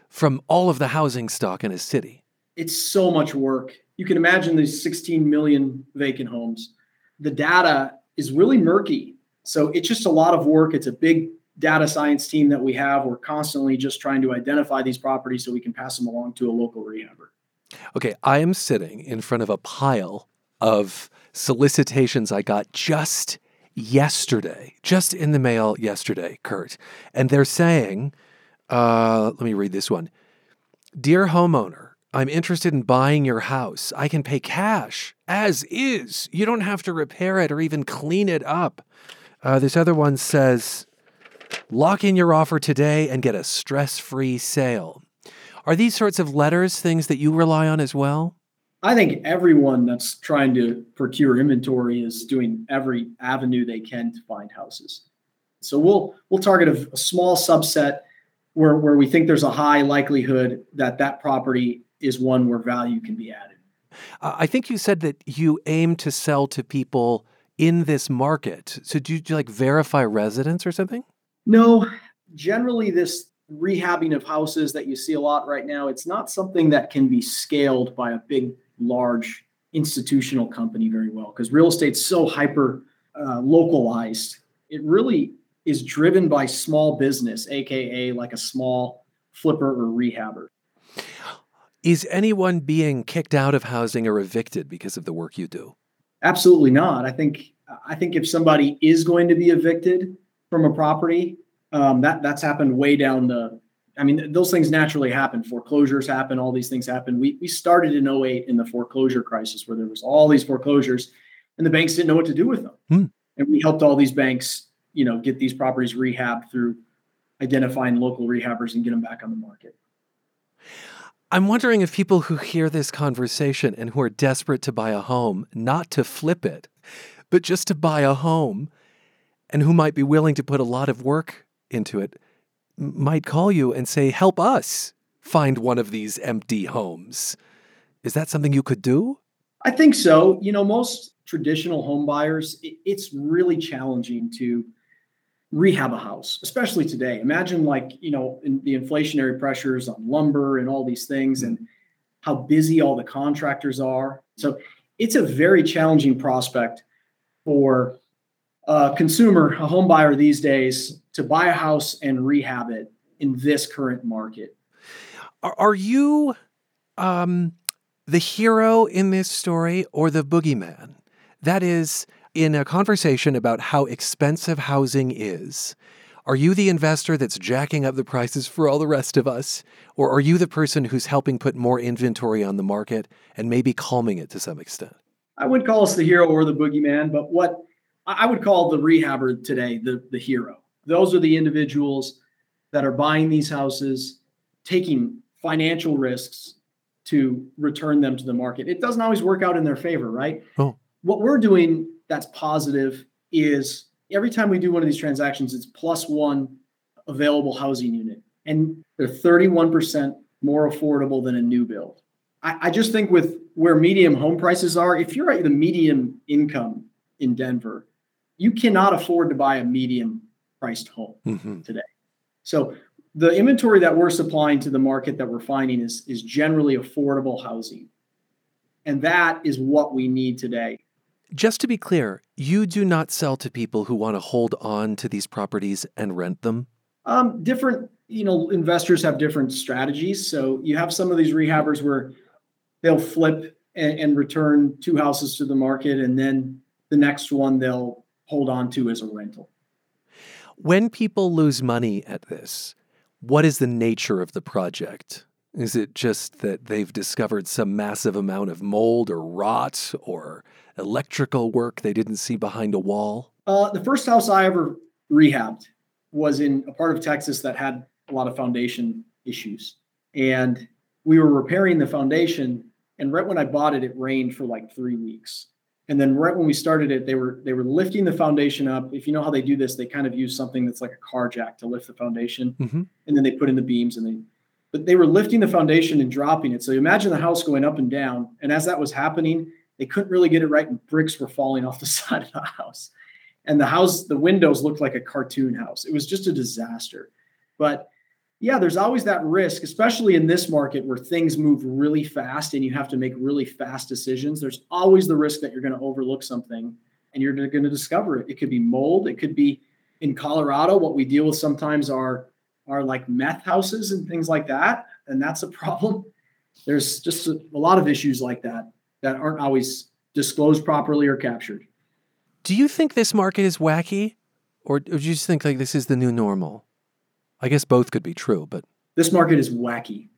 from 0.08 0.40
all 0.48 0.70
of 0.70 0.78
the 0.78 0.88
housing 0.88 1.28
stock 1.28 1.62
in 1.62 1.72
a 1.72 1.78
city? 1.78 2.22
It's 2.56 2.76
so 2.76 3.10
much 3.10 3.34
work. 3.34 3.74
You 3.96 4.06
can 4.06 4.16
imagine 4.16 4.56
these 4.56 4.82
16 4.82 5.28
million 5.28 5.84
vacant 5.94 6.30
homes. 6.30 6.74
The 7.20 7.30
data 7.30 7.94
is 8.16 8.32
really 8.32 8.56
murky. 8.56 9.16
So 9.44 9.68
it's 9.68 9.86
just 9.86 10.06
a 10.06 10.10
lot 10.10 10.34
of 10.34 10.46
work. 10.46 10.72
It's 10.72 10.86
a 10.86 10.92
big 10.92 11.28
data 11.58 11.86
science 11.86 12.26
team 12.28 12.48
that 12.48 12.60
we 12.60 12.72
have. 12.74 13.04
We're 13.04 13.16
constantly 13.16 13.76
just 13.76 14.00
trying 14.00 14.22
to 14.22 14.32
identify 14.32 14.82
these 14.82 14.98
properties 14.98 15.44
so 15.44 15.52
we 15.52 15.60
can 15.60 15.72
pass 15.72 15.98
them 15.98 16.06
along 16.06 16.34
to 16.34 16.50
a 16.50 16.52
local 16.52 16.84
rehabber. 16.84 17.28
Okay, 17.96 18.14
I 18.22 18.38
am 18.38 18.54
sitting 18.54 19.00
in 19.00 19.20
front 19.20 19.42
of 19.42 19.50
a 19.50 19.58
pile 19.58 20.28
of 20.64 21.10
solicitations 21.34 22.32
I 22.32 22.40
got 22.40 22.72
just 22.72 23.38
yesterday, 23.74 24.74
just 24.82 25.12
in 25.12 25.32
the 25.32 25.38
mail 25.38 25.76
yesterday, 25.78 26.38
Kurt. 26.42 26.78
And 27.12 27.28
they're 27.28 27.44
saying, 27.44 28.14
uh, 28.70 29.24
let 29.24 29.40
me 29.42 29.52
read 29.52 29.72
this 29.72 29.90
one 29.90 30.08
Dear 30.98 31.28
homeowner, 31.28 31.90
I'm 32.14 32.30
interested 32.30 32.72
in 32.72 32.82
buying 32.82 33.26
your 33.26 33.40
house. 33.40 33.92
I 33.94 34.08
can 34.08 34.22
pay 34.22 34.40
cash 34.40 35.14
as 35.28 35.64
is. 35.64 36.30
You 36.32 36.46
don't 36.46 36.62
have 36.62 36.82
to 36.84 36.94
repair 36.94 37.40
it 37.40 37.52
or 37.52 37.60
even 37.60 37.84
clean 37.84 38.30
it 38.30 38.44
up. 38.46 38.80
Uh, 39.42 39.58
this 39.58 39.76
other 39.76 39.92
one 39.92 40.16
says, 40.16 40.86
lock 41.70 42.02
in 42.04 42.16
your 42.16 42.32
offer 42.32 42.58
today 42.58 43.10
and 43.10 43.22
get 43.22 43.34
a 43.34 43.44
stress 43.44 43.98
free 43.98 44.38
sale. 44.38 45.02
Are 45.66 45.76
these 45.76 45.94
sorts 45.94 46.18
of 46.18 46.34
letters 46.34 46.80
things 46.80 47.08
that 47.08 47.18
you 47.18 47.34
rely 47.34 47.68
on 47.68 47.80
as 47.80 47.94
well? 47.94 48.34
I 48.84 48.94
think 48.94 49.24
everyone 49.24 49.86
that's 49.86 50.18
trying 50.18 50.52
to 50.54 50.84
procure 50.94 51.40
inventory 51.40 52.02
is 52.02 52.26
doing 52.26 52.66
every 52.68 53.08
avenue 53.18 53.64
they 53.64 53.80
can 53.80 54.12
to 54.12 54.18
find 54.28 54.52
houses. 54.52 55.08
So 55.62 55.78
we'll 55.78 56.14
we'll 56.28 56.42
target 56.42 56.68
a, 56.68 56.90
a 56.92 56.96
small 56.96 57.34
subset 57.34 58.00
where 58.52 58.76
where 58.76 58.96
we 58.96 59.08
think 59.08 59.26
there's 59.26 59.42
a 59.42 59.50
high 59.50 59.80
likelihood 59.80 60.64
that 60.74 60.98
that 60.98 61.20
property 61.20 61.86
is 62.00 62.20
one 62.20 62.46
where 62.46 62.58
value 62.58 63.00
can 63.00 63.16
be 63.16 63.32
added. 63.32 63.56
Uh, 64.20 64.34
I 64.36 64.46
think 64.46 64.68
you 64.68 64.76
said 64.76 65.00
that 65.00 65.16
you 65.24 65.58
aim 65.64 65.96
to 65.96 66.10
sell 66.10 66.46
to 66.48 66.62
people 66.62 67.24
in 67.56 67.84
this 67.84 68.10
market. 68.10 68.80
So 68.82 68.98
do 68.98 69.14
you, 69.14 69.20
do 69.20 69.32
you 69.32 69.36
like 69.36 69.48
verify 69.48 70.04
residence 70.04 70.66
or 70.66 70.72
something? 70.72 71.04
No, 71.46 71.86
generally 72.34 72.90
this 72.90 73.30
rehabbing 73.50 74.14
of 74.14 74.24
houses 74.24 74.72
that 74.74 74.86
you 74.86 74.96
see 74.96 75.14
a 75.14 75.20
lot 75.20 75.46
right 75.46 75.64
now, 75.64 75.88
it's 75.88 76.06
not 76.06 76.30
something 76.30 76.68
that 76.70 76.90
can 76.90 77.08
be 77.08 77.22
scaled 77.22 77.94
by 77.96 78.12
a 78.12 78.18
big 78.28 78.52
large 78.78 79.44
institutional 79.72 80.46
company 80.46 80.88
very 80.88 81.10
well 81.10 81.32
because 81.32 81.52
real 81.52 81.68
estate's 81.68 82.04
so 82.04 82.26
hyper 82.26 82.84
uh, 83.18 83.40
localized. 83.40 84.38
It 84.68 84.82
really 84.82 85.34
is 85.64 85.82
driven 85.82 86.28
by 86.28 86.46
small 86.46 86.96
business, 86.96 87.48
aka 87.48 88.12
like 88.12 88.32
a 88.32 88.36
small 88.36 89.04
flipper 89.32 89.70
or 89.70 89.86
rehabber. 89.86 90.48
Is 91.82 92.06
anyone 92.10 92.60
being 92.60 93.04
kicked 93.04 93.34
out 93.34 93.54
of 93.54 93.64
housing 93.64 94.06
or 94.06 94.18
evicted 94.18 94.68
because 94.68 94.96
of 94.96 95.04
the 95.04 95.12
work 95.12 95.36
you 95.36 95.46
do? 95.46 95.76
Absolutely 96.22 96.70
not. 96.70 97.04
I 97.04 97.10
think 97.10 97.52
I 97.86 97.94
think 97.94 98.14
if 98.14 98.28
somebody 98.28 98.78
is 98.80 99.04
going 99.04 99.28
to 99.28 99.34
be 99.34 99.50
evicted 99.50 100.16
from 100.48 100.64
a 100.64 100.72
property, 100.72 101.36
um, 101.72 102.00
that 102.00 102.22
that's 102.22 102.40
happened 102.40 102.76
way 102.76 102.96
down 102.96 103.26
the 103.26 103.60
I 103.96 104.04
mean, 104.04 104.32
those 104.32 104.50
things 104.50 104.70
naturally 104.70 105.10
happen. 105.10 105.44
Foreclosures 105.44 106.06
happen, 106.06 106.38
all 106.38 106.52
these 106.52 106.68
things 106.68 106.86
happen. 106.86 107.20
We, 107.20 107.38
we 107.40 107.48
started 107.48 107.94
in 107.94 108.08
08 108.08 108.46
in 108.48 108.56
the 108.56 108.66
foreclosure 108.66 109.22
crisis 109.22 109.68
where 109.68 109.76
there 109.76 109.86
was 109.86 110.02
all 110.02 110.28
these 110.28 110.42
foreclosures 110.42 111.12
and 111.58 111.66
the 111.66 111.70
banks 111.70 111.94
didn't 111.94 112.08
know 112.08 112.16
what 112.16 112.26
to 112.26 112.34
do 112.34 112.46
with 112.46 112.62
them. 112.62 112.72
Hmm. 112.88 113.04
And 113.36 113.48
we 113.48 113.60
helped 113.60 113.82
all 113.82 113.96
these 113.96 114.12
banks, 114.12 114.68
you 114.92 115.04
know, 115.04 115.18
get 115.18 115.38
these 115.38 115.54
properties 115.54 115.94
rehabbed 115.94 116.50
through 116.50 116.76
identifying 117.42 117.96
local 117.96 118.26
rehabbers 118.26 118.74
and 118.74 118.84
get 118.84 118.90
them 118.90 119.00
back 119.00 119.22
on 119.22 119.30
the 119.30 119.36
market. 119.36 119.76
I'm 121.30 121.48
wondering 121.48 121.80
if 121.80 121.92
people 121.92 122.22
who 122.22 122.36
hear 122.36 122.70
this 122.70 122.90
conversation 122.90 123.74
and 123.76 123.90
who 123.90 124.00
are 124.00 124.10
desperate 124.10 124.62
to 124.62 124.72
buy 124.72 124.90
a 124.90 125.00
home, 125.00 125.46
not 125.52 125.90
to 125.92 126.04
flip 126.04 126.44
it, 126.44 126.68
but 127.30 127.42
just 127.42 127.66
to 127.68 127.74
buy 127.74 128.02
a 128.02 128.14
home, 128.14 128.70
and 129.50 129.62
who 129.62 129.72
might 129.72 129.94
be 129.94 130.02
willing 130.02 130.34
to 130.36 130.44
put 130.44 130.60
a 130.60 130.64
lot 130.64 130.88
of 130.88 131.02
work 131.02 131.46
into 131.70 132.00
it, 132.00 132.14
might 132.76 133.26
call 133.26 133.52
you 133.52 133.72
and 133.72 133.88
say, 133.88 134.10
Help 134.10 134.38
us 134.38 134.92
find 135.20 135.58
one 135.58 135.78
of 135.78 135.90
these 135.90 136.18
empty 136.18 136.64
homes. 136.64 137.36
Is 138.02 138.14
that 138.14 138.28
something 138.28 138.52
you 138.52 138.62
could 138.62 138.82
do? 138.82 139.18
I 139.64 139.70
think 139.70 139.94
so. 139.94 140.38
You 140.42 140.52
know, 140.52 140.64
most 140.64 141.14
traditional 141.24 141.82
home 141.82 142.04
buyers, 142.04 142.58
it's 142.62 143.12
really 143.14 143.56
challenging 143.56 144.30
to 144.38 144.64
rehab 145.52 145.92
a 145.92 145.98
house, 145.98 146.40
especially 146.42 146.84
today. 146.84 147.20
Imagine 147.20 147.64
like, 147.64 147.92
you 148.00 148.10
know, 148.10 148.40
in 148.44 148.60
the 148.64 148.78
inflationary 148.78 149.38
pressures 149.38 149.88
on 149.88 149.96
lumber 150.06 150.58
and 150.58 150.68
all 150.68 150.84
these 150.84 151.06
things 151.06 151.42
and 151.42 151.66
how 152.20 152.34
busy 152.34 152.82
all 152.82 152.96
the 152.96 153.04
contractors 153.04 153.80
are. 153.80 154.22
So 154.36 154.58
it's 154.98 155.14
a 155.14 155.22
very 155.22 155.62
challenging 155.62 156.18
prospect 156.18 156.82
for 157.44 157.98
a 158.66 158.94
consumer, 158.96 159.54
a 159.54 159.66
home 159.66 159.88
buyer 159.88 160.14
these 160.14 160.40
days 160.40 161.00
to 161.14 161.22
buy 161.22 161.46
a 161.46 161.52
house 161.52 161.98
and 162.02 162.26
rehab 162.26 162.70
it 162.70 162.92
in 163.20 163.36
this 163.38 163.66
current 163.66 164.04
market. 164.04 164.56
Are, 165.42 165.54
are 165.58 165.74
you 165.74 166.34
um, 166.98 167.52
the 168.06 168.18
hero 168.18 168.84
in 168.84 169.10
this 169.10 169.30
story 169.30 169.86
or 169.92 170.10
the 170.10 170.24
boogeyman? 170.24 170.94
That 171.42 171.62
is, 171.62 172.06
in 172.34 172.54
a 172.54 172.64
conversation 172.64 173.36
about 173.36 173.60
how 173.60 173.84
expensive 173.84 174.58
housing 174.58 175.12
is, 175.12 175.76
are 176.26 176.34
you 176.34 176.54
the 176.54 176.70
investor 176.70 177.16
that's 177.16 177.38
jacking 177.38 177.84
up 177.84 177.96
the 177.96 178.04
prices 178.04 178.46
for 178.46 178.66
all 178.66 178.78
the 178.78 178.86
rest 178.86 179.16
of 179.16 179.28
us? 179.28 179.62
Or 179.94 180.10
are 180.10 180.20
you 180.20 180.38
the 180.38 180.48
person 180.48 180.86
who's 180.86 181.06
helping 181.06 181.38
put 181.38 181.54
more 181.54 181.78
inventory 181.78 182.42
on 182.42 182.56
the 182.56 182.62
market 182.62 183.06
and 183.36 183.50
maybe 183.50 183.74
calming 183.74 184.18
it 184.18 184.30
to 184.30 184.40
some 184.40 184.58
extent? 184.58 184.96
I 185.36 185.46
wouldn't 185.46 185.68
call 185.68 185.82
us 185.82 185.96
the 185.96 186.02
hero 186.02 186.26
or 186.26 186.44
the 186.44 186.54
boogeyman, 186.54 187.12
but 187.12 187.30
what 187.30 187.58
I 188.06 188.26
would 188.26 188.42
call 188.42 188.70
the 188.70 188.78
rehabber 188.78 189.44
today 189.44 189.78
the, 189.78 190.02
the 190.10 190.18
hero. 190.18 190.63
Those 190.86 191.14
are 191.14 191.20
the 191.20 191.36
individuals 191.36 192.20
that 192.72 192.84
are 192.84 192.92
buying 192.92 193.28
these 193.28 193.48
houses, 193.48 194.20
taking 194.64 195.18
financial 195.40 195.96
risks 195.96 196.54
to 197.04 197.46
return 197.58 198.00
them 198.00 198.16
to 198.16 198.24
the 198.24 198.32
market. 198.32 198.68
It 198.68 198.80
doesn't 198.80 199.00
always 199.00 199.22
work 199.22 199.42
out 199.42 199.56
in 199.56 199.64
their 199.64 199.76
favor, 199.76 200.10
right? 200.10 200.42
Oh. 200.58 200.76
What 201.02 201.20
we're 201.20 201.38
doing 201.38 201.88
that's 202.08 202.26
positive 202.32 203.04
is 203.30 203.86
every 204.10 204.30
time 204.30 204.48
we 204.48 204.58
do 204.58 204.72
one 204.72 204.82
of 204.82 204.86
these 204.86 204.96
transactions, 204.96 205.54
it's 205.54 205.66
plus 205.66 206.08
one 206.08 206.56
available 207.06 207.52
housing 207.52 207.94
unit. 207.94 208.22
And 208.46 208.82
they're 208.96 209.08
31% 209.08 210.16
more 210.42 210.70
affordable 210.70 211.22
than 211.22 211.36
a 211.36 211.42
new 211.42 211.64
build. 211.64 212.02
I, 212.42 212.68
I 212.68 212.70
just 212.70 212.92
think 212.92 213.10
with 213.10 213.38
where 213.54 213.74
medium 213.74 214.14
home 214.14 214.36
prices 214.36 214.76
are, 214.76 214.96
if 214.96 215.14
you're 215.16 215.30
at 215.30 215.42
the 215.42 215.50
medium 215.50 216.20
income 216.26 216.84
in 217.20 217.34
Denver, 217.34 217.86
you 218.36 218.50
cannot 218.50 218.94
afford 218.94 219.28
to 219.30 219.34
buy 219.34 219.56
a 219.56 219.64
medium 219.64 220.22
priced 220.64 220.88
home 220.88 221.14
mm-hmm. 221.26 221.60
today. 221.60 221.80
So 222.42 222.74
the 223.14 223.28
inventory 223.36 223.80
that 223.80 223.94
we're 223.94 224.08
supplying 224.08 224.60
to 224.60 224.70
the 224.70 224.78
market 224.78 225.18
that 225.18 225.28
we're 225.28 225.38
finding 225.38 225.82
is, 225.82 226.04
is 226.06 226.22
generally 226.22 226.78
affordable 226.78 227.42
housing. 227.42 227.90
And 228.86 229.02
that 229.02 229.44
is 229.44 229.58
what 229.58 229.94
we 229.94 230.08
need 230.08 230.38
today. 230.38 230.78
Just 231.34 231.60
to 231.60 231.66
be 231.66 231.76
clear, 231.76 232.22
you 232.36 232.64
do 232.64 232.82
not 232.82 233.10
sell 233.10 233.36
to 233.36 233.50
people 233.50 233.84
who 233.84 233.94
want 233.94 234.14
to 234.16 234.20
hold 234.20 234.54
on 234.62 234.96
to 234.96 235.08
these 235.08 235.26
properties 235.26 235.84
and 235.98 236.16
rent 236.16 236.40
them? 236.40 236.66
Um, 237.04 237.42
different, 237.42 237.90
you 238.08 238.24
know, 238.24 238.48
investors 238.48 239.02
have 239.02 239.18
different 239.18 239.52
strategies. 239.52 240.26
So 240.30 240.60
you 240.62 240.78
have 240.78 240.94
some 240.94 241.10
of 241.10 241.18
these 241.18 241.34
rehabbers 241.34 241.82
where 241.82 242.12
they'll 242.82 242.98
flip 242.98 243.58
and, 243.74 243.98
and 243.98 244.16
return 244.16 244.78
two 244.82 244.96
houses 244.96 245.36
to 245.36 245.44
the 245.44 245.54
market, 245.54 245.98
and 245.98 246.18
then 246.18 246.60
the 246.88 246.96
next 246.96 247.30
one 247.32 247.58
they'll 247.58 248.04
hold 248.24 248.48
on 248.48 248.70
to 248.70 248.88
as 248.88 249.02
a 249.02 249.06
rental. 249.06 249.50
When 250.56 250.88
people 250.88 251.34
lose 251.34 251.62
money 251.62 252.04
at 252.06 252.22
this, 252.28 252.74
what 253.20 253.44
is 253.44 253.58
the 253.58 253.66
nature 253.66 254.20
of 254.20 254.32
the 254.32 254.42
project? 254.42 255.26
Is 255.54 255.76
it 255.76 255.94
just 255.94 256.38
that 256.40 256.66
they've 256.66 256.92
discovered 256.92 257.46
some 257.46 257.76
massive 257.76 258.16
amount 258.16 258.50
of 258.50 258.62
mold 258.62 259.10
or 259.10 259.22
rot 259.22 259.94
or 260.00 260.44
electrical 260.76 261.50
work 261.50 261.80
they 261.80 261.92
didn't 261.92 262.16
see 262.16 262.36
behind 262.36 262.74
a 262.74 262.78
wall? 262.78 263.32
Uh, 263.46 263.70
the 263.70 263.82
first 263.82 264.06
house 264.06 264.28
I 264.28 264.44
ever 264.46 264.76
rehabbed 265.12 265.64
was 266.12 266.40
in 266.40 266.64
a 266.68 266.72
part 266.72 266.96
of 266.96 267.02
Texas 267.02 267.40
that 267.42 267.56
had 267.56 267.86
a 268.08 268.12
lot 268.12 268.28
of 268.28 268.36
foundation 268.36 269.04
issues. 269.24 269.76
And 270.14 270.68
we 271.04 271.18
were 271.18 271.30
repairing 271.30 271.78
the 271.78 271.86
foundation. 271.86 272.64
And 272.98 273.12
right 273.12 273.26
when 273.26 273.38
I 273.38 273.44
bought 273.44 273.74
it, 273.74 273.84
it 273.84 273.92
rained 273.96 274.36
for 274.36 274.44
like 274.44 274.74
three 274.74 274.96
weeks. 274.96 275.48
And 275.88 276.00
then 276.00 276.14
right 276.14 276.34
when 276.34 276.46
we 276.46 276.54
started 276.54 276.90
it, 276.90 277.04
they 277.04 277.14
were 277.14 277.40
they 277.44 277.52
were 277.52 277.64
lifting 277.64 278.04
the 278.04 278.12
foundation 278.12 278.68
up. 278.68 278.92
If 278.94 279.06
you 279.06 279.12
know 279.12 279.22
how 279.22 279.30
they 279.30 279.42
do 279.42 279.56
this, 279.56 279.76
they 279.76 279.86
kind 279.86 280.06
of 280.06 280.14
use 280.14 280.36
something 280.36 280.64
that's 280.64 280.80
like 280.80 280.92
a 280.92 281.10
car 281.10 281.28
jack 281.28 281.58
to 281.58 281.66
lift 281.66 281.86
the 281.86 281.94
foundation, 281.94 282.54
mm-hmm. 282.58 282.82
and 283.06 283.16
then 283.16 283.22
they 283.22 283.32
put 283.32 283.48
in 283.48 283.56
the 283.56 283.62
beams 283.62 283.96
and 283.96 284.06
they. 284.06 284.20
But 284.72 284.86
they 284.86 284.96
were 284.96 285.06
lifting 285.06 285.38
the 285.38 285.46
foundation 285.46 286.00
and 286.00 286.10
dropping 286.10 286.52
it. 286.52 286.62
So 286.62 286.72
imagine 286.72 287.10
the 287.10 287.16
house 287.16 287.44
going 287.44 287.64
up 287.64 287.78
and 287.78 287.88
down. 287.88 288.30
And 288.42 288.50
as 288.50 288.64
that 288.64 288.80
was 288.80 288.90
happening, 288.90 289.52
they 289.78 289.86
couldn't 289.86 290.10
really 290.10 290.28
get 290.28 290.42
it 290.42 290.48
right, 290.48 290.68
and 290.68 290.84
bricks 290.86 291.20
were 291.20 291.28
falling 291.28 291.64
off 291.64 291.80
the 291.80 291.86
side 291.86 292.22
of 292.22 292.32
the 292.32 292.40
house. 292.40 292.90
And 293.44 293.60
the 293.60 293.66
house, 293.66 294.04
the 294.04 294.16
windows 294.16 294.62
looked 294.62 294.80
like 294.80 294.94
a 294.94 295.00
cartoon 295.00 295.54
house. 295.54 295.84
It 295.84 295.92
was 295.92 296.06
just 296.06 296.26
a 296.26 296.32
disaster. 296.32 297.10
But 297.58 297.88
yeah, 298.44 298.58
there's 298.58 298.76
always 298.76 299.04
that 299.04 299.24
risk, 299.24 299.62
especially 299.62 300.16
in 300.16 300.26
this 300.26 300.50
market 300.50 300.84
where 300.84 300.98
things 300.98 301.38
move 301.38 301.62
really 301.64 302.04
fast 302.04 302.52
and 302.52 302.62
you 302.62 302.74
have 302.74 302.88
to 302.88 302.98
make 302.98 303.14
really 303.16 303.46
fast 303.46 303.88
decisions. 303.88 304.38
There's 304.38 304.66
always 304.70 305.08
the 305.08 305.16
risk 305.16 305.40
that 305.40 305.50
you're 305.50 305.62
going 305.62 305.72
to 305.72 305.80
overlook 305.80 306.22
something 306.22 306.76
and 307.14 307.22
you're 307.22 307.32
going 307.32 307.64
to 307.64 307.70
discover 307.70 308.18
it. 308.20 308.28
It 308.28 308.34
could 308.34 308.50
be 308.50 308.58
mold. 308.58 309.08
It 309.08 309.14
could 309.14 309.34
be 309.34 309.62
in 310.02 310.14
Colorado. 310.14 310.76
What 310.76 310.94
we 310.94 311.06
deal 311.06 311.24
with 311.24 311.38
sometimes 311.38 311.88
are 311.88 312.26
are 312.68 312.84
like 312.84 313.08
meth 313.08 313.42
houses 313.42 313.92
and 313.92 314.06
things 314.06 314.28
like 314.28 314.46
that, 314.48 314.88
and 315.06 315.22
that's 315.22 315.42
a 315.42 315.48
problem. 315.48 316.04
There's 316.66 317.00
just 317.00 317.26
a, 317.26 317.40
a 317.54 317.58
lot 317.58 317.78
of 317.78 317.88
issues 317.88 318.20
like 318.20 318.42
that 318.42 318.70
that 319.00 319.16
aren't 319.16 319.40
always 319.40 319.88
disclosed 320.12 320.66
properly 320.66 321.06
or 321.06 321.16
captured. 321.16 321.66
Do 322.42 322.54
you 322.54 322.68
think 322.68 322.92
this 322.92 323.14
market 323.14 323.42
is 323.42 323.56
wacky, 323.56 324.16
or, 324.66 324.76
or 324.76 324.80
do 324.80 324.92
you 324.96 325.14
just 325.14 325.26
think 325.26 325.46
like 325.46 325.56
this 325.56 325.74
is 325.74 325.86
the 325.86 325.96
new 325.96 326.12
normal? 326.12 326.66
I 327.40 327.48
guess 327.48 327.64
both 327.64 327.90
could 327.90 328.02
be 328.02 328.14
true, 328.14 328.46
but 328.48 328.64
this 328.94 329.12
market 329.12 329.38
is 329.38 329.50
wacky. 329.50 330.08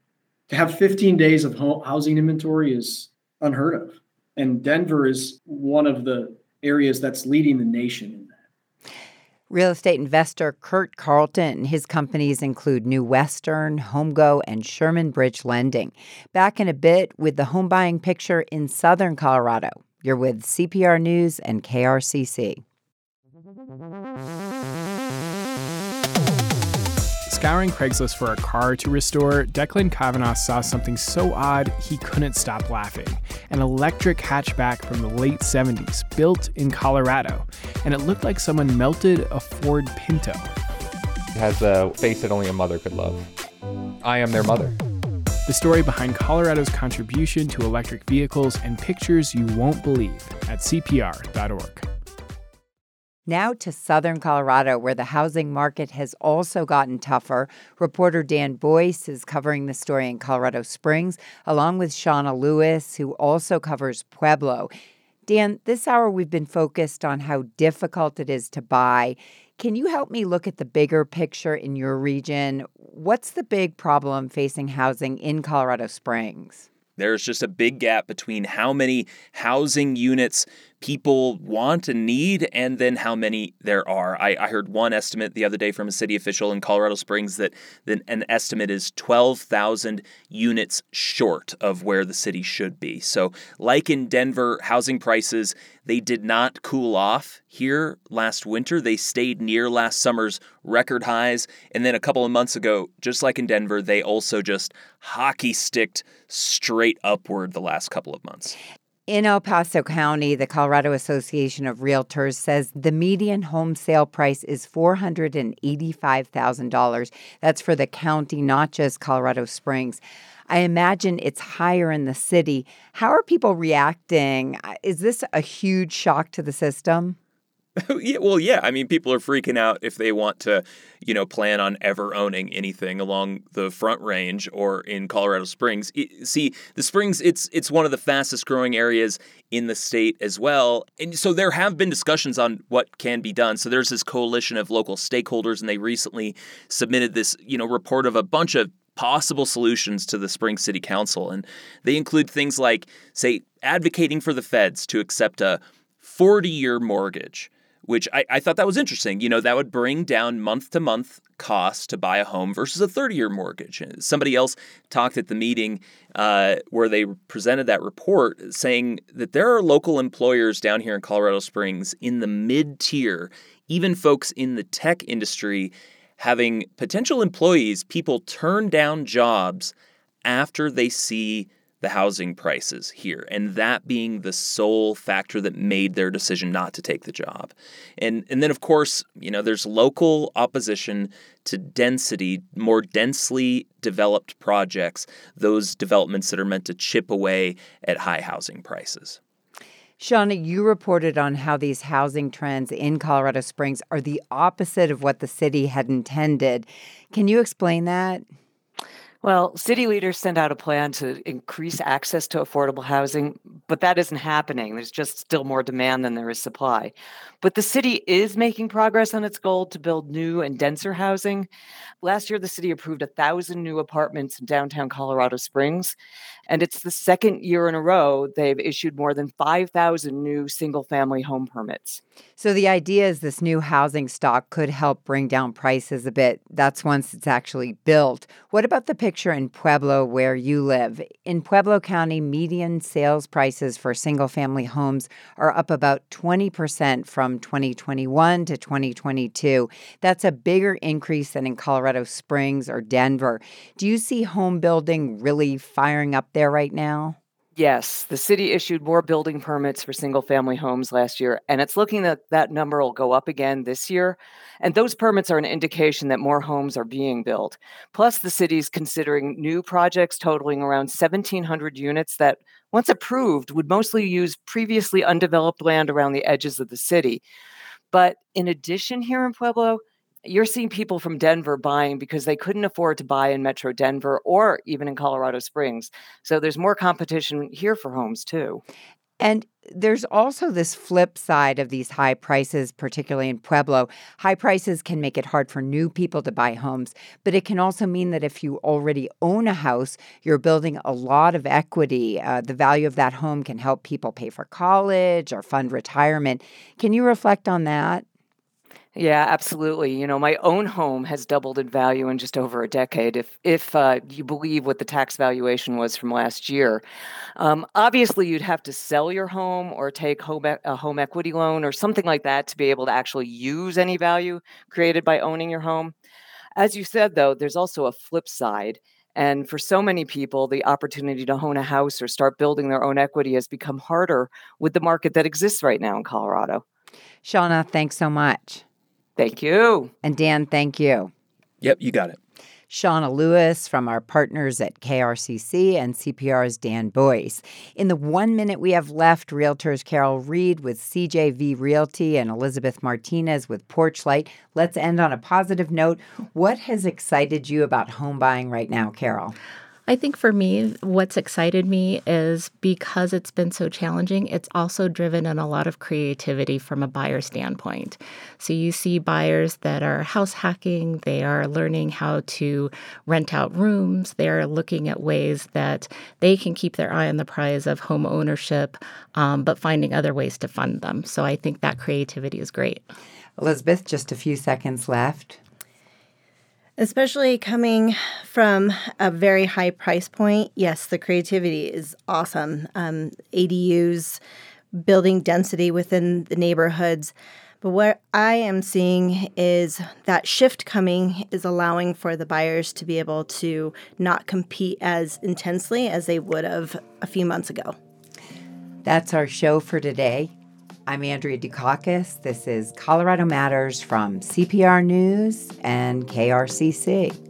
To 0.48 0.56
have 0.56 0.78
15 0.78 1.16
days 1.16 1.44
of 1.44 1.58
housing 1.58 2.18
inventory 2.18 2.74
is 2.74 3.08
unheard 3.40 3.74
of, 3.74 4.00
and 4.36 4.62
Denver 4.62 5.06
is 5.06 5.40
one 5.44 5.86
of 5.86 6.04
the 6.04 6.36
areas 6.62 7.00
that's 7.00 7.26
leading 7.26 7.58
the 7.58 7.64
nation 7.64 8.12
in 8.12 8.28
that. 8.28 8.92
Real 9.48 9.70
estate 9.70 10.00
investor 10.00 10.56
Kurt 10.60 10.96
Carlton 10.96 11.58
and 11.58 11.66
his 11.68 11.86
companies 11.86 12.42
include 12.42 12.84
New 12.84 13.04
Western, 13.04 13.78
HomeGo, 13.78 14.40
and 14.46 14.66
Sherman 14.66 15.10
Bridge 15.12 15.44
Lending. 15.44 15.92
Back 16.32 16.58
in 16.58 16.68
a 16.68 16.74
bit 16.74 17.12
with 17.16 17.36
the 17.36 17.44
home 17.46 17.68
buying 17.68 18.00
picture 18.00 18.42
in 18.50 18.66
southern 18.66 19.14
Colorado. 19.14 19.70
You're 20.02 20.16
with 20.16 20.42
CPR 20.42 21.00
News 21.00 21.38
and 21.40 21.62
KRCC. 21.62 22.64
Scouring 27.46 27.70
Craigslist 27.70 28.16
for 28.16 28.32
a 28.32 28.36
car 28.36 28.74
to 28.74 28.90
restore, 28.90 29.44
Declan 29.44 29.92
Kavanaugh 29.92 30.34
saw 30.34 30.60
something 30.60 30.96
so 30.96 31.32
odd 31.32 31.72
he 31.80 31.96
couldn't 31.98 32.34
stop 32.34 32.70
laughing. 32.70 33.06
An 33.50 33.62
electric 33.62 34.18
hatchback 34.18 34.84
from 34.84 35.00
the 35.00 35.06
late 35.06 35.38
70s, 35.38 36.02
built 36.16 36.48
in 36.56 36.72
Colorado, 36.72 37.46
and 37.84 37.94
it 37.94 37.98
looked 37.98 38.24
like 38.24 38.40
someone 38.40 38.76
melted 38.76 39.28
a 39.30 39.38
Ford 39.38 39.86
Pinto. 39.96 40.32
It 40.32 41.36
has 41.36 41.62
a 41.62 41.92
face 41.94 42.20
that 42.22 42.32
only 42.32 42.48
a 42.48 42.52
mother 42.52 42.80
could 42.80 42.94
love. 42.94 43.24
I 44.02 44.18
am 44.18 44.32
their 44.32 44.42
mother. 44.42 44.74
The 45.46 45.54
story 45.54 45.82
behind 45.82 46.16
Colorado's 46.16 46.70
contribution 46.70 47.46
to 47.46 47.62
electric 47.62 48.02
vehicles 48.10 48.60
and 48.64 48.76
pictures 48.76 49.32
you 49.36 49.46
won't 49.54 49.84
believe 49.84 50.20
at 50.48 50.58
CPR.org. 50.58 51.95
Now 53.28 53.54
to 53.54 53.72
southern 53.72 54.20
Colorado, 54.20 54.78
where 54.78 54.94
the 54.94 55.02
housing 55.02 55.52
market 55.52 55.90
has 55.90 56.14
also 56.20 56.64
gotten 56.64 57.00
tougher. 57.00 57.48
Reporter 57.80 58.22
Dan 58.22 58.54
Boyce 58.54 59.08
is 59.08 59.24
covering 59.24 59.66
the 59.66 59.74
story 59.74 60.08
in 60.08 60.20
Colorado 60.20 60.62
Springs, 60.62 61.18
along 61.44 61.78
with 61.78 61.90
Shauna 61.90 62.38
Lewis, 62.38 62.94
who 62.94 63.14
also 63.14 63.58
covers 63.58 64.04
Pueblo. 64.04 64.68
Dan, 65.24 65.58
this 65.64 65.88
hour 65.88 66.08
we've 66.08 66.30
been 66.30 66.46
focused 66.46 67.04
on 67.04 67.18
how 67.18 67.42
difficult 67.56 68.20
it 68.20 68.30
is 68.30 68.48
to 68.50 68.62
buy. 68.62 69.16
Can 69.58 69.74
you 69.74 69.88
help 69.88 70.08
me 70.08 70.24
look 70.24 70.46
at 70.46 70.58
the 70.58 70.64
bigger 70.64 71.04
picture 71.04 71.56
in 71.56 71.74
your 71.74 71.98
region? 71.98 72.64
What's 72.74 73.32
the 73.32 73.42
big 73.42 73.76
problem 73.76 74.28
facing 74.28 74.68
housing 74.68 75.18
in 75.18 75.42
Colorado 75.42 75.88
Springs? 75.88 76.70
There's 76.96 77.22
just 77.22 77.42
a 77.42 77.48
big 77.48 77.78
gap 77.78 78.06
between 78.06 78.44
how 78.44 78.72
many 78.72 79.06
housing 79.32 79.96
units 79.96 80.46
people 80.80 81.36
want 81.38 81.88
and 81.88 82.06
need, 82.06 82.48
and 82.52 82.78
then 82.78 82.96
how 82.96 83.14
many 83.14 83.54
there 83.60 83.88
are. 83.88 84.20
I, 84.20 84.36
I 84.38 84.48
heard 84.48 84.68
one 84.68 84.92
estimate 84.92 85.34
the 85.34 85.44
other 85.44 85.56
day 85.56 85.72
from 85.72 85.88
a 85.88 85.92
city 85.92 86.16
official 86.16 86.52
in 86.52 86.60
Colorado 86.60 86.94
Springs 86.94 87.36
that, 87.36 87.54
that 87.86 88.02
an 88.08 88.24
estimate 88.28 88.70
is 88.70 88.90
12,000 88.92 90.02
units 90.28 90.82
short 90.92 91.54
of 91.60 91.82
where 91.82 92.04
the 92.04 92.14
city 92.14 92.42
should 92.42 92.78
be. 92.78 93.00
So, 93.00 93.32
like 93.58 93.90
in 93.90 94.06
Denver, 94.08 94.58
housing 94.62 94.98
prices 94.98 95.54
they 95.86 96.00
did 96.00 96.24
not 96.24 96.62
cool 96.62 96.96
off 96.96 97.40
here 97.46 97.98
last 98.10 98.44
winter. 98.44 98.80
They 98.80 98.96
stayed 98.96 99.40
near 99.40 99.70
last 99.70 100.00
summer's 100.00 100.40
record 100.64 101.04
highs. 101.04 101.46
And 101.70 101.86
then 101.86 101.94
a 101.94 102.00
couple 102.00 102.24
of 102.24 102.32
months 102.32 102.56
ago, 102.56 102.90
just 103.00 103.22
like 103.22 103.38
in 103.38 103.46
Denver, 103.46 103.80
they 103.80 104.02
also 104.02 104.42
just 104.42 104.74
hockey 104.98 105.52
sticked 105.52 106.02
straight 106.26 106.98
upward 107.04 107.52
the 107.52 107.60
last 107.60 107.90
couple 107.90 108.12
of 108.12 108.24
months. 108.24 108.56
In 109.06 109.24
El 109.24 109.40
Paso 109.40 109.82
County, 109.84 110.34
the 110.34 110.48
Colorado 110.48 110.92
Association 110.92 111.64
of 111.64 111.78
Realtors 111.78 112.34
says 112.34 112.72
the 112.74 112.90
median 112.90 113.42
home 113.42 113.76
sale 113.76 114.04
price 114.04 114.42
is 114.42 114.66
$485,000. 114.66 117.10
That's 117.40 117.60
for 117.60 117.76
the 117.76 117.86
county, 117.86 118.42
not 118.42 118.72
just 118.72 118.98
Colorado 118.98 119.44
Springs. 119.44 120.00
I 120.48 120.58
imagine 120.58 121.20
it's 121.22 121.38
higher 121.38 121.92
in 121.92 122.06
the 122.06 122.14
city. 122.14 122.66
How 122.94 123.10
are 123.10 123.22
people 123.22 123.54
reacting? 123.54 124.58
Uh, 124.64 124.74
is 124.82 124.98
this 124.98 125.22
a 125.32 125.40
huge 125.40 125.92
shock 125.92 126.32
to 126.32 126.42
the 126.42 126.50
system? 126.50 127.14
yeah, 128.00 128.18
well, 128.18 128.38
yeah. 128.38 128.60
I 128.62 128.70
mean, 128.70 128.88
people 128.88 129.12
are 129.12 129.18
freaking 129.18 129.58
out 129.58 129.78
if 129.82 129.96
they 129.96 130.12
want 130.12 130.40
to, 130.40 130.62
you 131.00 131.12
know, 131.12 131.26
plan 131.26 131.60
on 131.60 131.76
ever 131.80 132.14
owning 132.14 132.52
anything 132.52 133.00
along 133.00 133.40
the 133.52 133.70
Front 133.70 134.00
Range 134.00 134.48
or 134.52 134.80
in 134.82 135.08
Colorado 135.08 135.44
Springs. 135.44 135.92
see, 136.22 136.54
the 136.74 136.82
Springs, 136.82 137.20
it's 137.20 137.50
it's 137.52 137.70
one 137.70 137.84
of 137.84 137.90
the 137.90 137.98
fastest 137.98 138.46
growing 138.46 138.76
areas 138.76 139.18
in 139.50 139.66
the 139.66 139.74
state 139.74 140.16
as 140.20 140.40
well, 140.40 140.86
and 140.98 141.18
so 141.18 141.32
there 141.32 141.50
have 141.50 141.76
been 141.76 141.90
discussions 141.90 142.38
on 142.38 142.62
what 142.68 142.98
can 142.98 143.20
be 143.20 143.32
done. 143.32 143.56
So 143.56 143.68
there's 143.68 143.90
this 143.90 144.02
coalition 144.02 144.56
of 144.56 144.70
local 144.70 144.96
stakeholders, 144.96 145.60
and 145.60 145.68
they 145.68 145.78
recently 145.78 146.34
submitted 146.68 147.14
this, 147.14 147.36
you 147.40 147.58
know, 147.58 147.66
report 147.66 148.06
of 148.06 148.16
a 148.16 148.22
bunch 148.22 148.54
of 148.54 148.70
possible 148.94 149.44
solutions 149.44 150.06
to 150.06 150.16
the 150.16 150.28
Springs 150.28 150.62
City 150.62 150.80
Council, 150.80 151.30
and 151.30 151.46
they 151.84 151.96
include 151.96 152.30
things 152.30 152.58
like, 152.58 152.86
say, 153.12 153.42
advocating 153.62 154.22
for 154.22 154.32
the 154.32 154.40
feds 154.40 154.86
to 154.86 155.00
accept 155.00 155.42
a 155.42 155.60
40 155.98 156.48
year 156.48 156.80
mortgage 156.80 157.50
which 157.86 158.06
I, 158.12 158.24
I 158.28 158.40
thought 158.40 158.56
that 158.56 158.66
was 158.66 158.76
interesting. 158.76 159.20
You 159.20 159.28
know, 159.28 159.40
that 159.40 159.56
would 159.56 159.70
bring 159.70 160.04
down 160.04 160.40
month 160.40 160.70
to 160.70 160.80
month 160.80 161.20
costs 161.38 161.86
to 161.88 161.96
buy 161.96 162.18
a 162.18 162.24
home 162.24 162.54
versus 162.54 162.80
a 162.80 162.88
30 162.88 163.14
year 163.14 163.30
mortgage. 163.30 163.82
Somebody 163.98 164.34
else 164.34 164.56
talked 164.90 165.16
at 165.16 165.28
the 165.28 165.34
meeting 165.34 165.80
uh, 166.14 166.56
where 166.70 166.88
they 166.88 167.06
presented 167.28 167.66
that 167.66 167.82
report 167.82 168.54
saying 168.54 169.00
that 169.14 169.32
there 169.32 169.54
are 169.54 169.62
local 169.62 169.98
employers 169.98 170.60
down 170.60 170.80
here 170.80 170.94
in 170.94 171.00
Colorado 171.00 171.40
Springs 171.40 171.94
in 172.00 172.20
the 172.20 172.26
mid 172.26 172.78
tier, 172.80 173.30
even 173.68 173.94
folks 173.94 174.30
in 174.32 174.54
the 174.54 174.64
tech 174.64 175.02
industry 175.08 175.72
having 176.16 176.64
potential 176.76 177.22
employees, 177.22 177.84
people 177.84 178.20
turn 178.20 178.68
down 178.68 179.04
jobs 179.04 179.74
after 180.24 180.70
they 180.70 180.88
see 180.88 181.48
the 181.86 181.90
housing 181.90 182.34
prices 182.34 182.90
here, 182.90 183.28
and 183.30 183.54
that 183.54 183.86
being 183.86 184.22
the 184.22 184.32
sole 184.32 184.96
factor 184.96 185.40
that 185.40 185.54
made 185.54 185.94
their 185.94 186.10
decision 186.10 186.50
not 186.50 186.72
to 186.72 186.82
take 186.82 187.04
the 187.04 187.12
job. 187.12 187.52
And 187.98 188.24
and 188.28 188.42
then 188.42 188.50
of 188.50 188.58
course, 188.58 189.04
you 189.20 189.30
know, 189.30 189.40
there's 189.40 189.64
local 189.64 190.32
opposition 190.34 191.12
to 191.44 191.56
density, 191.56 192.42
more 192.56 192.82
densely 192.82 193.68
developed 193.82 194.36
projects, 194.40 195.06
those 195.36 195.76
developments 195.76 196.30
that 196.30 196.40
are 196.40 196.44
meant 196.44 196.64
to 196.64 196.74
chip 196.74 197.08
away 197.08 197.54
at 197.84 197.98
high 197.98 198.20
housing 198.20 198.64
prices. 198.64 199.20
Shauna, 200.00 200.44
you 200.44 200.64
reported 200.64 201.16
on 201.16 201.36
how 201.36 201.56
these 201.56 201.82
housing 201.82 202.32
trends 202.32 202.72
in 202.72 202.98
Colorado 202.98 203.42
Springs 203.42 203.80
are 203.92 204.00
the 204.00 204.20
opposite 204.32 204.90
of 204.90 205.04
what 205.04 205.20
the 205.20 205.28
city 205.28 205.66
had 205.66 205.88
intended. 205.88 206.66
Can 207.12 207.28
you 207.28 207.38
explain 207.38 207.84
that? 207.84 208.22
Well, 209.22 209.56
city 209.56 209.86
leaders 209.86 210.18
sent 210.18 210.38
out 210.38 210.52
a 210.52 210.56
plan 210.56 210.92
to 210.92 211.20
increase 211.28 211.80
access 211.80 212.28
to 212.28 212.38
affordable 212.38 212.84
housing, 212.84 213.38
but 213.66 213.80
that 213.80 213.98
isn't 213.98 214.16
happening. 214.16 214.74
There's 214.74 214.90
just 214.90 215.18
still 215.18 215.44
more 215.44 215.62
demand 215.62 216.04
than 216.04 216.14
there 216.14 216.30
is 216.30 216.40
supply. 216.40 216.92
But 217.40 217.54
the 217.54 217.62
city 217.62 218.02
is 218.06 218.36
making 218.36 218.68
progress 218.68 219.14
on 219.14 219.24
its 219.24 219.38
goal 219.38 219.66
to 219.66 219.78
build 219.78 220.10
new 220.10 220.42
and 220.42 220.58
denser 220.58 220.92
housing. 220.92 221.48
Last 222.02 222.30
year, 222.30 222.38
the 222.38 222.48
city 222.48 222.70
approved 222.70 223.02
a 223.02 223.06
thousand 223.06 223.62
new 223.62 223.78
apartments 223.78 224.38
in 224.38 224.46
downtown 224.46 224.88
Colorado 224.88 225.36
Springs, 225.36 225.96
and 226.48 226.62
it's 226.62 226.80
the 226.80 226.90
second 226.90 227.42
year 227.42 227.68
in 227.68 227.74
a 227.74 227.80
row 227.80 228.28
they've 228.36 228.58
issued 228.58 228.96
more 228.96 229.14
than 229.14 229.28
5,000 229.28 230.22
new 230.22 230.48
single 230.48 230.84
family 230.84 231.22
home 231.22 231.46
permits. 231.46 232.02
So 232.34 232.52
the 232.52 232.68
idea 232.68 233.08
is 233.08 233.20
this 233.20 233.42
new 233.42 233.60
housing 233.60 234.08
stock 234.08 234.50
could 234.50 234.70
help 234.70 235.04
bring 235.04 235.28
down 235.28 235.52
prices 235.52 236.06
a 236.06 236.12
bit. 236.12 236.40
That's 236.50 236.84
once 236.84 237.14
it's 237.14 237.26
actually 237.26 237.74
built. 237.84 238.26
What 238.50 238.64
about 238.64 238.86
the 238.86 238.94
picture 238.94 239.32
in 239.32 239.48
Pueblo 239.48 240.04
where 240.04 240.34
you 240.34 240.62
live? 240.62 241.00
In 241.24 241.42
Pueblo 241.42 241.80
County, 241.80 242.20
median 242.20 242.80
sales 242.80 243.26
prices 243.26 243.76
for 243.76 243.94
single 243.94 244.28
family 244.28 244.64
homes 244.64 245.08
are 245.36 245.56
up 245.56 245.70
about 245.70 246.08
20% 246.10 247.06
from 247.06 247.38
2021 247.38 248.44
to 248.46 248.56
2022. 248.56 249.68
That's 250.00 250.24
a 250.24 250.32
bigger 250.32 250.74
increase 250.76 251.30
than 251.30 251.46
in 251.46 251.56
Colorado 251.56 252.04
Springs 252.04 252.68
or 252.68 252.80
Denver. 252.80 253.40
Do 253.76 253.86
you 253.86 253.98
see 253.98 254.22
home 254.22 254.60
building 254.60 255.18
really 255.18 255.58
firing 255.58 256.14
up 256.14 256.32
there 256.36 256.50
right 256.50 256.72
now? 256.72 257.16
Yes, 257.56 258.02
the 258.02 258.18
city 258.18 258.52
issued 258.52 258.82
more 258.82 259.00
building 259.00 259.40
permits 259.40 259.82
for 259.82 259.94
single 259.94 260.20
family 260.20 260.56
homes 260.56 260.92
last 260.92 261.18
year, 261.18 261.40
and 261.48 261.62
it's 261.62 261.74
looking 261.74 262.02
that 262.02 262.18
that 262.30 262.50
number 262.50 262.82
will 262.82 262.92
go 262.92 263.12
up 263.12 263.26
again 263.26 263.64
this 263.64 263.88
year. 263.88 264.18
And 264.60 264.74
those 264.74 264.94
permits 264.94 265.30
are 265.30 265.38
an 265.38 265.46
indication 265.46 266.08
that 266.08 266.20
more 266.20 266.42
homes 266.42 266.76
are 266.76 266.84
being 266.84 267.22
built. 267.22 267.56
Plus, 267.94 268.18
the 268.18 268.28
city's 268.28 268.68
considering 268.68 269.40
new 269.40 269.62
projects 269.62 270.18
totaling 270.18 270.60
around 270.60 270.90
1,700 270.90 271.78
units 271.78 272.18
that, 272.18 272.40
once 272.72 272.90
approved, 272.90 273.50
would 273.52 273.70
mostly 273.70 274.06
use 274.06 274.36
previously 274.44 275.02
undeveloped 275.02 275.62
land 275.62 275.88
around 275.88 276.12
the 276.12 276.26
edges 276.26 276.60
of 276.60 276.68
the 276.68 276.76
city. 276.76 277.22
But 277.90 278.18
in 278.34 278.46
addition, 278.46 279.00
here 279.00 279.24
in 279.24 279.32
Pueblo, 279.32 279.78
you're 280.28 280.44
seeing 280.44 280.68
people 280.68 280.98
from 280.98 281.18
Denver 281.18 281.56
buying 281.56 281.98
because 281.98 282.24
they 282.24 282.36
couldn't 282.36 282.64
afford 282.64 282.98
to 282.98 283.04
buy 283.04 283.28
in 283.28 283.42
Metro 283.42 283.72
Denver 283.72 284.20
or 284.24 284.60
even 284.66 284.88
in 284.88 284.96
Colorado 284.96 285.38
Springs. 285.38 285.90
So 286.22 286.40
there's 286.40 286.58
more 286.58 286.74
competition 286.74 287.48
here 287.52 287.76
for 287.76 287.92
homes 287.92 288.24
too. 288.24 288.62
And 289.18 289.46
there's 289.74 290.04
also 290.04 290.50
this 290.50 290.74
flip 290.74 291.16
side 291.16 291.58
of 291.58 291.70
these 291.70 291.90
high 291.90 292.14
prices, 292.14 292.70
particularly 292.70 293.28
in 293.28 293.38
Pueblo. 293.38 293.88
High 294.18 294.34
prices 294.34 294.82
can 294.82 295.00
make 295.00 295.16
it 295.16 295.26
hard 295.26 295.50
for 295.50 295.62
new 295.62 295.88
people 295.88 296.22
to 296.22 296.30
buy 296.30 296.54
homes, 296.54 296.94
but 297.24 297.34
it 297.34 297.44
can 297.44 297.58
also 297.58 297.86
mean 297.86 298.10
that 298.10 298.22
if 298.22 298.44
you 298.44 298.58
already 298.58 299.08
own 299.22 299.48
a 299.48 299.54
house, 299.54 299.96
you're 300.22 300.38
building 300.38 300.78
a 300.84 300.92
lot 300.92 301.34
of 301.34 301.46
equity. 301.46 302.20
Uh, 302.20 302.42
the 302.42 302.54
value 302.54 302.86
of 302.86 302.96
that 302.96 303.14
home 303.14 303.42
can 303.42 303.58
help 303.58 303.82
people 303.82 304.12
pay 304.12 304.30
for 304.30 304.44
college 304.44 305.32
or 305.32 305.42
fund 305.42 305.72
retirement. 305.72 306.42
Can 306.78 306.92
you 306.92 307.02
reflect 307.02 307.48
on 307.48 307.64
that? 307.64 308.04
Yeah, 308.98 309.26
absolutely. 309.28 309.92
You 309.92 310.06
know, 310.06 310.18
my 310.18 310.36
own 310.36 310.64
home 310.64 311.04
has 311.04 311.26
doubled 311.26 311.58
in 311.58 311.68
value 311.68 312.08
in 312.08 312.16
just 312.16 312.38
over 312.38 312.62
a 312.62 312.68
decade, 312.68 313.14
if 313.16 313.38
if 313.44 313.74
uh, 313.74 314.00
you 314.08 314.24
believe 314.24 314.64
what 314.64 314.78
the 314.78 314.86
tax 314.86 315.18
valuation 315.18 315.76
was 315.76 315.96
from 315.96 316.10
last 316.10 316.48
year. 316.48 316.82
Um, 317.36 317.66
obviously, 317.74 318.28
you'd 318.28 318.42
have 318.42 318.62
to 318.64 318.72
sell 318.72 319.12
your 319.12 319.26
home 319.26 319.72
or 319.74 319.90
take 319.90 320.22
home 320.22 320.46
a 320.64 320.76
home 320.76 320.98
equity 320.98 321.32
loan 321.32 321.64
or 321.64 321.72
something 321.72 322.04
like 322.06 322.22
that 322.24 322.46
to 322.48 322.56
be 322.56 322.70
able 322.70 322.86
to 322.86 322.92
actually 322.92 323.26
use 323.28 323.78
any 323.78 323.98
value 323.98 324.40
created 324.70 325.04
by 325.04 325.20
owning 325.20 325.50
your 325.50 325.60
home. 325.60 325.94
As 326.56 326.76
you 326.76 326.84
said, 326.84 327.14
though, 327.16 327.34
there's 327.34 327.56
also 327.56 327.86
a 327.86 327.92
flip 327.92 328.28
side. 328.28 328.80
And 329.16 329.48
for 329.48 329.58
so 329.58 329.82
many 329.82 330.04
people, 330.06 330.48
the 330.48 330.64
opportunity 330.66 331.26
to 331.26 331.34
own 331.34 331.56
a 331.56 331.64
house 331.64 332.02
or 332.02 332.08
start 332.08 332.38
building 332.38 332.68
their 332.70 332.84
own 332.84 332.98
equity 332.98 333.34
has 333.34 333.48
become 333.48 333.78
harder 333.78 334.30
with 334.60 334.74
the 334.74 334.80
market 334.80 335.14
that 335.14 335.26
exists 335.26 335.62
right 335.62 335.80
now 335.80 335.96
in 335.98 336.04
Colorado. 336.04 336.66
Shauna, 337.24 337.68
thanks 337.68 337.96
so 337.96 338.10
much. 338.10 338.65
Thank 339.16 339.42
you. 339.42 339.90
And 340.02 340.16
Dan, 340.16 340.46
thank 340.46 340.78
you. 340.78 341.12
Yep, 341.60 341.78
you 341.80 341.90
got 341.90 342.10
it. 342.10 342.18
Shauna 342.68 343.12
Lewis 343.12 343.68
from 343.68 343.88
our 343.88 344.00
partners 344.00 344.60
at 344.60 344.80
KRCC 344.80 345.74
and 345.74 345.94
CPR's 345.94 346.58
Dan 346.58 346.88
Boyce. 346.88 347.40
In 347.76 347.86
the 347.86 347.94
one 347.94 348.34
minute 348.34 348.58
we 348.58 348.72
have 348.72 348.90
left, 348.90 349.30
realtors 349.30 349.84
Carol 349.84 350.18
Reed 350.18 350.60
with 350.60 350.80
CJV 350.80 351.58
Realty 351.60 352.18
and 352.18 352.28
Elizabeth 352.28 352.82
Martinez 352.82 353.48
with 353.48 353.66
Porchlight. 353.68 354.26
Let's 354.54 354.76
end 354.76 354.98
on 354.98 355.12
a 355.12 355.18
positive 355.18 355.70
note. 355.70 356.00
What 356.32 356.58
has 356.58 356.84
excited 356.84 357.48
you 357.48 357.62
about 357.62 357.88
home 357.88 358.18
buying 358.18 358.50
right 358.50 358.68
now, 358.68 358.90
Carol? 358.90 359.32
I 359.88 359.94
think 359.94 360.16
for 360.16 360.32
me, 360.32 360.74
what's 360.80 361.16
excited 361.16 361.64
me 361.64 362.00
is 362.08 362.50
because 362.60 363.12
it's 363.12 363.30
been 363.30 363.52
so 363.52 363.68
challenging, 363.68 364.26
it's 364.26 364.48
also 364.52 364.88
driven 364.88 365.26
in 365.26 365.38
a 365.38 365.46
lot 365.46 365.68
of 365.68 365.78
creativity 365.78 366.58
from 366.58 366.82
a 366.82 366.88
buyer 366.88 367.20
standpoint. 367.20 367.96
So 368.38 368.52
you 368.52 368.72
see 368.72 368.98
buyers 368.98 369.58
that 369.58 369.84
are 369.84 370.02
house 370.02 370.32
hacking, 370.32 370.98
they 371.04 371.22
are 371.22 371.46
learning 371.46 371.90
how 371.90 372.22
to 372.26 372.68
rent 373.06 373.32
out 373.32 373.56
rooms, 373.56 374.14
they're 374.14 374.48
looking 374.48 374.88
at 374.88 375.00
ways 375.00 375.46
that 375.52 375.86
they 376.18 376.36
can 376.36 376.54
keep 376.54 376.74
their 376.74 376.92
eye 376.92 377.08
on 377.08 377.16
the 377.16 377.24
prize 377.24 377.68
of 377.68 377.78
home 377.78 378.06
ownership, 378.06 378.76
um, 379.14 379.44
but 379.44 379.56
finding 379.56 379.94
other 379.94 380.12
ways 380.12 380.36
to 380.38 380.48
fund 380.48 380.80
them. 380.80 381.04
So 381.04 381.24
I 381.24 381.36
think 381.36 381.60
that 381.60 381.78
creativity 381.78 382.40
is 382.40 382.50
great. 382.50 382.82
Elizabeth, 383.40 383.84
just 383.84 384.10
a 384.10 384.16
few 384.16 384.34
seconds 384.34 384.88
left. 384.88 385.38
Especially 386.78 387.38
coming 387.38 387.94
from 388.24 388.70
a 389.00 389.10
very 389.10 389.46
high 389.46 389.70
price 389.70 390.08
point, 390.08 390.52
yes, 390.56 390.86
the 390.86 390.98
creativity 390.98 391.68
is 391.68 391.96
awesome. 392.06 392.68
Um, 392.74 393.12
ADUs, 393.32 394.20
building 394.84 395.22
density 395.22 395.70
within 395.70 396.24
the 396.24 396.36
neighborhoods. 396.36 397.14
But 397.60 397.70
what 397.70 398.02
I 398.12 398.34
am 398.34 398.60
seeing 398.60 399.32
is 399.38 399.80
that 400.04 400.28
shift 400.28 400.66
coming 400.66 401.26
is 401.30 401.46
allowing 401.46 401.94
for 401.94 402.14
the 402.14 402.26
buyers 402.26 402.74
to 402.74 402.84
be 402.84 402.98
able 402.98 403.24
to 403.24 403.72
not 403.98 404.26
compete 404.26 404.76
as 404.82 405.18
intensely 405.22 405.88
as 405.88 406.04
they 406.04 406.18
would 406.18 406.44
have 406.44 406.76
a 407.00 407.06
few 407.06 407.24
months 407.24 407.48
ago. 407.48 407.74
That's 408.82 409.14
our 409.14 409.26
show 409.26 409.60
for 409.60 409.80
today. 409.80 410.30
I'm 410.88 411.02
Andrea 411.02 411.36
Dukakis. 411.36 412.22
This 412.22 412.46
is 412.46 412.72
Colorado 412.76 413.24
Matters 413.24 413.82
from 413.82 414.20
CPR 414.20 414.84
News 414.84 415.50
and 415.64 416.06
KRCC. 416.06 417.25